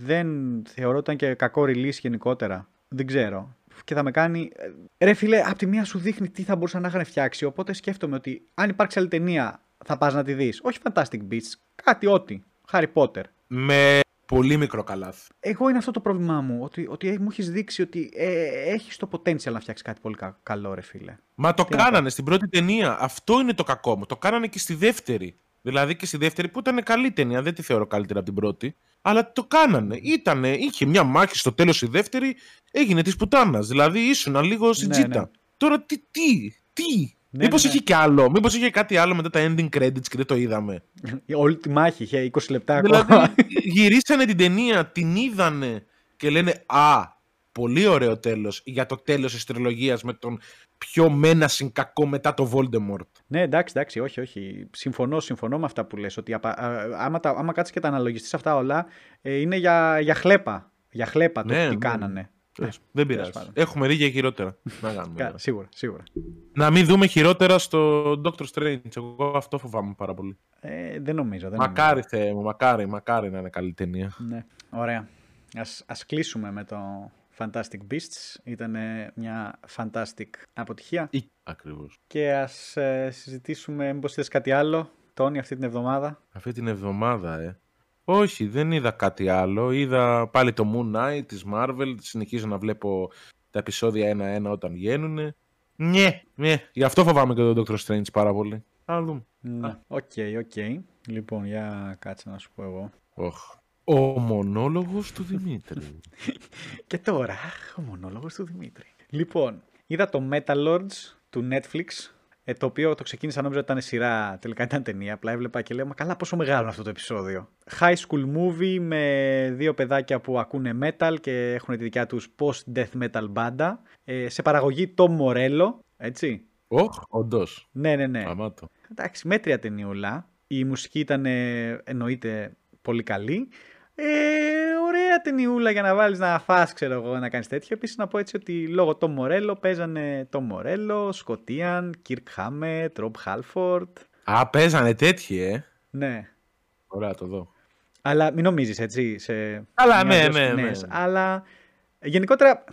δεν 0.04 0.28
θεωρώ 0.68 0.98
ότι 0.98 1.00
ήταν 1.00 1.16
και 1.16 1.36
κακό 1.36 1.62
release 1.62 2.00
γενικότερα. 2.02 2.68
Δεν 2.88 3.06
ξέρω. 3.06 3.56
Και 3.84 3.94
θα 3.94 4.04
με 4.04 4.12
κάνει. 4.12 4.52
Ε, 4.98 5.06
ρε 5.06 5.14
φίλε, 5.14 5.42
απ' 5.42 5.58
τη 5.58 5.66
μία 5.66 5.84
σου 5.84 6.00
δείχνει 6.00 6.30
τι 6.30 6.44
θα 6.44 6.56
μπορούσαν 6.56 6.82
να 6.82 6.88
είχαν 6.88 7.06
φτιάξει. 7.06 7.46
Οπότε 7.46 7.74
σκέφτομαι 7.74 8.16
ότι 8.16 8.44
αν 8.54 8.70
υπάρξει 8.70 9.00
άλλη 9.00 9.08
ταινία, 9.08 9.62
θα 9.86 9.98
πας 9.98 10.14
να 10.14 10.24
τη 10.24 10.34
δεις. 10.34 10.60
Όχι 10.64 10.80
Fantastic 10.84 11.20
Beasts, 11.32 11.54
κάτι 11.84 12.08
ό,τι. 12.08 12.40
Harry 12.72 12.88
Potter. 12.94 13.24
Με 13.48 14.00
πολύ 14.30 14.58
μικρό 14.58 14.84
καλάθι. 14.84 15.28
Εγώ 15.40 15.70
είναι 15.70 15.78
αυτό 15.78 15.92
το 15.92 16.00
πρόβλημά 16.00 16.42
μου. 16.42 16.58
Ότι, 16.62 16.88
ότι 16.90 17.18
μου 17.20 17.28
έχεις 17.32 17.52
δείξει 17.52 17.82
ότι 17.82 18.12
ε, 18.16 18.46
έχεις 18.74 18.98
το 18.98 19.10
potential 19.12 19.52
να 19.52 19.60
φτιάξεις 19.60 19.82
κάτι 19.82 20.00
πολύ 20.02 20.16
καλό, 20.44 20.74
ρε 20.74 20.82
φίλε. 20.82 21.18
Μα 21.36 21.54
το 21.54 21.66
κάνανε 21.66 22.10
στην 22.10 22.24
πρώτη 22.24 22.48
ταινία. 22.48 22.98
Αυτό 23.00 23.40
είναι 23.40 23.54
το 23.54 23.64
κακό 23.64 23.98
μου. 23.98 24.06
Το 24.06 24.18
κάνανε 24.18 24.48
και 24.48 24.60
στη 24.60 24.74
δεύτερη. 24.74 25.36
Δηλαδή 25.62 25.96
και 25.96 26.06
στη 26.06 26.18
δεύτερη 26.18 26.48
που 26.48 26.60
ήταν 26.60 26.84
καλή 26.84 27.12
ταινία. 27.12 27.42
Δεν 27.42 27.54
τη 27.54 27.62
θεωρώ 27.62 27.88
καλύτερα 27.88 28.20
από 28.20 28.28
την 28.28 28.38
πρώτη. 28.38 28.76
Αλλά 29.02 29.32
το 29.32 29.44
κάνανε. 29.44 30.00
Ήτανε, 30.04 30.50
είχε 30.50 30.86
μια 30.86 31.04
μάχη 31.04 31.38
στο 31.38 31.54
τέλος 31.54 31.82
η 31.82 31.88
δεύτερη. 31.88 32.36
Έγινε 32.72 33.02
της 33.02 33.16
πουτάνας. 33.16 33.68
Δηλαδή 33.68 34.00
ήσουν 34.00 34.44
λίγο 34.44 34.74
στην 34.74 34.90
ναι, 34.90 35.08
ναι. 35.08 35.22
Τώρα 35.58 35.82
τι, 35.82 35.98
τι, 35.98 36.54
τι; 36.74 37.14
Ναι, 37.32 37.44
Μήπως 37.44 37.64
ναι, 37.64 37.70
είχε 37.70 37.80
κι 37.80 37.94
άλλο, 37.94 38.30
Μήπως 38.32 38.56
είχε 38.56 38.70
κάτι 38.70 38.98
άλλο 38.98 39.16
μετά 39.16 39.30
τα 39.30 39.40
ending 39.48 39.70
credits 39.78 40.08
και 40.08 40.18
δεν 40.18 40.26
το 40.26 40.36
είδαμε. 40.36 40.84
Όλη 41.36 41.58
τη 41.58 41.70
μάχη 41.70 42.04
είχε 42.04 42.30
20 42.34 42.50
λεπτά 42.50 42.82
δηλαδή, 42.82 43.02
ακόμα. 43.02 43.34
γυρίσανε 43.74 44.26
την 44.26 44.38
ταινία, 44.38 44.86
την 44.86 45.16
είδανε 45.16 45.86
και 46.18 46.30
λένε 46.30 46.64
Α, 46.66 47.18
πολύ 47.52 47.88
ωραίο 47.88 48.20
τέλος 48.20 48.62
για 48.66 48.86
το 48.86 48.96
τέλος 48.96 49.34
της 49.34 49.44
τριλογίας 49.44 50.04
με 50.04 50.14
τον 50.14 50.40
πιο 50.78 51.10
μένασιν 51.10 51.72
κακό 51.72 52.08
μετά 52.08 52.34
το 52.34 52.52
Voldemort. 52.54 53.10
Ναι, 53.28 53.42
εντάξει, 53.42 53.74
εντάξει, 53.78 54.00
όχι, 54.00 54.20
όχι. 54.20 54.68
Συμφωνώ, 54.72 55.20
συμφωνώ 55.20 55.60
με 55.60 55.66
αυτά 55.66 55.86
που 55.86 55.98
λες, 55.98 56.18
ότι 56.18 56.34
άμα, 56.98 57.20
άμα 57.24 57.54
κάτσεις 57.54 57.74
και 57.74 57.80
τα 57.80 57.88
αναλογιστείς 57.88 58.34
αυτά 58.34 58.56
όλα, 58.56 58.86
ε, 59.22 59.36
είναι 59.36 59.56
για, 59.56 60.00
για 60.00 60.16
χλέπα. 60.16 60.72
Για 60.92 61.06
χλέπα 61.06 61.44
το 61.44 61.54
ναι, 61.54 61.64
τι 61.64 61.70
ναι. 61.70 61.76
κάνανε. 61.76 62.30
Ναι, 62.60 62.70
δεν 62.92 63.06
πειράζει. 63.06 63.32
Έχουμε 63.54 63.88
δει 63.88 63.98
και 63.98 64.10
χειρότερα. 64.10 64.58
να 64.82 64.94
κάνουμε. 64.94 65.34
σίγουρα, 65.36 65.68
σίγουρα. 65.70 66.04
Να 66.54 66.70
μην 66.70 66.86
δούμε 66.86 67.06
χειρότερα 67.08 67.58
στο 67.58 68.12
Doctor 68.12 68.46
Strange. 68.54 68.96
Εγώ 68.96 69.32
αυτό 69.36 69.58
φοβάμαι 69.58 69.94
πάρα 69.98 70.14
πολύ. 70.14 70.38
Ε, 70.60 71.00
δεν 71.00 71.16
νομίζω. 71.16 71.50
Δεν 71.50 71.60
μακάρι, 71.60 72.02
Θεέ 72.02 72.34
μου, 72.34 72.42
μακάρι, 72.42 72.88
μακάρι 72.88 73.30
να 73.30 73.40
είναι 73.40 73.50
καλή 73.50 73.74
ταινία. 73.74 74.16
Ναι. 74.18 74.46
Ωραία. 74.70 75.08
ας, 75.58 75.84
ας 75.88 76.06
κλείσουμε 76.06 76.52
με 76.52 76.64
το 76.64 76.78
Fantastic 77.38 77.80
Beasts. 77.92 78.36
Ήταν 78.44 78.76
μια 79.16 79.60
fantastic 79.76 80.30
αποτυχία. 80.54 81.08
Ή... 81.12 81.30
Ακριβώς. 81.44 82.00
Και 82.08 82.34
ας 82.34 82.78
ε, 82.78 83.10
συζητήσουμε 83.12 83.94
μήπως 83.94 84.14
θες 84.14 84.28
κάτι 84.28 84.52
άλλο, 84.52 84.92
Τόνι, 85.14 85.40
αυτή 85.40 85.56
την 85.56 85.64
εβδομάδα. 85.64 86.22
Αυτή 86.32 86.52
την 86.52 86.68
εβδομάδα, 86.68 87.40
ε. 87.40 87.60
Όχι, 88.12 88.48
δεν 88.48 88.72
είδα 88.72 88.92
κάτι 88.92 89.30
άλλο. 89.30 89.72
Είδα 89.72 90.28
πάλι 90.28 90.54
το 90.54 90.72
Moon 90.74 90.96
Knight 90.96 91.22
της 91.26 91.44
Marvel. 91.54 91.96
Συνεχίζω 92.00 92.48
να 92.48 92.58
βλέπω 92.58 93.12
τα 93.52 93.60
επεισόδια 93.60 94.10
ένα-ένα 94.10 94.50
όταν 94.50 94.72
βγαίνουν. 94.72 95.36
Ναι, 95.76 96.22
ναι. 96.36 96.70
Γι' 96.74 96.84
αυτό 96.84 97.04
φοβάμαι 97.04 97.34
και 97.34 97.42
τον 97.42 97.66
Doctor 97.66 97.78
Strange 97.86 98.12
πάρα 98.14 98.34
πολύ. 98.34 98.64
Να 98.86 99.02
δούμε. 99.02 99.26
Ναι. 99.40 99.78
OK, 99.88 100.12
OK. 100.40 100.80
Λοιπόν, 101.08 101.46
για 101.46 101.96
κάτσε 102.00 102.30
να 102.30 102.38
σου 102.38 102.50
πω 102.56 102.64
εγώ. 102.64 102.90
Οχ. 103.14 103.56
Ο 103.84 104.20
μονόλογος 104.20 105.12
του 105.12 105.24
Δημήτρη. 105.24 106.00
Και 106.88 106.98
τώρα, 106.98 107.38
ο 107.76 107.82
μονόλογος 107.82 108.34
του 108.34 108.44
Δημήτρη. 108.44 108.86
Λοιπόν, 109.10 109.64
είδα 109.88 110.10
το 110.10 110.30
Metal 110.32 110.74
Lords 110.74 111.16
του 111.30 111.48
Netflix, 111.52 111.86
ε, 111.88 112.19
το 112.58 112.66
οποίο 112.66 112.96
το 112.96 113.04
ξεκίνησα 113.04 113.42
νόμιζα 113.42 113.60
ότι 113.60 113.72
ήταν 113.72 113.84
σειρά, 113.84 114.38
τελικά 114.42 114.64
ήταν 114.64 114.84
ταινία. 114.84 115.14
Απλά 115.14 115.32
έβλεπα 115.32 115.62
και 115.62 115.74
λέω, 115.74 115.86
μα 115.86 115.94
καλά 115.94 116.16
πόσο 116.16 116.36
μεγάλο 116.36 116.60
είναι 116.60 116.70
αυτό 116.70 116.84
το 116.84 116.90
επεισόδιο. 116.90 117.50
High 117.80 117.96
school 117.96 118.24
movie 118.38 118.78
με 118.80 119.54
δύο 119.56 119.74
παιδάκια 119.74 120.20
που 120.20 120.40
ακούνε 120.40 120.78
metal 120.82 121.16
και 121.22 121.54
έχουν 121.54 121.78
τη 121.78 121.84
δικιά 121.84 122.06
τους 122.06 122.28
post-death 122.40 123.04
metal 123.04 123.26
μπάντα. 123.30 123.82
Ε, 124.04 124.30
σε 124.30 124.42
παραγωγή 124.42 124.94
Tom 124.98 125.18
Morello, 125.20 125.74
έτσι. 125.98 126.44
Οχ, 126.68 127.02
όντως. 127.10 127.70
Ναι, 127.72 127.96
ναι, 127.96 128.08
ναι. 128.08 128.24
Αμάτο. 128.28 128.70
Εντάξει, 128.92 129.28
μέτρια 129.28 129.60
ταινιούλα. 129.60 130.30
Η 130.48 130.64
μουσική 130.64 131.00
ήταν 131.00 131.26
ε, 131.26 131.82
εννοείται 131.84 132.54
πολύ 132.82 133.04
καλή. 133.04 133.50
Ε, 134.02 134.78
ωραία 134.88 135.22
ταινιούλα 135.22 135.72
για 135.72 135.82
να 135.82 135.96
βάλεις 135.96 136.20
να 136.20 136.40
φας, 136.40 136.74
ξέρω 136.74 136.94
εγώ, 136.94 137.18
να 137.18 137.30
κάνεις 137.30 137.48
τέτοιο. 137.48 137.76
Επίσης 137.76 137.98
να 137.98 138.08
πω 138.08 138.18
έτσι 138.18 138.36
ότι 138.36 138.68
λόγω 138.68 138.98
Tom 139.02 139.18
Morello 139.20 139.54
παίζανε 139.60 140.28
Tom 140.32 140.42
Morello, 140.52 141.10
Σκοτίαν, 141.12 141.96
Kirk 142.10 142.36
Hammett, 142.38 142.90
Rob 143.00 143.12
Halford. 143.26 143.88
Α, 144.24 144.48
παίζανε 144.50 144.94
τέτοιοι, 144.94 145.40
ε. 145.42 145.64
Ναι. 145.90 146.30
Ωραία, 146.88 147.14
το 147.14 147.26
δω. 147.26 147.52
Αλλά 148.02 148.32
μην 148.32 148.44
νομίζεις 148.44 148.80
έτσι 148.80 149.18
σε 149.20 149.34
Αλλά, 149.74 150.06
μια, 150.06 150.18
ναι, 150.18 150.30
δύο 150.30 150.40
ναι, 150.40 150.48
σκηνές. 150.48 150.82
ναι. 150.82 150.88
Αλλά 150.92 151.44
γενικότερα 152.00 152.64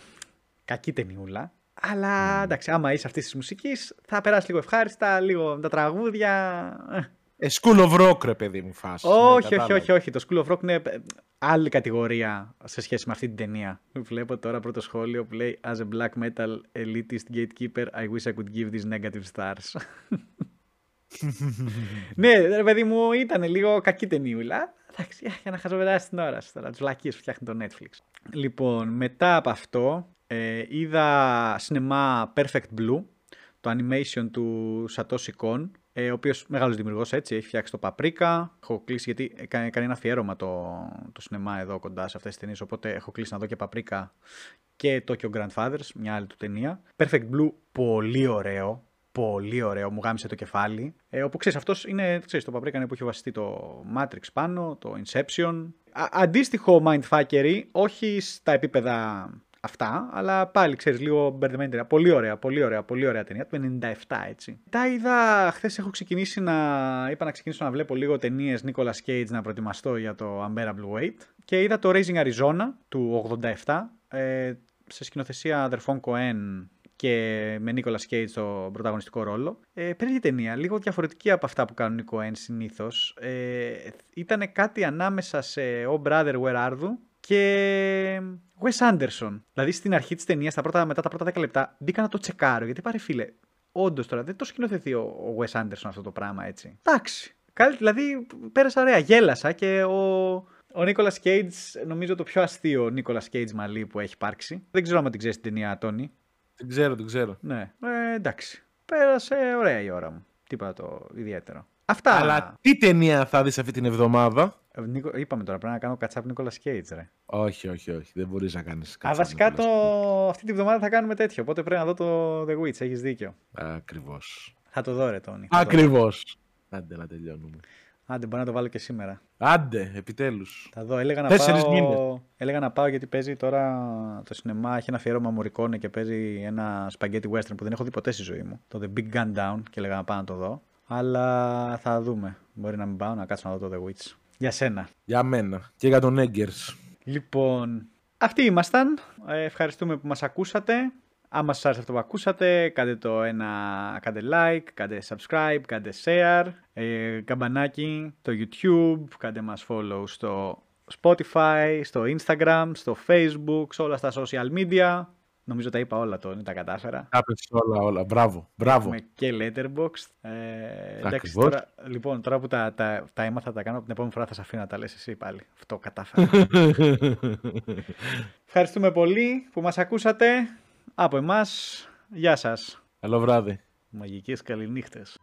κακή 0.65 0.93
ταινιούλα. 0.93 1.51
Αλλά 1.81 2.43
εντάξει, 2.43 2.71
άμα 2.71 2.93
είσαι 2.93 3.07
αυτής 3.07 3.23
της 3.23 3.35
μουσικής, 3.35 3.95
θα 4.07 4.21
περάσεις 4.21 4.47
λίγο 4.47 4.59
ευχάριστα, 4.59 5.19
λίγο 5.19 5.59
τα 5.59 5.69
τραγούδια. 5.69 7.09
Ε, 7.37 7.45
Ε, 7.45 7.49
School 7.61 7.79
of 7.89 7.99
Rock, 8.09 8.23
ρε 8.25 8.33
παιδί 8.35 8.61
μου, 8.61 8.73
φάση. 8.73 9.07
όχι, 9.07 9.17
Ναι, 9.19 9.33
όχι, 9.33 9.49
κατάλαβα. 9.49 9.75
όχι, 9.75 9.91
όχι. 9.91 10.11
Το 10.11 10.25
School 10.29 10.43
of 10.43 10.51
Rock 10.51 10.61
είναι 10.63 10.73
ε, 10.73 10.97
άλλη 11.37 11.69
κατηγορία 11.69 12.55
σε 12.63 12.81
σχέση 12.81 13.03
με 13.07 13.13
αυτή 13.13 13.27
την 13.27 13.35
ταινία. 13.35 13.81
Βλέπω 13.93 14.37
τώρα 14.37 14.59
πρώτο 14.59 14.81
σχόλιο 14.81 15.25
που 15.25 15.33
λέει 15.33 15.59
As 15.63 15.75
a 15.75 15.87
black 15.95 16.23
metal 16.23 16.57
elitist 16.73 17.35
gatekeeper, 17.35 17.85
I 17.93 18.07
wish 18.07 18.31
I 18.31 18.33
could 18.33 18.51
give 18.53 18.71
these 18.71 18.87
negative 18.99 19.23
stars. 19.35 19.75
ναι, 22.15 22.37
ρε 22.37 22.63
παιδί 22.63 22.83
μου, 22.83 23.11
ήταν 23.11 23.43
λίγο 23.43 23.81
κακή 23.81 24.07
ταινίουλα. 24.07 24.73
Εντάξει, 24.91 25.25
ε, 25.25 25.29
για 25.41 25.51
να 25.51 25.57
χαζοβεράσει 25.57 26.09
την 26.09 26.19
ώρα 26.19 26.41
σου 26.41 26.51
τώρα. 26.53 26.71
Του 26.71 26.83
λακίε 26.83 27.11
που 27.11 27.17
φτιάχνει 27.17 27.47
το 27.47 27.65
Netflix. 27.65 27.89
Λοιπόν, 28.33 28.87
μετά 28.87 29.35
από 29.35 29.49
αυτό, 29.49 30.07
ε, 30.27 30.63
είδα 30.69 31.55
σινεμά 31.59 32.33
Perfect 32.35 32.79
Blue, 32.79 33.03
το 33.59 33.71
animation 33.71 34.27
του 34.31 34.85
Satoshi 34.95 35.31
Kon, 35.37 35.69
ε, 35.99 36.11
ο 36.11 36.13
οποίος 36.13 36.45
μεγάλος 36.47 36.75
δημιουργός 36.75 37.13
έτσι, 37.13 37.35
έχει 37.35 37.47
φτιάξει 37.47 37.71
το 37.71 37.79
Paprika. 37.81 38.47
Έχω 38.63 38.81
κλείσει 38.85 39.03
γιατί 39.05 39.35
έκανε, 39.35 39.65
έκανε 39.65 39.85
ένα 39.85 39.93
αφιέρωμα 39.93 40.35
το, 40.35 40.47
το 41.11 41.21
σινεμά 41.21 41.59
εδώ 41.59 41.79
κοντά 41.79 42.07
σε 42.07 42.17
αυτές 42.17 42.31
τις 42.31 42.39
ταινίες. 42.39 42.61
Οπότε 42.61 42.93
έχω 42.93 43.11
κλείσει 43.11 43.33
να 43.33 43.39
δω 43.39 43.45
και 43.45 43.55
Paprika 43.59 44.07
και 44.75 45.03
Tokyo 45.07 45.29
Grandfathers, 45.31 45.87
μια 45.95 46.15
άλλη 46.15 46.27
του 46.27 46.35
ταινία. 46.35 46.81
Perfect 46.95 47.23
Blue, 47.31 47.51
πολύ 47.71 48.27
ωραίο. 48.27 48.83
Πολύ 49.11 49.61
ωραίο, 49.61 49.91
μου 49.91 49.99
γάμισε 50.03 50.27
το 50.27 50.35
κεφάλι. 50.35 50.95
Ε, 51.09 51.23
όπου 51.23 51.37
ξέρεις, 51.37 51.57
αυτός 51.57 51.85
είναι, 51.85 52.19
ξέρεις, 52.25 52.45
το 52.45 52.51
Paprika 52.55 52.73
είναι 52.73 52.87
που 52.87 52.93
έχει 52.93 53.03
βασιστεί 53.03 53.31
το 53.31 53.75
Matrix 53.97 54.23
πάνω, 54.33 54.77
το 54.79 54.95
Inception. 55.05 55.67
Α, 55.91 56.07
αντίστοιχο 56.11 56.83
mindfuckery, 56.85 57.63
όχι 57.71 58.19
στα 58.19 58.51
επίπεδα 58.51 59.29
αυτά, 59.67 60.09
αλλά 60.11 60.47
πάλι 60.47 60.75
ξέρεις, 60.75 60.99
λίγο 60.99 61.29
μπερδεμένη 61.29 61.69
ταινία. 61.69 61.85
Πολύ 61.85 62.11
ωραία, 62.11 62.37
πολύ 62.37 62.63
ωραία, 62.63 62.83
πολύ 62.83 63.07
ωραία 63.07 63.23
ταινία. 63.23 63.47
Το 63.47 63.59
97 64.07 64.17
έτσι. 64.29 64.59
Τα 64.69 64.87
είδα, 64.87 65.51
χθες 65.51 65.77
έχω 65.77 65.89
ξεκινήσει 65.89 66.41
να. 66.41 66.53
είπα 67.11 67.25
να 67.25 67.31
ξεκινήσω 67.31 67.65
να 67.65 67.71
βλέπω 67.71 67.95
λίγο 67.95 68.17
ταινίες 68.17 68.63
Nicolas 68.65 69.05
Cage 69.05 69.27
να 69.27 69.41
προετοιμαστώ 69.41 69.97
για 69.97 70.15
το 70.15 70.45
Unbearable 70.45 70.97
Weight. 70.97 71.17
Και 71.45 71.61
είδα 71.61 71.79
το 71.79 71.89
Raising 71.93 72.23
Arizona 72.25 72.67
του 72.87 73.37
87. 73.65 73.73
Ε, 74.07 74.53
σε 74.87 75.03
σκηνοθεσία 75.03 75.63
αδερφών 75.63 75.99
Cohen 76.03 76.67
και 76.95 77.57
με 77.61 77.73
Nicolas 77.75 78.09
Cage 78.09 78.25
στο 78.27 78.69
πρωταγωνιστικό 78.73 79.23
ρόλο. 79.23 79.59
Ε, 79.73 79.93
περίεργη 79.93 80.19
ταινία, 80.19 80.55
λίγο 80.55 80.77
διαφορετική 80.77 81.31
από 81.31 81.45
αυτά 81.45 81.65
που 81.65 81.73
κάνουν 81.73 81.97
οι 81.97 82.03
Cohen 82.11 82.31
συνήθως. 82.31 83.17
Ε, 83.19 83.71
ήταν 84.13 84.51
κάτι 84.51 84.83
ανάμεσα 84.83 85.41
σε 85.41 85.61
Oh 85.87 86.01
Brother 86.07 86.33
Where 86.41 86.55
Are 86.55 86.71
You; 86.71 86.89
και 87.19 88.21
Wes 88.61 88.91
Anderson. 88.91 89.41
Δηλαδή 89.53 89.71
στην 89.71 89.93
αρχή 89.93 90.15
της 90.15 90.25
ταινίας, 90.25 90.53
πρώτα, 90.53 90.85
μετά 90.85 91.01
τα 91.01 91.09
πρώτα 91.09 91.31
10 91.31 91.39
λεπτά, 91.39 91.75
μπήκα 91.79 92.01
να 92.01 92.07
το 92.07 92.17
τσεκάρω. 92.17 92.65
Γιατί 92.65 92.81
πάρε 92.81 92.97
φίλε, 92.97 93.27
όντως 93.71 94.07
τώρα 94.07 94.23
δεν 94.23 94.35
το 94.35 94.45
σκηνοθετεί 94.45 94.93
ο, 94.93 95.01
ο 95.01 95.35
Wes 95.39 95.61
Anderson 95.61 95.83
αυτό 95.83 96.01
το 96.01 96.11
πράγμα 96.11 96.45
έτσι. 96.45 96.79
Εντάξει. 96.83 97.35
Καλή, 97.53 97.75
δηλαδή 97.75 98.27
πέρασα 98.51 98.81
ωραία, 98.81 98.97
γέλασα 98.97 99.51
και 99.51 99.83
ο, 99.83 100.33
ο 100.73 100.81
Nicolas 100.81 101.13
Cage, 101.23 101.85
νομίζω 101.85 102.15
το 102.15 102.23
πιο 102.23 102.41
αστείο 102.41 102.93
Nicolas 102.95 103.23
Cage 103.31 103.51
μαλλί 103.51 103.85
που 103.85 103.99
έχει 103.99 104.13
υπάρξει. 104.13 104.63
Δεν 104.71 104.83
ξέρω 104.83 104.99
αν 104.99 105.09
την 105.11 105.19
ξέρεις 105.19 105.39
την 105.39 105.53
ταινία, 105.53 105.77
Τόνι. 105.77 106.11
Δεν 106.55 106.67
ξέρω, 106.67 106.95
δεν 106.95 107.05
ξέρω. 107.05 107.37
Ναι, 107.39 107.73
ε, 107.83 108.15
εντάξει. 108.15 108.63
Πέρασε 108.85 109.35
ωραία 109.57 109.81
η 109.81 109.89
ώρα 109.89 110.11
μου. 110.11 110.25
Τίποτα 110.47 110.73
το 110.73 111.07
ιδιαίτερο. 111.15 111.67
Αυτά. 111.85 112.11
Αλλά 112.11 112.53
τι 112.61 112.77
ταινία 112.77 113.25
θα 113.25 113.43
δεις 113.43 113.59
αυτή 113.59 113.71
την 113.71 113.85
εβδομάδα; 113.85 114.61
Ε, 114.77 114.81
Νίκο- 114.81 115.17
είπαμε 115.17 115.43
τώρα, 115.43 115.57
πρέπει 115.57 115.73
να 115.73 115.79
κάνω 115.79 115.97
κατσάπ 115.97 116.25
Νίκολα 116.25 116.51
Cage, 116.63 116.87
ρε. 116.91 117.09
Όχι, 117.25 117.67
όχι, 117.67 117.91
όχι. 117.91 118.11
Δεν 118.15 118.27
μπορείς 118.27 118.53
να 118.53 118.61
κάνεις 118.61 118.93
Α, 118.93 118.97
κάτι. 118.99 119.17
βασικά 119.17 119.53
το... 119.53 119.63
αυτή 120.29 120.45
τη 120.45 120.53
βδομάδα 120.53 120.79
θα 120.79 120.89
κάνουμε 120.89 121.15
τέτοιο. 121.15 121.43
Οπότε 121.43 121.63
πρέπει 121.63 121.79
να 121.85 121.85
δω 121.85 121.93
το 121.93 122.41
The 122.41 122.61
Witch. 122.61 122.81
Έχεις 122.81 123.01
δίκιο. 123.01 123.35
Ακριβώς. 123.53 124.55
Θα 124.69 124.81
το 124.81 124.93
δω, 124.93 125.09
ρε, 125.09 125.19
Τόνι. 125.19 125.47
Θα 125.47 125.47
το 125.47 125.55
δω. 125.55 125.61
Ακριβώς. 125.61 126.37
Άντε 126.69 126.97
να 126.97 127.07
τελειώνουμε. 127.07 127.57
Άντε, 128.05 128.25
μπορεί 128.25 128.39
να 128.39 128.45
το 128.45 128.51
βάλω 128.51 128.67
και 128.67 128.77
σήμερα. 128.77 129.21
Άντε, 129.37 129.91
επιτέλους. 129.95 130.69
Θα 130.73 130.85
δω. 130.85 130.97
Έλεγα 130.97 131.21
να, 131.21 131.27
Τέσσερις 131.27 131.61
πάω... 131.61 131.71
μήνες. 131.71 132.21
Έλεγα 132.37 132.59
να 132.59 132.71
πάω 132.71 132.87
γιατί 132.87 133.07
παίζει 133.07 133.35
τώρα 133.35 134.21
το 134.25 134.33
σινεμά. 134.33 134.77
Έχει 134.77 134.85
ένα 134.87 134.97
αφιέρωμα 134.97 135.29
Μουρικόνε 135.29 135.77
και 135.77 135.89
παίζει 135.89 136.41
ένα 136.45 136.91
spaghetti 136.97 137.29
western 137.31 137.55
που 137.57 137.63
δεν 137.63 137.71
έχω 137.71 137.83
δει 137.83 137.89
ποτέ 137.91 138.11
στη 138.11 138.23
ζωή 138.23 138.41
μου. 138.41 138.61
Το 138.67 138.79
The 138.83 138.99
Big 138.99 139.13
Gun 139.13 139.33
Down 139.35 139.59
και 139.69 139.79
έλεγα 139.79 139.95
να 139.95 140.03
πάω 140.03 140.17
να 140.17 140.23
το 140.23 140.35
δω. 140.35 140.61
Αλλά 140.87 141.77
θα 141.77 142.01
δούμε. 142.01 142.37
Μπορεί 142.53 142.77
να 142.77 142.85
μην 142.85 142.97
πάω 142.97 143.13
να 143.13 143.25
κάτσω 143.25 143.49
να 143.49 143.57
δω 143.57 143.69
το 143.69 143.75
The 143.75 143.87
Witch. 143.89 144.15
Για 144.37 144.51
σένα. 144.51 144.87
Για 145.05 145.23
μένα. 145.23 145.71
Και 145.77 145.87
για 145.87 145.99
τον 145.99 146.17
Έγκερς. 146.17 146.77
Λοιπόν, 147.03 147.87
αυτοί 148.17 148.43
ήμασταν. 148.43 148.99
Ε, 149.27 149.43
ευχαριστούμε 149.43 149.97
που 149.97 150.07
μας 150.07 150.23
ακούσατε. 150.23 150.73
Άμα 151.29 151.53
σας 151.53 151.65
άρεσε 151.65 151.79
αυτό 151.79 151.93
που 151.93 151.99
ακούσατε, 151.99 152.69
κάντε 152.69 152.95
το 152.95 153.23
ένα, 153.23 153.99
κάντε 154.01 154.21
like, 154.31 154.63
κάντε 154.73 155.01
subscribe, 155.07 155.61
κάντε 155.67 155.89
share, 156.03 156.45
ε, 156.73 157.21
καμπανάκι, 157.25 158.13
το 158.21 158.31
YouTube, 158.31 159.03
κάντε 159.17 159.41
μας 159.41 159.65
follow 159.67 160.03
στο 160.05 160.63
Spotify, 161.01 161.81
στο 161.83 162.03
Instagram, 162.05 162.71
στο 162.73 162.97
Facebook, 163.07 163.65
σε 163.69 163.81
όλα 163.81 163.97
στα 163.97 164.11
social 164.15 164.51
media. 164.57 165.05
Νομίζω 165.47 165.69
τα 165.69 165.79
είπα 165.79 165.97
όλα 165.97 166.19
τώρα, 166.19 166.41
τα 166.43 166.53
κατάφερα. 166.53 167.07
Άπεσε 167.11 167.47
όλα, 167.49 167.81
όλα. 167.81 168.03
Μπράβο, 168.03 168.49
μπράβο. 168.55 168.87
Έχουμε 168.87 169.07
και 169.13 169.33
Letterboxd. 169.33 170.05
Ε, 170.21 170.29
εντάξει, 170.97 171.15
Ακριβώς. 171.15 171.43
τώρα, 171.43 171.73
λοιπόν, 171.85 172.21
τώρα 172.21 172.39
που 172.39 172.47
τα, 172.47 172.73
τα, 172.73 173.09
τα 173.13 173.23
έμαθα, 173.23 173.53
τα 173.53 173.63
κάνω, 173.63 173.81
την 173.81 173.91
επόμενη 173.91 174.13
φορά 174.13 174.25
θα 174.25 174.33
σε 174.33 174.41
αφήνω 174.41 174.61
να 174.61 174.67
τα 174.67 174.77
λες 174.77 174.93
εσύ 174.93 175.15
πάλι. 175.15 175.41
Αυτό 175.53 175.77
κατάφερα. 175.77 176.29
Ευχαριστούμε 178.47 178.91
πολύ 178.91 179.47
που 179.51 179.61
μας 179.61 179.77
ακούσατε. 179.77 180.25
Από 180.95 181.17
εμάς, 181.17 181.81
γεια 182.09 182.35
σας. 182.35 182.81
Καλό 182.99 183.19
βράδυ. 183.19 183.59
Μαγικές 183.89 184.41
καληνύχτες. 184.41 185.17